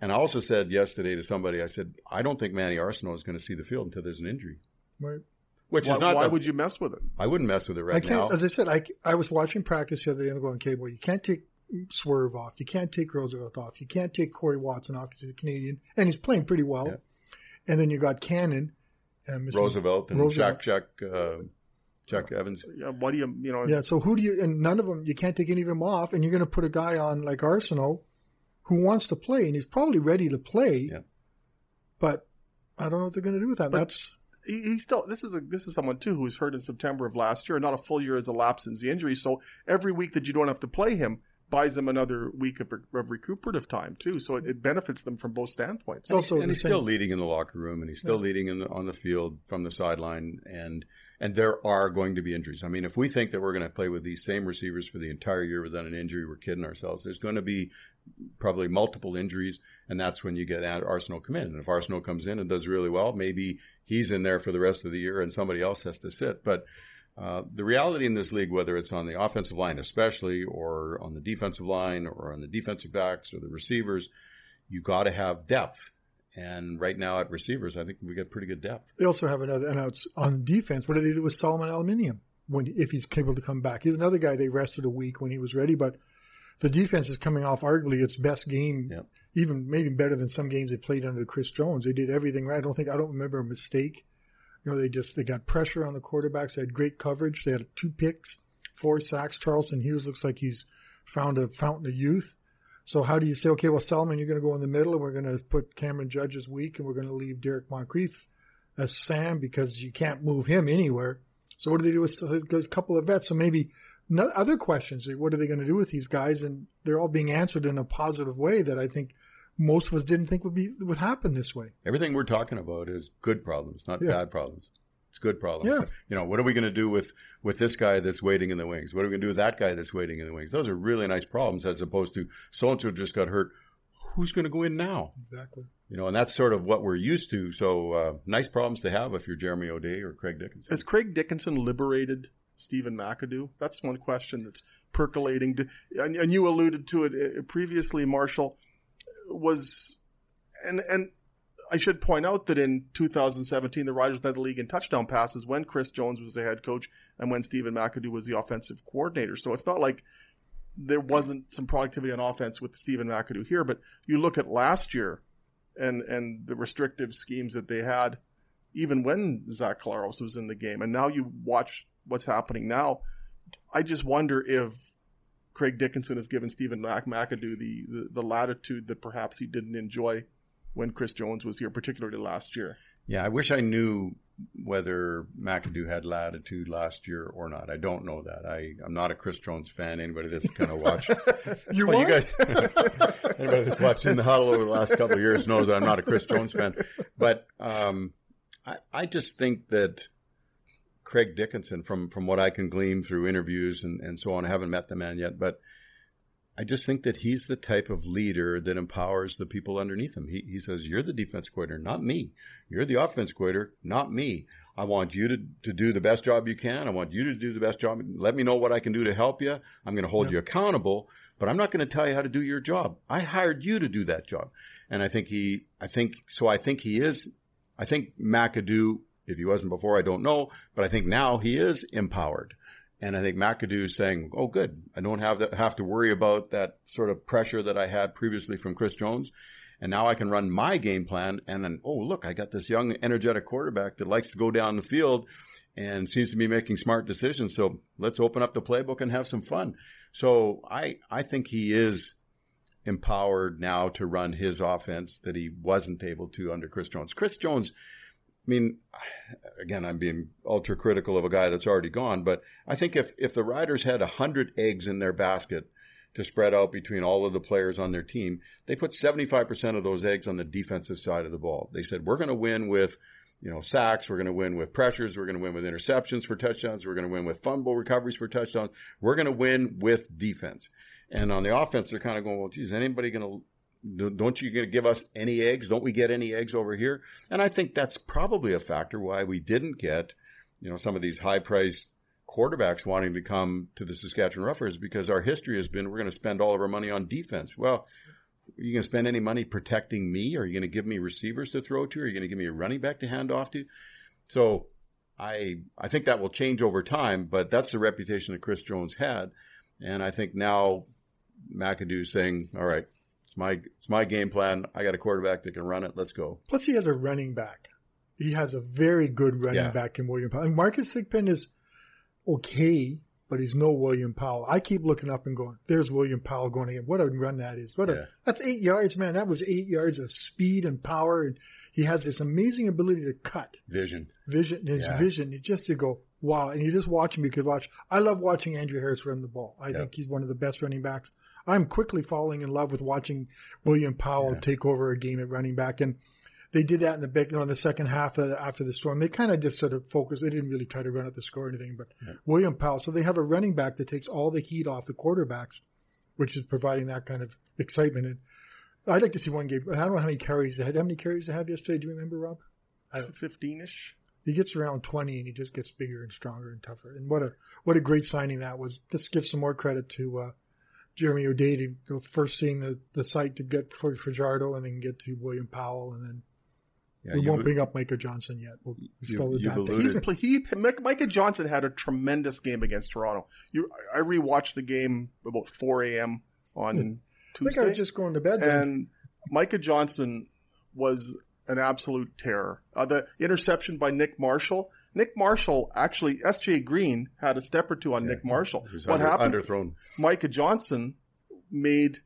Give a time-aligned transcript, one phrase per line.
[0.00, 3.22] And I also said yesterday to somebody, I said, I don't think Manny Arceneaux is
[3.22, 4.56] going to see the field until there's an injury.
[5.00, 5.20] Right.
[5.68, 6.16] Which Why, is not.
[6.16, 7.00] why the- would you mess with it?
[7.18, 8.28] I wouldn't mess with it right I can't, now.
[8.30, 10.74] as I said, I, I was watching practice the other day and I'm going, okay,
[10.74, 11.42] well, you can't take
[11.92, 12.54] Swerve off.
[12.58, 13.80] You can't take Roosevelt off.
[13.80, 16.88] You can't take Corey Watson off because he's a Canadian and he's playing pretty well.
[16.88, 16.96] Yeah.
[17.68, 18.72] And then you got Cannon
[19.28, 19.58] and Mr.
[19.58, 20.60] Roosevelt and Roosevelt.
[20.60, 21.36] Jack Jack uh,
[22.10, 22.64] Shaq Evans.
[22.76, 23.66] Yeah, what do you, you know?
[23.66, 25.82] Yeah, so who do you, and none of them, you can't take any of them
[25.82, 28.00] off and you're going to put a guy on like Arceneaux,
[28.62, 30.88] who wants to play and he's probably ready to play.
[30.92, 30.98] Yeah.
[31.98, 32.26] But
[32.78, 33.70] I don't know what they're going to do with that.
[33.70, 36.54] But- That's, he, he still this is a this is someone too who was hurt
[36.54, 37.56] in September of last year.
[37.56, 39.14] And not a full year has elapsed since the injury.
[39.14, 42.72] So every week that you don't have to play him buys them another week of,
[42.94, 44.20] of recuperative time too.
[44.20, 46.08] So it, it benefits them from both standpoints.
[46.08, 48.48] It's also and the he's still leading in the locker room, and he's still leading
[48.48, 50.40] in the, on the field from the sideline.
[50.46, 50.84] And
[51.20, 52.62] and there are going to be injuries.
[52.64, 54.98] I mean, if we think that we're going to play with these same receivers for
[54.98, 57.04] the entire year without an injury, we're kidding ourselves.
[57.04, 57.70] There's going to be
[58.38, 61.48] probably multiple injuries, and that's when you get Arceneaux come in.
[61.48, 64.60] And if Arceneaux comes in and does really well, maybe he's in there for the
[64.60, 66.42] rest of the year, and somebody else has to sit.
[66.42, 66.64] But
[67.18, 71.14] uh, the reality in this league, whether it's on the offensive line, especially, or on
[71.14, 74.08] the defensive line, or on the defensive backs, or the receivers,
[74.68, 75.90] you got to have depth.
[76.36, 78.92] And right now at receivers, I think we got pretty good depth.
[78.98, 80.88] they also have another, and it's on defense.
[80.88, 83.82] What do they do with Solomon Elimimian when, if he's capable to come back?
[83.82, 85.96] He's another guy they rested a week when he was ready, but
[86.60, 89.06] the defense is coming off arguably its best game, Yep.
[89.34, 91.84] even maybe better than some games they played under Chris Jones.
[91.84, 92.58] They did everything right.
[92.58, 94.06] I don't think I don't remember a mistake.
[94.64, 96.54] You know, they just they got pressure on the quarterbacks.
[96.54, 97.44] They had great coverage.
[97.44, 98.38] They had two picks,
[98.74, 99.38] four sacks.
[99.38, 100.66] Charleston Hughes looks like he's
[101.04, 102.36] found a fountain of youth.
[102.84, 104.92] So how do you say, okay, well, Solomon, you're going to go in the middle,
[104.94, 107.70] and we're going to put Cameron Judge as weak, and we're going to leave Derek
[107.70, 108.26] Moncrief
[108.76, 111.20] as Sam because you can't move him anywhere.
[111.56, 113.28] So what do they do with those couple of vets?
[113.28, 113.70] So maybe
[114.34, 115.06] other questions.
[115.14, 116.42] What are they going to do with these guys?
[116.42, 119.14] And they're all being answered in a positive way that I think
[119.60, 121.68] most of us didn't think would be would happen this way.
[121.84, 124.12] Everything we're talking about is good problems, not Yeah.
[124.12, 124.70] bad problems.
[125.10, 125.70] It's good problems.
[125.70, 125.86] Yeah.
[126.08, 128.58] You know, what are we going to do with with this guy that's waiting in
[128.58, 128.94] the wings?
[128.94, 130.50] What are we going to do with that guy that's waiting in the wings?
[130.50, 133.50] Those are really nice problems, as opposed to so and so just got hurt.
[134.14, 135.12] Who's going to go in now?
[135.20, 135.64] Exactly.
[135.88, 137.52] You know, and that's sort of what we're used to.
[137.52, 140.72] So uh, nice problems to have if you're Jeremy O'Day or Craig Dickenson.
[140.72, 143.50] Has Craig Dickenson liberated Stephen McAdoo?
[143.58, 145.56] That's one question that's percolating.
[145.56, 148.56] To, and, and you alluded to it uh, previously, Marshall.
[149.30, 149.98] Was
[150.66, 151.10] and and
[151.72, 155.46] I should point out that in 2017, the Riders led the league in touchdown passes
[155.46, 159.36] when Chris Jones was the head coach and when Stephen McAdoo was the offensive coordinator.
[159.36, 160.02] So it's not like
[160.76, 163.62] there wasn't some productivity on offense with Stephen McAdoo here.
[163.62, 165.22] But you look at last year
[165.76, 168.18] and and the restrictive schemes that they had,
[168.74, 173.00] even when Zach Collaros was in the game, and now you watch what's happening now.
[173.72, 174.74] I just wonder if
[175.60, 179.76] Craig Dickenson has given Stephen Mac- McAdoo the, the, the latitude that perhaps he didn't
[179.76, 180.24] enjoy
[180.72, 182.78] when Chris Jones was here, particularly last year.
[183.06, 184.12] Yeah, I wish I knew
[184.64, 187.68] whether McAdoo had latitude last year or not.
[187.68, 188.46] I don't know that.
[188.46, 190.00] I, I'm not a Chris Jones fan.
[190.00, 191.10] Anybody that's kind of watched
[191.72, 192.32] You Well, you guys,
[193.38, 195.84] anybody that's watched in the huddle over the last couple of years knows that I'm
[195.84, 196.74] not a Chris Jones fan.
[197.18, 198.14] But um,
[198.64, 200.08] I, I just think that
[201.10, 204.48] Craig Dickenson, from from what I can glean through interviews and, and so on, I
[204.48, 205.60] haven't met the man yet, but
[206.56, 210.28] I just think that he's the type of leader that empowers the people underneath him.
[210.28, 212.30] He, he says, You're the defense coordinator, not me.
[212.68, 214.46] You're the offense coordinator, not me.
[214.76, 216.86] I want you to, to do the best job you can.
[216.86, 218.02] I want you to do the best job.
[218.14, 219.58] Let me know what I can do to help you.
[219.84, 221.08] I'm going to hold you accountable,
[221.40, 222.98] but I'm not going to tell you how to do your job.
[223.08, 224.50] I hired you to do that job.
[224.88, 227.28] And I think he, I think, so I think he is,
[227.76, 229.00] I think McAdoo,
[229.30, 232.54] if he wasn't before, I don't know, but I think now he is empowered.
[233.00, 234.82] And I think McAdoo is saying, "Oh, good.
[234.94, 238.14] I don't have that, have to worry about that sort of pressure that I had
[238.14, 239.32] previously from Chris Jones,
[239.80, 241.40] and now I can run my game plan.
[241.46, 244.76] And then, oh, look, I got this young, energetic quarterback that likes to go down
[244.76, 245.26] the field
[245.76, 247.54] and seems to be making smart decisions.
[247.54, 249.76] So let's open up the playbook and have some fun.
[250.12, 252.16] So I I think he is
[252.84, 257.14] empowered now to run his offense that he wasn't able to under Chris Jones.
[257.14, 257.72] Chris Jones."
[258.46, 258.78] I mean,
[259.60, 263.12] again, I'm being ultra critical of a guy that's already gone, but I think if,
[263.18, 265.70] if the Riders had 100 eggs in their basket
[266.14, 269.84] to spread out between all of the players on their team, they put 75% of
[269.84, 271.70] those eggs on the defensive side of the ball.
[271.72, 272.96] They said, we're going to win with,
[273.40, 274.08] you know, sacks.
[274.08, 275.16] We're going to win with pressures.
[275.16, 276.86] We're going to win with interceptions for touchdowns.
[276.86, 278.70] We're going to win with fumble recoveries for touchdowns.
[279.00, 280.68] We're going to win with defense.
[281.10, 283.44] And on the offense, they're kind of going, well, geez, anybody going to
[283.82, 285.68] don't you give us any eggs?
[285.68, 287.02] Don't we get any eggs over here?
[287.30, 290.14] And I think that's probably a factor why we didn't get,
[290.60, 291.88] you know, some of these high priced
[292.28, 296.06] quarterbacks wanting to come to the Saskatchewan Roughers because our history has been we're going
[296.06, 297.56] to spend all of our money on defense.
[297.56, 297.86] Well,
[298.58, 300.36] are you going to spend any money protecting me?
[300.36, 302.00] Are you going to give me receivers to throw to?
[302.00, 303.64] Are you going to give me a running back to hand off to?
[304.28, 304.66] So
[305.18, 308.94] I I think that will change over time, but that's the reputation that Chris Jones
[308.94, 309.30] had.
[309.80, 310.84] And I think now
[311.54, 312.86] McAdoo's saying, all right,
[313.40, 314.66] my it's my game plan.
[314.74, 315.92] I got a quarterback that can run it.
[315.96, 316.38] Let's go.
[316.48, 317.68] Plus, he has a running back.
[318.18, 319.70] He has a very good running Yeah.
[319.70, 320.44] back in William Powell.
[320.44, 321.48] And Marcus Thigpen is
[322.28, 324.44] okay, but he's no William Powell.
[324.48, 326.82] I keep looking up and going, "There's William Powell going again.
[326.86, 327.76] What a run that is!
[327.76, 328.04] What a Yeah.
[328.24, 329.14] that's eight yards, man.
[329.14, 331.38] That was eight yards of speed and power, and
[331.72, 334.08] he has this amazing ability to cut Vision.
[334.28, 334.66] vision.
[334.66, 334.96] His Yeah.
[334.96, 336.50] vision, it's just to go wow.
[336.50, 337.24] And you just watch him.
[337.24, 337.70] You could watch.
[337.90, 339.56] I love watching Andrew Harris run the ball.
[339.58, 339.76] I Yep.
[339.78, 341.10] think he's one of the best running backs.
[341.46, 343.28] I'm quickly falling in love with watching
[343.64, 344.40] William Powell Yeah.
[344.40, 345.96] take over a game at running back, and
[346.52, 348.72] they did that in the big, you know, in the second half of, after the
[348.72, 348.98] storm.
[348.98, 350.22] They kind of just sort of focused.
[350.22, 351.88] They didn't really try to run up the score or anything, but
[352.26, 352.80] William Powell.
[352.80, 355.60] So they have a running back that takes all the heat off the quarterbacks,
[356.16, 358.06] which is providing that kind of excitement.
[358.06, 358.18] And
[358.86, 359.64] I'd like to see one game.
[359.70, 360.74] I don't know how many carries they had.
[360.76, 361.78] How many carries they have yesterday?
[361.78, 362.38] Do you remember, Rob?
[363.14, 363.96] 15 ish.
[364.24, 366.94] He gets around twenty, and he just gets bigger and stronger and tougher.
[366.94, 367.32] And what a
[367.64, 368.80] what a great signing that was.
[368.90, 370.30] Just give some more credit to uh,
[370.96, 374.80] Jeremy O'Day to go first seeing the, the site to get for Fajardo, and then
[374.80, 376.22] get to William Powell, and then
[377.04, 378.54] Yeah, we won't bring up Micah Johnson yet.
[378.64, 380.44] We'll still you've adapt to- alluded- He's play, he
[380.82, 383.26] Micah Johnson had a tremendous game against Toronto.
[383.52, 386.22] You, I rewatched the game about 4 a.m.
[386.54, 386.82] on I
[387.34, 387.54] Tuesday.
[387.54, 388.40] think I was just going to bed.
[388.40, 388.60] then.
[388.60, 388.86] and
[389.30, 390.26] Micah Johnson
[390.74, 391.14] was
[391.48, 392.60] an absolute terror.
[392.76, 394.70] Uh, the interception by Nick Marshall.
[394.94, 396.60] Nick Marshall actually, S.J.
[396.60, 398.64] Green had a step or two on Yeah, Nick Marshall.
[398.68, 399.34] He was What under, happened?
[399.34, 399.74] underthrown.
[399.98, 400.94] Micah Johnson
[401.50, 401.98] made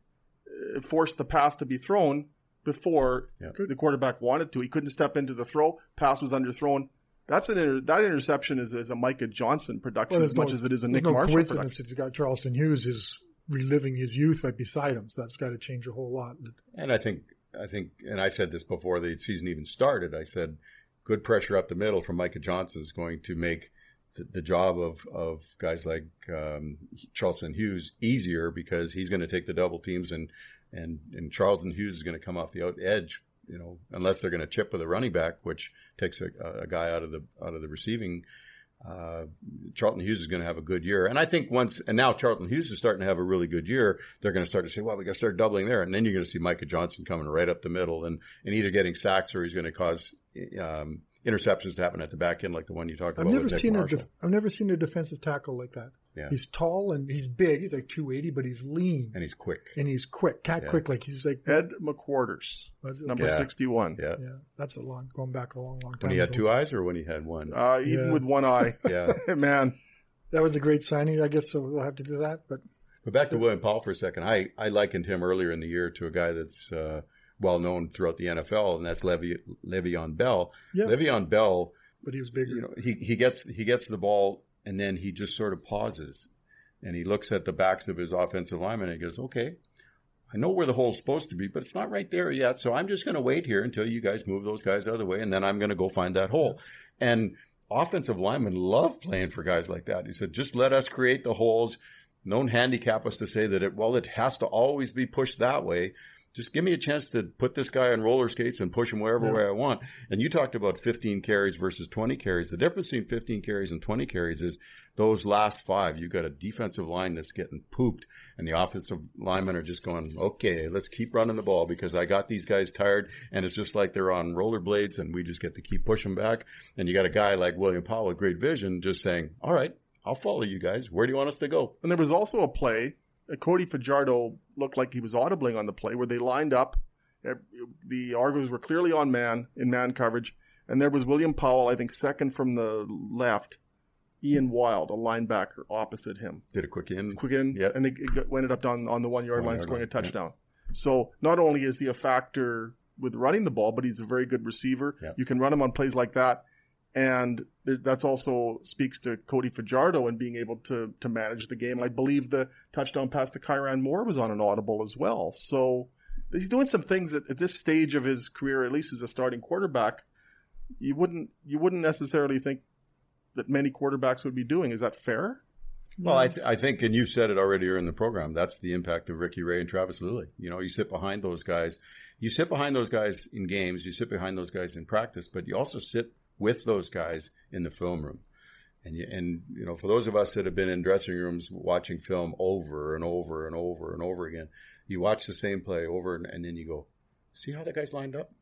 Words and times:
uh, 0.77 0.81
forced 0.81 1.17
the 1.19 1.25
pass 1.25 1.57
to 1.57 1.67
be 1.67 1.79
thrown 1.79 2.27
before 2.65 3.29
Yeah. 3.41 3.51
the 3.57 3.75
quarterback 3.75 4.21
wanted 4.21 4.53
to. 4.53 4.61
He 4.61 4.69
couldn't 4.69 4.91
step 4.91 5.17
into 5.17 5.35
the 5.35 5.45
throw. 5.45 5.79
Pass 5.97 6.21
was 6.23 6.33
underthrown. 6.33 6.89
That's 7.27 7.49
an 7.49 7.57
inter- 7.59 7.81
that 7.81 8.05
interception 8.05 8.59
is, 8.59 8.75
is 8.75 8.91
a 8.91 8.95
Micah 8.95 9.27
Johnson 9.27 9.81
production 9.81 10.17
Well, 10.19 10.25
as 10.27 10.33
there's 10.33 10.37
much 10.37 10.49
no- 10.49 10.55
as 10.55 10.63
it 10.63 10.73
is 10.73 10.85
a 10.85 10.87
There's 10.89 10.93
Nick 10.93 11.05
no 11.05 11.13
Marshall 11.13 11.35
coincidence 11.35 11.57
production. 11.79 11.85
that 11.85 11.89
he's 11.89 11.95
got 11.95 12.13
Charleston 12.15 12.55
Hughes 12.55 12.85
is 12.87 13.19
reliving 13.49 13.97
his 13.97 14.15
youth 14.17 14.45
right 14.45 14.57
beside 14.57 14.95
him. 14.95 15.09
So 15.09 15.23
that's 15.23 15.37
got 15.37 15.51
to 15.51 15.59
change 15.59 15.87
a 15.87 15.93
whole 15.93 16.13
lot. 16.13 16.37
And 16.75 16.93
I 16.93 16.99
think, 16.99 17.23
I 17.59 17.67
think, 17.67 17.91
and 18.07 18.21
I 18.21 18.29
said 18.29 18.51
this 18.51 18.63
before 18.65 19.01
the 19.01 19.19
season 19.19 19.49
even 19.49 19.65
started. 19.65 20.15
I 20.15 20.23
said, 20.25 20.57
good 21.05 21.23
pressure 21.23 21.57
up 21.57 21.69
the 21.69 21.75
middle 21.75 22.03
from 22.03 22.17
Micah 22.17 22.39
Johnson 22.39 22.81
is 22.81 22.93
going 22.93 23.21
to 23.21 23.35
make 23.35 23.71
the, 24.15 24.25
the 24.25 24.43
job 24.43 24.79
of 24.79 25.07
of 25.13 25.43
guys 25.59 25.87
like 25.87 26.07
um, 26.35 26.79
Charleston 27.13 27.55
Hughes 27.55 27.93
easier 28.01 28.51
because 28.51 28.93
he's 28.93 29.11
going 29.11 29.21
to 29.21 29.27
take 29.27 29.47
the 29.47 29.55
double 29.55 29.79
teams 29.79 30.13
and 30.13 30.31
and 30.73 31.01
and 31.13 31.33
Charleston 31.33 31.73
Hughes 31.73 31.97
is 31.97 32.03
going 32.03 32.19
to 32.19 32.25
come 32.25 32.37
off 32.37 32.53
the 32.53 32.67
out 32.67 32.77
edge. 32.83 33.23
You 33.47 33.59
know, 33.59 33.79
unless 33.93 34.21
they're 34.21 34.31
going 34.31 34.41
to 34.41 34.47
chip 34.47 34.73
with 34.73 34.81
a 34.81 34.87
running 34.87 35.13
back, 35.13 35.35
which 35.43 35.71
takes 35.99 36.23
a, 36.23 36.29
a 36.63 36.67
guy 36.67 36.91
out 36.91 37.03
of 37.03 37.11
the 37.11 37.23
out 37.45 37.55
of 37.55 37.61
the 37.61 37.69
receiving 37.69 38.25
uh, 38.87 39.25
Charleston 39.75 40.05
Hughes 40.05 40.21
is 40.21 40.27
going 40.27 40.41
to 40.41 40.47
have 40.47 40.59
a 40.59 40.63
good 40.63 40.85
year. 40.85 41.07
And 41.07 41.19
I 41.19 41.25
think 41.25 41.51
once, 41.51 41.81
and 41.87 41.97
now 41.97 42.13
Charleston 42.13 42.49
Hughes 42.49 42.71
is 42.71 42.79
starting 42.79 43.01
to 43.01 43.07
have 43.07 43.19
a 43.19 43.23
really 43.23 43.47
good 43.47 43.67
year, 43.67 43.99
they're 44.21 44.33
going 44.33 44.45
to 44.45 44.49
start 44.49 44.65
to 44.65 44.71
say, 44.71 44.83
well, 44.83 44.97
we 44.97 45.05
got 45.05 45.13
to 45.13 45.19
start 45.19 45.37
doubling 45.37 45.67
there. 45.67 45.83
And 45.83 45.95
then 45.95 46.05
you're 46.05 46.13
going 46.13 46.25
to 46.25 46.31
see 46.31 46.39
Micah 46.39 46.67
Johnson 46.67 47.05
coming 47.05 47.27
right 47.27 47.49
up 47.49 47.63
the 47.63 47.69
middle 47.69 48.05
and, 48.05 48.21
and 48.45 48.55
either 48.55 48.71
getting 48.71 48.95
sacks 48.95 49.35
or 49.35 49.43
he's 49.43 49.55
going 49.55 49.65
to 49.65 49.73
cause 49.73 50.15
um, 50.61 51.03
interceptions 51.27 51.77
to 51.77 51.83
happen 51.83 52.01
at 52.01 52.11
the 52.11 52.17
back 52.17 52.45
end, 52.45 52.55
like 52.55 52.67
the 52.67 52.73
one 52.75 52.89
you 52.89 52.97
talked 52.97 53.19
I've 53.19 53.23
about. 53.27 53.33
never 53.33 53.45
with 53.45 53.53
Nick 53.55 53.61
seen 53.63 53.77
a 53.77 53.87
def- 53.87 54.07
I've 54.23 54.31
never 54.31 54.51
seen 54.51 54.71
a 54.71 54.77
defensive 54.77 55.21
tackle 55.21 55.57
like 55.59 55.73
that. 55.73 55.91
Yeah. 56.17 56.29
He's 56.31 56.47
tall 56.47 56.93
and 56.93 57.11
he's 57.11 57.27
big. 57.27 57.63
He's 57.63 57.73
like 57.73 57.89
280, 57.89 58.31
but 58.31 58.45
he's 58.45 58.63
lean 58.65 59.11
and 59.15 59.23
he's 59.23 59.35
quick. 59.35 59.71
and 59.77 59.89
he's 59.89 60.07
quick. 60.07 60.45
Cat 60.45 60.63
Yeah. 60.65 60.69
quick, 60.71 60.89
like 60.89 61.03
he's 61.03 61.27
like 61.27 61.41
Ed 61.49 61.71
McQuarters, 61.83 62.71
was 62.83 63.01
it- 63.01 63.07
number 63.07 63.25
Yeah. 63.27 63.39
61. 63.39 63.97
Yeah. 64.01 64.17
Yeah, 64.21 64.29
that's 64.57 64.77
a 64.77 64.81
long 64.81 65.11
going 65.15 65.33
back 65.33 65.55
a 65.55 65.61
long, 65.61 65.81
long 65.81 65.93
time. 65.95 65.99
When 66.03 66.11
he 66.13 66.19
had 66.19 66.29
ago. 66.29 66.37
two 66.37 66.49
eyes 66.51 66.73
or 66.73 66.83
when 66.83 66.97
he 66.97 67.05
had 67.05 67.25
one? 67.25 67.53
Uh, 67.55 67.81
even 67.85 68.07
Yeah. 68.07 68.13
with 68.13 68.23
one 68.23 68.45
eye. 68.45 68.75
yeah. 68.89 69.13
Man, 69.35 69.75
That 70.31 70.43
was 70.43 70.55
a 70.57 70.61
great 70.61 70.83
signing, 70.83 71.21
I 71.21 71.29
guess. 71.29 71.51
So 71.51 71.61
we'll 71.61 71.83
have 71.85 71.97
to 71.97 72.03
do 72.05 72.19
that. 72.19 72.43
But 72.49 72.61
But 73.05 73.13
back 73.13 73.31
to 73.31 73.39
William 73.39 73.61
Powell 73.61 73.81
for 73.81 73.91
a 73.91 73.95
second. 73.95 74.25
I, 74.25 74.49
I 74.59 74.69
likened 74.69 75.07
him 75.07 75.23
earlier 75.23 75.51
in 75.53 75.61
the 75.61 75.67
year 75.69 75.91
to 75.91 76.07
a 76.07 76.11
guy 76.11 76.33
that's 76.33 76.71
uh, 76.73 77.03
well 77.41 77.59
known 77.59 77.89
throughout 77.89 78.17
the 78.17 78.27
NFL, 78.27 78.77
and 78.77 78.87
that's 78.87 79.03
Le'Ve- 79.03 79.41
Le'Veon 79.67 80.17
Bell. 80.17 80.53
yes, 80.75 80.89
Le'Veon 80.89 81.29
Bell 81.29 81.73
but 82.03 82.13
he 82.13 82.21
was 82.21 82.31
bigger. 82.31 82.55
you 82.55 82.61
know, 82.61 82.75
he, 82.77 82.93
he 82.93 83.17
gets 83.17 83.49
he 83.49 83.65
gets 83.65 83.89
the 83.89 83.97
ball 83.97 84.43
and 84.67 84.79
then 84.79 84.97
he 84.99 85.11
just 85.11 85.35
sort 85.37 85.55
of 85.55 85.65
pauses 85.65 86.29
and 86.83 86.95
he 86.95 87.03
looks 87.03 87.33
at 87.33 87.47
the 87.47 87.53
backs 87.53 87.89
of 87.89 87.97
his 87.97 88.13
offensive 88.13 88.61
linemen 88.61 88.91
and 88.91 88.99
he 89.01 89.03
goes, 89.03 89.19
Okay, 89.19 89.55
I 90.33 90.37
know 90.37 90.51
where 90.51 90.67
the 90.67 90.75
hole's 90.75 90.99
supposed 90.99 91.31
to 91.31 91.35
be, 91.35 91.49
but 91.49 91.63
it's 91.63 91.75
not 91.75 91.91
right 91.91 92.11
there 92.11 92.31
yet. 92.31 92.61
So 92.61 92.75
I'm 92.75 92.89
just 92.89 93.07
gonna 93.07 93.23
wait 93.23 93.47
here 93.47 93.63
until 93.65 93.87
you 93.87 94.03
guys 94.03 94.27
move 94.27 94.45
those 94.45 94.63
guys 94.63 94.87
out 94.87 94.93
of 94.95 94.99
the 94.99 95.07
way 95.07 95.21
and 95.21 95.33
then 95.33 95.45
I'm 95.45 95.59
gonna 95.59 95.75
go 95.75 95.89
find 95.89 96.15
that 96.17 96.29
hole. 96.29 96.61
And 97.01 97.37
offensive 97.71 98.19
linemen 98.19 98.55
love 98.55 99.01
playing 99.01 99.31
for 99.31 99.43
guys 99.43 99.71
like 99.71 99.87
that. 99.87 100.07
He 100.07 100.13
said, 100.13 100.35
just 100.35 100.55
let 100.55 100.75
us 100.75 100.91
create 100.91 101.25
the 101.25 101.33
holes. 101.33 101.79
Don't 102.29 102.49
handicap 102.49 103.07
us 103.07 103.17
to 103.19 103.27
say 103.27 103.47
that 103.47 103.63
it 103.63 103.75
well, 103.75 103.97
it 103.97 104.09
has 104.09 104.37
to 104.39 104.47
always 104.47 104.93
be 104.93 105.07
pushed 105.07 105.39
that 105.39 105.65
way. 105.65 105.95
Just 106.35 106.53
give 106.53 106.65
me 106.65 106.73
a 106.73 106.77
chance 106.77 107.09
to 107.11 107.23
put 107.23 107.55
this 107.55 107.71
guy 107.71 107.93
on 107.93 108.03
roller 108.03 108.29
skates 108.29 108.59
and 108.59 108.73
push 108.73 108.93
him 108.93 108.99
wherever 108.99 109.27
Yeah. 109.27 109.33
way 109.33 109.45
I 109.47 109.51
want. 109.53 109.83
And 110.11 110.21
you 110.21 110.29
talked 110.29 110.57
about 110.57 110.81
15 110.81 111.21
carries 111.21 111.57
versus 111.57 111.87
20 111.87 112.17
carries. 112.17 112.51
The 112.51 112.57
difference 112.57 112.89
between 112.89 113.07
15 113.09 113.41
carries 113.43 113.71
and 113.71 113.81
20 113.81 114.05
carries 114.07 114.43
is 114.43 114.59
those 114.97 115.25
last 115.25 115.65
five. 115.65 115.97
You've 115.99 116.11
got 116.11 116.25
a 116.25 116.31
defensive 116.31 116.89
line 116.89 117.15
that's 117.15 117.31
getting 117.33 117.63
pooped, 117.71 118.07
and 118.37 118.47
the 118.49 118.61
offensive 118.61 118.99
linemen 119.17 119.55
are 119.55 119.63
just 119.63 119.85
going, 119.85 120.13
okay, 120.19 120.69
let's 120.69 120.89
keep 120.89 121.15
running 121.15 121.37
the 121.37 121.43
ball 121.43 121.67
because 121.67 121.95
I 121.95 122.05
got 122.05 122.29
these 122.29 122.47
guys 122.47 122.71
tired, 122.73 123.09
and 123.31 123.45
it's 123.45 123.55
just 123.55 123.75
like 123.77 123.93
they're 123.93 124.13
on 124.13 124.35
rollerblades, 124.35 124.99
and 124.99 125.15
we 125.15 125.23
just 125.23 125.41
get 125.41 125.55
to 125.55 125.63
keep 125.63 125.85
pushing 125.85 126.15
back. 126.17 126.47
And 126.77 126.89
you 126.89 126.95
got 126.95 127.07
a 127.07 127.11
guy 127.11 127.37
like 127.37 127.57
William 127.57 127.83
Powell 127.85 128.07
with 128.07 128.19
great 128.19 128.41
vision 128.41 128.81
just 128.83 129.03
saying, 129.03 129.31
all 129.41 129.53
right, 129.53 129.73
I'll 130.05 130.15
follow 130.17 130.43
you 130.43 130.59
guys. 130.59 130.91
Where 130.91 131.07
do 131.07 131.13
you 131.13 131.17
want 131.17 131.29
us 131.29 131.39
to 131.39 131.49
go? 131.49 131.77
And 131.83 131.91
there 131.91 131.97
was 131.97 132.13
also 132.13 132.41
a 132.43 132.49
play. 132.49 132.95
Uh, 133.33 133.37
Cody 133.37 133.65
Fajardo 133.65 134.37
looked 134.57 134.77
like 134.77 134.93
he 134.93 135.01
was 135.01 135.15
audibling 135.15 135.59
on 135.59 135.67
the 135.67 135.73
play 135.73 135.95
where 135.95 136.07
they 136.07 136.19
lined 136.19 136.53
up. 136.55 136.77
Uh, 137.29 137.35
The 137.89 138.15
Argos 138.15 138.51
were 138.51 138.59
clearly 138.59 138.93
on 138.93 139.11
man 139.11 139.47
in 139.57 139.71
man 139.71 139.93
coverage, 139.93 140.37
and 140.69 140.81
there 140.81 140.91
was 140.91 141.05
William 141.07 141.33
Powell, 141.35 141.69
I 141.69 141.75
think, 141.77 141.91
second 141.91 142.31
from 142.35 142.55
the 142.55 142.87
left. 143.11 143.59
Ian 144.23 144.51
Wild, 144.51 144.91
a 144.91 144.95
linebacker, 144.95 145.65
opposite 145.69 146.17
him. 146.19 146.43
Did 146.55 146.65
a 146.65 146.69
quick 146.69 146.91
in. 146.91 147.15
Quick 147.15 147.33
in, 147.33 147.55
Yep. 147.57 147.77
and 147.77 147.85
they 147.85 147.95
ended 148.35 148.51
up 148.53 148.63
down 148.63 148.89
on 148.89 149.03
the 149.03 149.09
one 149.09 149.27
yard 149.27 149.41
One 149.41 149.49
line 149.49 149.57
yard 149.59 149.63
scoring 149.69 149.83
a 149.83 149.85
line, 149.85 149.89
yeah. 149.89 150.01
touchdown. 150.03 150.33
So 150.73 151.11
not 151.21 151.39
only 151.39 151.63
is 151.65 151.79
he 151.79 151.87
a 151.89 151.95
factor 151.95 152.75
with 152.99 153.15
running 153.15 153.45
the 153.45 153.51
ball, 153.51 153.73
but 153.73 153.85
he's 153.85 154.01
a 154.01 154.07
very 154.07 154.25
good 154.25 154.45
receiver. 154.47 154.97
Yep. 155.03 155.15
You 155.19 155.25
can 155.27 155.39
run 155.39 155.53
him 155.53 155.61
on 155.61 155.73
plays 155.73 155.95
like 155.95 156.15
that, 156.15 156.45
and 156.95 157.45
that's 157.65 158.05
also 158.05 158.61
speaks 158.63 159.01
to 159.01 159.17
Cody 159.27 159.51
Fajardo 159.51 160.07
and 160.07 160.19
being 160.19 160.37
able 160.37 160.57
to 160.65 160.95
to 161.01 161.09
manage 161.09 161.49
the 161.49 161.57
game. 161.57 161.83
I 161.83 161.89
believe 161.89 162.31
the 162.31 162.49
touchdown 162.73 163.09
pass 163.09 163.31
to 163.31 163.41
Kyran 163.41 163.81
Moore 163.81 164.05
was 164.05 164.17
on 164.17 164.31
an 164.31 164.41
audible 164.41 164.83
as 164.83 164.97
well. 164.97 165.33
So 165.33 165.89
he's 166.33 166.49
doing 166.49 166.67
some 166.67 166.83
things 166.83 167.13
at, 167.13 167.23
at 167.29 167.39
this 167.39 167.59
stage 167.59 167.95
of 167.95 168.05
his 168.05 168.29
career, 168.29 168.63
at 168.65 168.73
least 168.73 168.93
as 168.93 169.03
a 169.03 169.09
starting 169.09 169.41
quarterback. 169.41 170.03
You 170.79 170.95
wouldn't 170.95 171.31
you 171.45 171.59
wouldn't 171.59 171.83
necessarily 171.83 172.39
think 172.39 172.61
that 173.35 173.49
many 173.49 173.71
quarterbacks 173.71 174.25
would 174.25 174.35
be 174.35 174.45
doing. 174.45 174.71
Is 174.71 174.81
that 174.81 174.95
fair? 174.95 175.41
Well, 175.97 176.19
I, 176.19 176.27
th- 176.27 176.45
I 176.45 176.57
think, 176.57 176.83
and 176.83 176.93
you 176.93 177.07
said 177.07 177.31
it 177.31 177.39
already 177.39 177.69
in 177.69 177.87
the 177.87 177.93
program, 177.93 178.33
that's 178.33 178.59
the 178.59 178.73
impact 178.73 179.11
of 179.11 179.19
Ricky 179.21 179.45
Ray 179.45 179.61
and 179.61 179.69
Travis 179.69 180.01
Lulay. 180.01 180.27
You 180.39 180.51
know, 180.51 180.59
you 180.59 180.69
sit 180.69 180.91
behind 180.91 181.23
those 181.23 181.45
guys. 181.45 181.79
You 182.19 182.31
sit 182.31 182.49
behind 182.49 182.75
those 182.75 182.89
guys 182.89 183.29
in 183.33 183.47
games, 183.47 183.85
you 183.85 183.93
sit 183.93 184.11
behind 184.11 184.37
those 184.37 184.51
guys 184.51 184.77
in 184.77 184.87
practice, 184.87 185.29
but 185.29 185.47
you 185.47 185.57
also 185.57 185.79
sit 185.79 186.13
with 186.39 186.65
those 186.65 186.89
guys 186.89 187.31
in 187.53 187.63
the 187.63 187.71
film 187.71 188.05
room. 188.05 188.21
And, 188.85 188.97
you, 188.97 189.07
and 189.11 189.43
you 189.55 189.65
know, 189.65 189.77
for 189.77 189.89
those 189.89 190.07
of 190.07 190.17
us 190.17 190.35
that 190.35 190.45
have 190.45 190.55
been 190.55 190.69
in 190.69 190.83
dressing 190.83 191.15
rooms 191.15 191.49
watching 191.51 192.01
film 192.01 192.35
over 192.39 192.95
and 192.95 193.03
over 193.03 193.47
and 193.47 193.57
over 193.57 193.95
and 193.95 194.03
over 194.03 194.27
again, 194.27 194.49
you 194.87 195.01
watch 195.01 195.27
the 195.27 195.35
same 195.35 195.63
play 195.63 195.87
over 195.87 196.15
and, 196.15 196.27
and 196.27 196.45
then 196.45 196.57
you 196.57 196.67
go, 196.67 196.87
see 197.33 197.53
how 197.53 197.65
that 197.65 197.75
guy's 197.75 197.95
lined 197.95 198.15
up? 198.15 198.33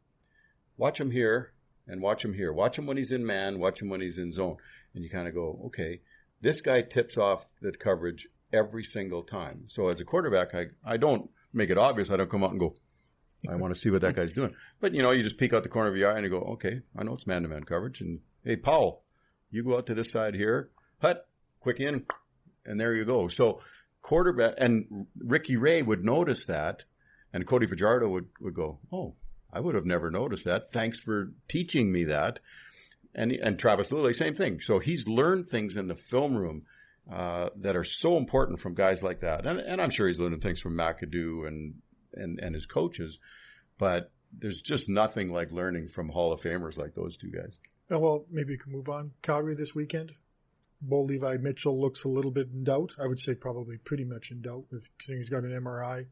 Watch 0.76 0.98
him 0.98 1.12
here 1.12 1.52
and 1.86 2.00
watch 2.00 2.24
him 2.24 2.34
here. 2.34 2.52
Watch 2.52 2.78
him 2.78 2.86
when 2.86 2.96
he's 2.96 3.12
in 3.12 3.24
man, 3.24 3.58
watch 3.58 3.80
him 3.80 3.88
when 3.88 4.00
he's 4.00 4.18
in 4.18 4.32
zone. 4.32 4.56
And 4.94 5.04
you 5.04 5.10
kind 5.10 5.28
of 5.28 5.34
go, 5.34 5.60
okay, 5.66 6.00
this 6.40 6.60
guy 6.60 6.82
tips 6.82 7.16
off 7.16 7.46
the 7.60 7.72
coverage 7.72 8.26
every 8.52 8.82
single 8.82 9.22
time. 9.22 9.64
So 9.68 9.88
as 9.88 10.00
a 10.00 10.04
quarterback, 10.04 10.54
I, 10.54 10.66
I 10.84 10.96
don't 10.96 11.30
make 11.52 11.70
it 11.70 11.78
obvious. 11.78 12.10
I 12.10 12.16
don't 12.16 12.30
come 12.30 12.44
out 12.44 12.50
and 12.50 12.60
go, 12.60 12.74
I 13.48 13.56
want 13.56 13.74
to 13.74 13.78
see 13.78 13.90
what 13.90 14.02
that 14.02 14.14
guy's 14.14 14.32
doing. 14.32 14.54
But, 14.80 14.94
you 14.94 15.02
know, 15.02 15.10
you 15.10 15.22
just 15.22 15.38
peek 15.38 15.52
out 15.52 15.62
the 15.62 15.68
corner 15.68 15.90
of 15.90 15.96
your 15.96 16.12
eye 16.12 16.16
and 16.16 16.24
you 16.24 16.30
go, 16.30 16.40
okay, 16.52 16.82
I 16.96 17.02
know 17.02 17.14
it's 17.14 17.26
man 17.26 17.42
to 17.42 17.48
man 17.48 17.64
coverage. 17.64 18.00
And 18.00 18.20
hey, 18.44 18.56
Powell, 18.56 19.02
you 19.50 19.64
go 19.64 19.76
out 19.76 19.86
to 19.86 19.94
this 19.94 20.12
side 20.12 20.34
here, 20.34 20.70
hut, 21.00 21.28
quick 21.60 21.80
in, 21.80 22.06
and 22.64 22.78
there 22.78 22.94
you 22.94 23.04
go. 23.04 23.28
So 23.28 23.60
quarterback, 24.00 24.54
and 24.58 25.06
Ricky 25.18 25.56
Ray 25.56 25.82
would 25.82 26.04
notice 26.04 26.44
that, 26.44 26.84
and 27.32 27.46
Cody 27.46 27.66
Fajardo 27.66 28.08
would, 28.08 28.28
would 28.40 28.54
go, 28.54 28.78
oh, 28.92 29.14
I 29.52 29.60
would 29.60 29.74
have 29.74 29.86
never 29.86 30.10
noticed 30.10 30.44
that. 30.44 30.70
Thanks 30.72 30.98
for 30.98 31.32
teaching 31.48 31.90
me 31.92 32.04
that 32.04 32.40
and 33.14 33.32
and 33.32 33.58
Travis 33.58 33.90
Lulay, 33.90 34.14
same 34.14 34.34
thing. 34.34 34.60
So 34.60 34.78
he's 34.78 35.06
learned 35.06 35.46
things 35.46 35.76
in 35.76 35.88
the 35.88 35.94
film 35.94 36.36
room 36.36 36.62
uh, 37.10 37.50
that 37.56 37.76
are 37.76 37.84
so 37.84 38.16
important 38.16 38.60
from 38.60 38.74
guys 38.74 39.02
like 39.02 39.20
that, 39.20 39.46
and 39.46 39.60
and 39.60 39.80
I'm 39.80 39.90
sure 39.90 40.06
he's 40.06 40.18
learning 40.18 40.40
things 40.40 40.60
from 40.60 40.76
McAdoo 40.76 41.46
and 41.46 41.74
and 42.14 42.38
and 42.40 42.54
his 42.54 42.66
coaches, 42.66 43.18
but 43.78 44.10
there's 44.36 44.60
just 44.60 44.88
nothing 44.88 45.30
like 45.32 45.50
learning 45.52 45.88
from 45.88 46.08
Hall 46.08 46.32
of 46.32 46.40
Famers 46.40 46.76
like 46.78 46.94
those 46.94 47.16
two 47.16 47.30
guys. 47.30 47.58
Oh, 47.90 47.98
well, 47.98 48.24
maybe 48.30 48.54
we 48.54 48.58
can 48.58 48.72
move 48.72 48.88
on. 48.88 49.12
Calgary 49.22 49.54
this 49.54 49.74
weekend. 49.74 50.12
Bo 50.80 51.02
Levi 51.02 51.36
Mitchell 51.36 51.78
looks 51.80 52.04
a 52.04 52.08
little 52.08 52.30
bit 52.30 52.48
in 52.52 52.64
doubt. 52.64 52.92
I 53.00 53.06
would 53.06 53.20
say 53.20 53.34
probably 53.34 53.76
pretty 53.76 54.04
much 54.04 54.30
in 54.30 54.40
doubt, 54.42 54.64
with 54.70 54.88
seeing 55.00 55.18
he's 55.18 55.28
got 55.28 55.44
an 55.44 55.50
MRI. 55.52 55.96
Have 55.98 56.06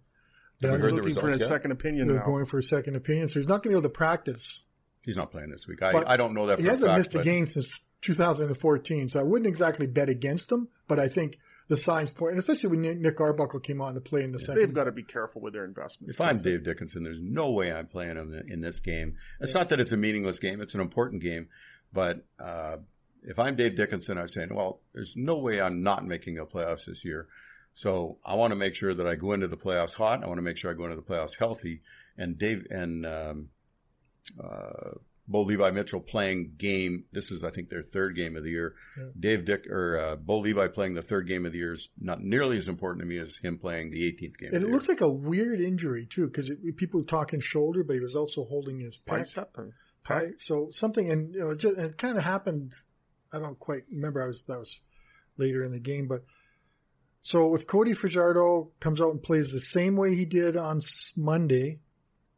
Then 0.61 0.73
we 0.73 0.79
heard 0.79 0.91
the 0.93 0.97
looking 0.97 1.15
for 1.15 1.31
a 1.31 1.39
yet? 1.39 1.49
second 1.49 1.73
opinion 1.73 2.07
they're 2.09 2.19
now. 2.19 2.25
going 2.25 2.45
for 2.45 2.59
a 2.59 2.63
second 2.63 2.95
opinion, 2.97 3.29
so 3.29 3.39
he's 3.41 3.49
not 3.49 3.63
going 3.63 3.75
to 3.75 3.81
be 3.81 3.87
able 3.87 3.89
to 3.89 3.89
practice. 3.89 4.63
He's 5.03 5.17
not 5.17 5.31
playing 5.31 5.51
this 5.51 5.67
week. 5.67 5.83
I, 5.83 6.03
I 6.07 6.17
don't 6.19 6.35
know 6.35 6.47
that 6.49 6.59
He 6.61 6.67
a 6.67 6.71
hasn't 6.71 6.89
fact, 6.91 6.99
missed 6.99 7.15
a 7.15 7.23
game 7.25 7.47
since 7.47 7.81
2014, 8.03 9.09
so 9.09 9.19
I 9.19 9.23
wouldn't 9.23 9.47
exactly 9.49 9.87
bet 9.87 10.09
against 10.11 10.53
him. 10.53 10.69
But 10.87 10.99
I 10.99 11.09
think 11.09 11.39
the 11.71 11.77
signs 11.77 12.11
point, 12.11 12.33
and 12.33 12.41
especially 12.41 12.69
when 12.69 12.83
Nick- 12.83 12.99
Nick 12.99 13.21
Arbuckle 13.21 13.61
came 13.61 13.81
on 13.81 13.95
to 13.95 14.01
play 14.01 14.25
in 14.25 14.33
the 14.33 14.53
They've 14.55 14.75
got 14.75 14.85
to 14.85 14.93
be 14.93 15.05
careful 15.05 15.41
with 15.41 15.53
their 15.53 15.65
investments. 15.65 16.13
If 16.13 16.21
I'm 16.21 16.39
Dave 16.39 16.65
Dickenson, 16.65 17.05
there's 17.05 17.21
no 17.21 17.53
way 17.53 17.73
I'm 17.73 17.87
playing 17.87 18.17
him 18.17 18.43
in 18.49 18.61
this 18.61 18.81
game. 18.81 19.17
It's 19.41 19.55
not 19.55 19.69
that 19.69 19.79
it's 19.79 19.93
a 19.93 19.97
meaningless 19.97 20.41
game; 20.41 20.61
it's 20.61 20.75
an 20.75 20.81
important 20.81 21.23
game. 21.23 21.47
But 21.93 22.27
uh, 22.41 22.79
if 23.23 23.39
I'm 23.39 23.55
Dave 23.55 23.77
Dickenson, 23.77 24.19
I'm 24.19 24.27
saying, 24.27 24.53
well, 24.53 24.81
there's 24.93 25.15
no 25.15 25.39
way 25.39 25.61
I'm 25.61 25.85
not 25.85 26.05
making 26.05 26.35
the 26.35 26.45
playoffs 26.45 26.87
this 26.87 27.05
year. 27.05 27.29
So 27.73 28.19
I 28.25 28.35
want 28.35 28.51
to 28.51 28.57
make 28.57 28.75
sure 28.75 28.93
that 28.93 29.07
I 29.07 29.15
go 29.15 29.33
into 29.33 29.47
the 29.47 29.57
playoffs 29.57 29.95
hot. 29.95 30.25
I 30.25 30.27
want 30.27 30.39
to 30.39 30.43
make 30.43 30.57
sure 30.57 30.73
I 30.73 30.75
go 30.75 30.85
into 30.85 30.97
the 30.97 31.03
playoffs 31.03 31.39
healthy. 31.39 31.83
And 32.19 32.37
Dave 32.37 32.67
and 32.69 33.07
um, 33.07 33.49
uh, 34.43 34.91
Bo 35.31 35.43
Levi 35.43 35.71
Mitchell 35.71 36.01
playing 36.01 36.55
game. 36.59 37.05
This 37.13 37.31
is, 37.31 37.45
I 37.45 37.51
think, 37.51 37.71
their 37.71 37.83
third 37.83 38.17
game 38.17 38.37
of 38.37 38.43
the 38.43 38.51
year. 38.51 38.75
Yeah. 38.99 39.05
Dave 39.19 39.45
Dick 39.45 39.67
or 39.69 39.99
uh, 39.99 40.17
Bo 40.17 40.39
Levi 40.39 40.67
playing 40.69 40.95
the 40.95 41.03
third 41.03 41.29
game 41.29 41.47
of 41.47 41.53
the 41.53 41.59
year 41.59 41.73
is 41.73 41.89
not 42.01 42.21
nearly 42.21 42.59
as 42.59 42.69
important 42.69 43.01
to 43.03 43.07
me 43.07 43.19
as 43.19 43.37
him 43.37 43.57
playing 43.57 43.91
the 43.91 44.13
18th 44.13 44.39
game. 44.39 44.51
And 44.53 44.65
it 44.65 44.69
looks 44.69 44.89
like 44.89 45.01
a 45.01 45.09
weird 45.09 45.61
injury 45.61 46.07
too, 46.07 46.27
because 46.27 46.51
people 46.77 47.01
were 47.01 47.07
talking 47.07 47.41
shoulder, 47.41 47.85
but 47.85 47.95
he 47.95 48.01
was 48.01 48.17
also 48.17 48.45
holding 48.45 48.81
his 48.81 48.99
pec. 48.99 49.19
Bicep 49.19 49.57
or 49.57 49.75
Right. 50.09 50.33
So 50.39 50.71
something, 50.73 51.11
and 51.11 51.35
you 51.35 51.41
know, 51.41 51.51
it, 51.51 51.59
just, 51.59 51.77
and 51.77 51.87
it 51.87 51.99
kind 51.99 52.17
of 52.17 52.25
happened. 52.25 52.73
I 53.33 53.39
don't 53.39 53.59
quite 53.59 53.85
remember. 53.91 54.23
I 54.23 54.27
was 54.27 54.43
that 54.49 54.59
was 54.59 54.81
later 55.37 55.63
in 55.63 55.71
the 55.71 55.79
game, 55.79 56.09
but 56.09 56.25
so 57.23 57.55
if 57.55 57.67
Cody 57.67 57.93
Fajardo 57.93 58.73
comes 58.81 59.01
out 59.01 59.11
and 59.11 59.23
plays 59.23 59.53
the 59.53 59.61
same 59.61 59.95
way 59.95 60.17
he 60.17 60.25
did 60.25 60.57
on 60.57 60.81
Monday, 61.17 61.79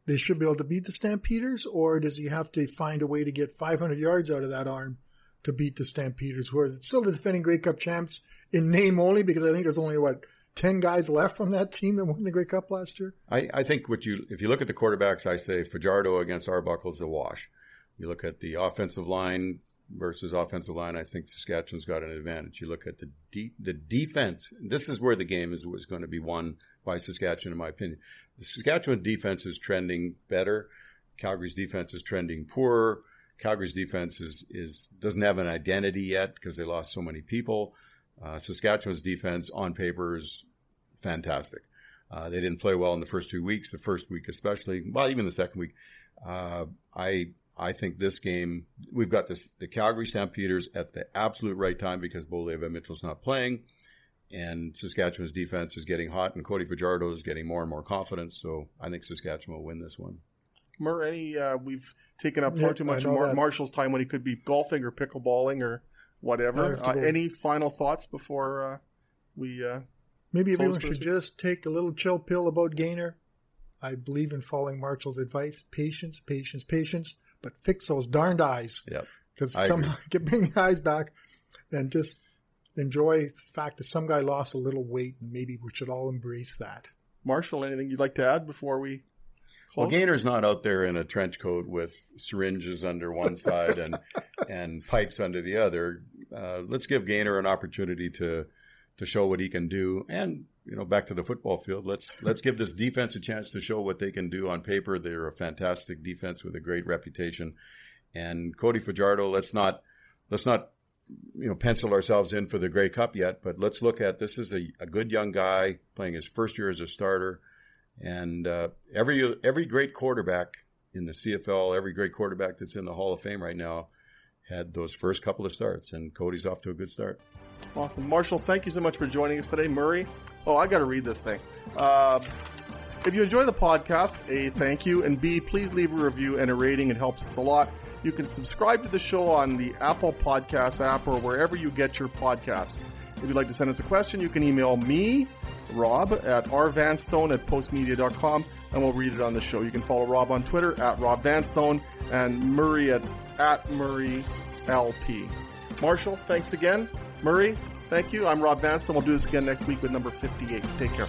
they 0.05 0.17
should 0.17 0.39
be 0.39 0.45
able 0.45 0.55
to 0.55 0.63
beat 0.63 0.85
the 0.85 0.91
Stampeders, 0.91 1.65
or 1.65 1.99
does 1.99 2.17
he 2.17 2.25
have 2.25 2.51
to 2.53 2.67
find 2.67 3.01
a 3.01 3.07
way 3.07 3.23
to 3.23 3.31
get 3.31 3.51
500 3.51 3.97
yards 3.97 4.29
out 4.29 4.43
of 4.43 4.49
that 4.49 4.67
arm 4.67 4.97
to 5.43 5.53
beat 5.53 5.75
the 5.75 5.85
Stampeders, 5.85 6.49
who 6.49 6.59
are 6.59 6.69
still 6.81 7.01
the 7.01 7.11
defending 7.11 7.41
Grey 7.41 7.57
Cup 7.57 7.79
champs 7.79 8.21
in 8.51 8.71
name 8.71 8.99
only? 8.99 9.23
Because 9.23 9.43
I 9.43 9.51
think 9.51 9.63
there's 9.63 9.77
only 9.77 9.97
what 9.97 10.25
10 10.55 10.79
guys 10.79 11.09
left 11.09 11.37
from 11.37 11.51
that 11.51 11.71
team 11.71 11.95
that 11.95 12.05
won 12.05 12.23
the 12.23 12.31
Grey 12.31 12.45
Cup 12.45 12.69
last 12.69 12.99
year. 12.99 13.13
I, 13.29 13.49
I 13.53 13.63
think 13.63 13.89
what 13.89 14.05
you 14.05 14.25
if 14.29 14.41
you 14.41 14.47
look 14.47 14.61
at 14.61 14.67
the 14.67 14.73
quarterbacks, 14.73 15.25
I 15.25 15.37
say 15.37 15.63
Fajardo 15.63 16.19
against 16.19 16.49
Arbuckle 16.49 16.91
is 16.91 17.01
a 17.01 17.07
wash. 17.07 17.49
You 17.97 18.07
look 18.07 18.23
at 18.23 18.39
the 18.39 18.55
offensive 18.55 19.07
line 19.07 19.59
versus 19.97 20.33
offensive 20.33 20.75
line. 20.75 20.95
I 20.95 21.03
think 21.03 21.27
Saskatchewan's 21.27 21.85
got 21.85 22.03
an 22.03 22.11
advantage. 22.11 22.61
You 22.61 22.67
look 22.67 22.87
at 22.87 22.99
the 22.99 23.09
de- 23.31 23.53
the 23.59 23.73
defense. 23.73 24.51
This 24.61 24.89
is 24.89 25.01
where 25.01 25.15
the 25.15 25.23
game 25.23 25.53
is 25.53 25.65
was 25.65 25.85
going 25.85 26.01
to 26.01 26.07
be 26.07 26.19
won 26.19 26.57
by 26.85 26.97
Saskatchewan, 26.97 27.53
in 27.53 27.57
my 27.57 27.69
opinion. 27.69 27.99
The 28.37 28.45
Saskatchewan 28.45 29.03
defense 29.03 29.45
is 29.45 29.57
trending 29.57 30.15
better. 30.29 30.69
Calgary's 31.17 31.53
defense 31.53 31.93
is 31.93 32.03
trending 32.03 32.45
poorer. 32.45 33.01
Calgary's 33.39 33.73
defense 33.73 34.21
is, 34.21 34.45
is 34.49 34.89
doesn't 34.99 35.21
have 35.21 35.37
an 35.37 35.47
identity 35.47 36.03
yet 36.03 36.35
because 36.35 36.55
they 36.55 36.63
lost 36.63 36.93
so 36.93 37.01
many 37.01 37.21
people. 37.21 37.73
Uh, 38.21 38.37
Saskatchewan's 38.37 39.01
defense 39.01 39.49
on 39.53 39.73
paper 39.73 40.15
is 40.15 40.45
fantastic. 41.01 41.61
Uh, 42.09 42.29
they 42.29 42.39
didn't 42.39 42.59
play 42.59 42.75
well 42.75 42.93
in 42.93 42.99
the 42.99 43.05
first 43.05 43.29
two 43.29 43.43
weeks, 43.43 43.71
the 43.71 43.77
first 43.79 44.09
week 44.09 44.27
especially. 44.27 44.83
Well, 44.89 45.09
even 45.09 45.25
the 45.25 45.31
second 45.31 45.59
week. 45.59 45.73
Uh, 46.25 46.65
I 46.95 47.31
I 47.57 47.71
think 47.71 47.99
this 47.99 48.19
game 48.19 48.65
we've 48.91 49.09
got 49.09 49.27
this 49.27 49.49
the 49.59 49.67
Calgary 49.67 50.07
Stampeders 50.07 50.67
at 50.73 50.93
the 50.93 51.05
absolute 51.15 51.55
right 51.55 51.77
time 51.77 51.99
because 51.99 52.25
Bo 52.25 52.41
Levi 52.41 52.67
Mitchell's 52.67 53.03
not 53.03 53.21
playing, 53.21 53.63
and 54.31 54.75
Saskatchewan's 54.75 55.31
defense 55.31 55.77
is 55.77 55.85
getting 55.85 56.09
hot, 56.09 56.35
and 56.35 56.43
Cody 56.43 56.65
Fajardo 56.65 57.11
is 57.11 57.21
getting 57.21 57.47
more 57.47 57.61
and 57.61 57.69
more 57.69 57.83
confidence. 57.83 58.39
So 58.41 58.69
I 58.81 58.89
think 58.89 59.03
Saskatchewan 59.03 59.57
will 59.57 59.65
win 59.65 59.79
this 59.79 59.99
one. 59.99 60.19
Mur, 60.79 61.03
any 61.03 61.37
uh, 61.37 61.57
we've 61.57 61.93
taken 62.19 62.43
up 62.43 62.57
far 62.57 62.69
Yeah, 62.69 62.73
too 62.73 62.83
much 62.83 63.03
of 63.03 63.13
Mar- 63.13 63.33
Marshall's 63.35 63.71
time 63.71 63.91
when 63.91 64.01
he 64.01 64.05
could 64.05 64.23
be 64.23 64.35
golfing 64.35 64.83
or 64.83 64.91
pickleballing 64.91 65.61
or 65.61 65.83
whatever. 66.21 66.79
Uh, 66.83 66.93
any 66.93 67.29
final 67.29 67.69
thoughts 67.69 68.07
before 68.07 68.73
uh, 68.73 68.77
we? 69.35 69.65
Uh, 69.65 69.81
Maybe 70.31 70.55
Close 70.55 70.65
everyone 70.65 70.79
for 70.79 70.87
should 70.87 71.01
just 71.01 71.39
take 71.39 71.65
a 71.67 71.69
little 71.69 71.93
chill 71.93 72.17
pill 72.17 72.47
about 72.47 72.75
Gainer. 72.75 73.17
I 73.83 73.93
believe 73.93 74.31
in 74.31 74.41
following 74.41 74.79
Marshall's 74.79 75.19
advice: 75.19 75.63
patience, 75.69 76.19
patience, 76.19 76.63
patience. 76.63 77.15
But 77.43 77.57
fix 77.57 77.87
those 77.89 78.07
darned 78.07 78.41
eyes 78.41 78.81
Yep. 78.89 79.05
because 79.35 79.51
somehow 79.53 79.93
get 80.09 80.25
bring 80.25 80.49
the 80.49 80.59
eyes 80.59 80.79
back, 80.79 81.11
and 81.71 81.91
just 81.91 82.17
enjoy 82.77 83.25
the 83.25 83.31
fact 83.53 83.77
that 83.77 83.83
some 83.83 84.07
guy 84.07 84.21
lost 84.21 84.55
a 84.55 84.57
little 84.57 84.83
weight, 84.83 85.15
and 85.21 85.31
maybe 85.31 85.57
we 85.61 85.69
should 85.73 85.89
all 85.89 86.09
embrace 86.09 86.55
that. 86.57 86.89
Marshall, 87.23 87.63
anything 87.63 87.89
you'd 87.89 87.99
like 87.99 88.15
to 88.15 88.27
add 88.27 88.47
before 88.47 88.79
we 88.79 89.03
Well, 89.75 89.87
close? 89.87 89.99
Gainer's 89.99 90.25
not 90.25 90.43
out 90.43 90.63
there 90.63 90.83
in 90.83 90.97
a 90.97 91.03
trench 91.03 91.37
coat 91.39 91.67
with 91.67 91.93
syringes 92.17 92.83
under 92.83 93.11
one 93.11 93.35
side 93.37 93.77
and 93.77 93.97
and 94.49 94.85
pipes 94.87 95.19
under 95.19 95.41
the 95.41 95.57
other. 95.57 96.03
Uh, 96.35 96.63
let's 96.67 96.87
give 96.87 97.05
Gainer 97.05 97.37
an 97.37 97.45
opportunity 97.45 98.09
to 98.11 98.45
to 98.97 99.05
show 99.05 99.25
what 99.27 99.39
he 99.39 99.49
can 99.49 99.67
do, 99.67 100.05
and 100.09 100.45
you 100.65 100.75
know, 100.75 100.85
back 100.85 101.07
to 101.07 101.13
the 101.13 101.23
football 101.23 101.57
field. 101.57 101.85
Let's 101.85 102.23
let's 102.23 102.41
give 102.41 102.57
this 102.57 102.73
defense 102.73 103.15
a 103.15 103.19
chance 103.19 103.49
to 103.51 103.61
show 103.61 103.81
what 103.81 103.99
they 103.99 104.11
can 104.11 104.29
do 104.29 104.49
on 104.49 104.61
paper. 104.61 104.97
They're 104.99 105.27
a 105.27 105.35
fantastic 105.35 106.03
defense 106.03 106.43
with 106.43 106.55
a 106.55 106.59
great 106.59 106.85
reputation, 106.85 107.55
and 108.15 108.55
Cody 108.55 108.79
Fajardo. 108.79 109.29
Let's 109.29 109.53
not 109.53 109.81
let's 110.29 110.45
not 110.45 110.69
you 111.35 111.47
know 111.47 111.55
pencil 111.55 111.93
ourselves 111.93 112.33
in 112.33 112.47
for 112.47 112.57
the 112.57 112.69
Grey 112.69 112.89
Cup 112.89 113.15
yet, 113.15 113.41
but 113.43 113.59
let's 113.59 113.81
look 113.81 113.99
at 113.99 114.19
this 114.19 114.37
is 114.37 114.53
a, 114.53 114.67
a 114.79 114.85
good 114.85 115.11
young 115.11 115.31
guy 115.31 115.79
playing 115.95 116.13
his 116.13 116.27
first 116.27 116.57
year 116.57 116.69
as 116.69 116.79
a 116.79 116.87
starter. 116.87 117.41
And 118.01 118.47
uh, 118.47 118.69
every 118.93 119.35
every 119.43 119.65
great 119.65 119.93
quarterback 119.93 120.57
in 120.93 121.05
the 121.05 121.11
CFL, 121.11 121.75
every 121.75 121.93
great 121.93 122.13
quarterback 122.13 122.57
that's 122.57 122.75
in 122.75 122.85
the 122.85 122.93
Hall 122.93 123.13
of 123.13 123.21
Fame 123.21 123.43
right 123.43 123.55
now, 123.55 123.87
had 124.47 124.73
those 124.73 124.93
first 124.93 125.23
couple 125.23 125.45
of 125.45 125.51
starts, 125.51 125.93
and 125.93 126.13
Cody's 126.13 126.45
off 126.45 126.61
to 126.61 126.69
a 126.69 126.73
good 126.73 126.89
start. 126.89 127.19
Awesome. 127.75 128.07
Marshall, 128.07 128.39
thank 128.39 128.65
you 128.65 128.71
so 128.71 128.81
much 128.81 128.97
for 128.97 129.07
joining 129.07 129.39
us 129.39 129.47
today. 129.47 129.67
Murray, 129.67 130.05
oh, 130.45 130.57
I 130.57 130.67
got 130.67 130.79
to 130.79 130.85
read 130.85 131.05
this 131.05 131.21
thing. 131.21 131.39
Uh, 131.77 132.19
if 133.05 133.13
you 133.13 133.23
enjoy 133.23 133.45
the 133.45 133.53
podcast, 133.53 134.17
A, 134.29 134.49
thank 134.51 134.85
you, 134.85 135.03
and 135.03 135.19
B, 135.19 135.39
please 135.39 135.73
leave 135.73 135.91
a 135.91 135.95
review 135.95 136.39
and 136.39 136.49
a 136.51 136.55
rating. 136.55 136.89
It 136.89 136.97
helps 136.97 137.23
us 137.23 137.37
a 137.37 137.41
lot. 137.41 137.69
You 138.03 138.11
can 138.11 138.31
subscribe 138.31 138.83
to 138.83 138.89
the 138.89 138.99
show 138.99 139.29
on 139.29 139.55
the 139.57 139.73
Apple 139.79 140.13
Podcast 140.13 140.85
app 140.85 141.07
or 141.07 141.17
wherever 141.19 141.55
you 141.55 141.71
get 141.71 141.99
your 141.99 142.09
podcasts. 142.09 142.83
If 143.17 143.23
you'd 143.23 143.35
like 143.35 143.47
to 143.47 143.53
send 143.53 143.69
us 143.69 143.79
a 143.79 143.83
question, 143.83 144.19
you 144.19 144.27
can 144.27 144.43
email 144.43 144.75
me, 144.75 145.27
Rob, 145.71 146.11
at 146.11 146.45
rvanstone 146.45 147.33
at 147.33 147.45
postmedia.com, 147.45 148.43
and 148.73 148.81
we'll 148.81 148.93
read 148.93 149.13
it 149.13 149.21
on 149.21 149.33
the 149.33 149.41
show. 149.41 149.61
You 149.61 149.71
can 149.71 149.81
follow 149.81 150.05
Rob 150.05 150.31
on 150.31 150.43
Twitter 150.43 150.79
at 150.81 150.99
Rob 150.99 151.23
Vanstone 151.23 151.81
and 152.11 152.43
Murray 152.43 152.91
at, 152.91 153.01
at 153.39 153.69
Murray 153.71 154.23
LP. 154.67 155.27
Marshall, 155.81 156.17
thanks 156.27 156.53
again. 156.53 156.89
Murray, 157.21 157.55
thank 157.89 158.13
you. 158.13 158.27
I'm 158.27 158.41
Rob 158.41 158.61
Vanstone. 158.61 158.95
We'll 158.95 159.05
do 159.05 159.13
this 159.13 159.25
again 159.25 159.45
next 159.45 159.65
week 159.67 159.81
with 159.81 159.91
number 159.91 160.09
58. 160.09 160.63
Take 160.77 160.93
care. 160.93 161.07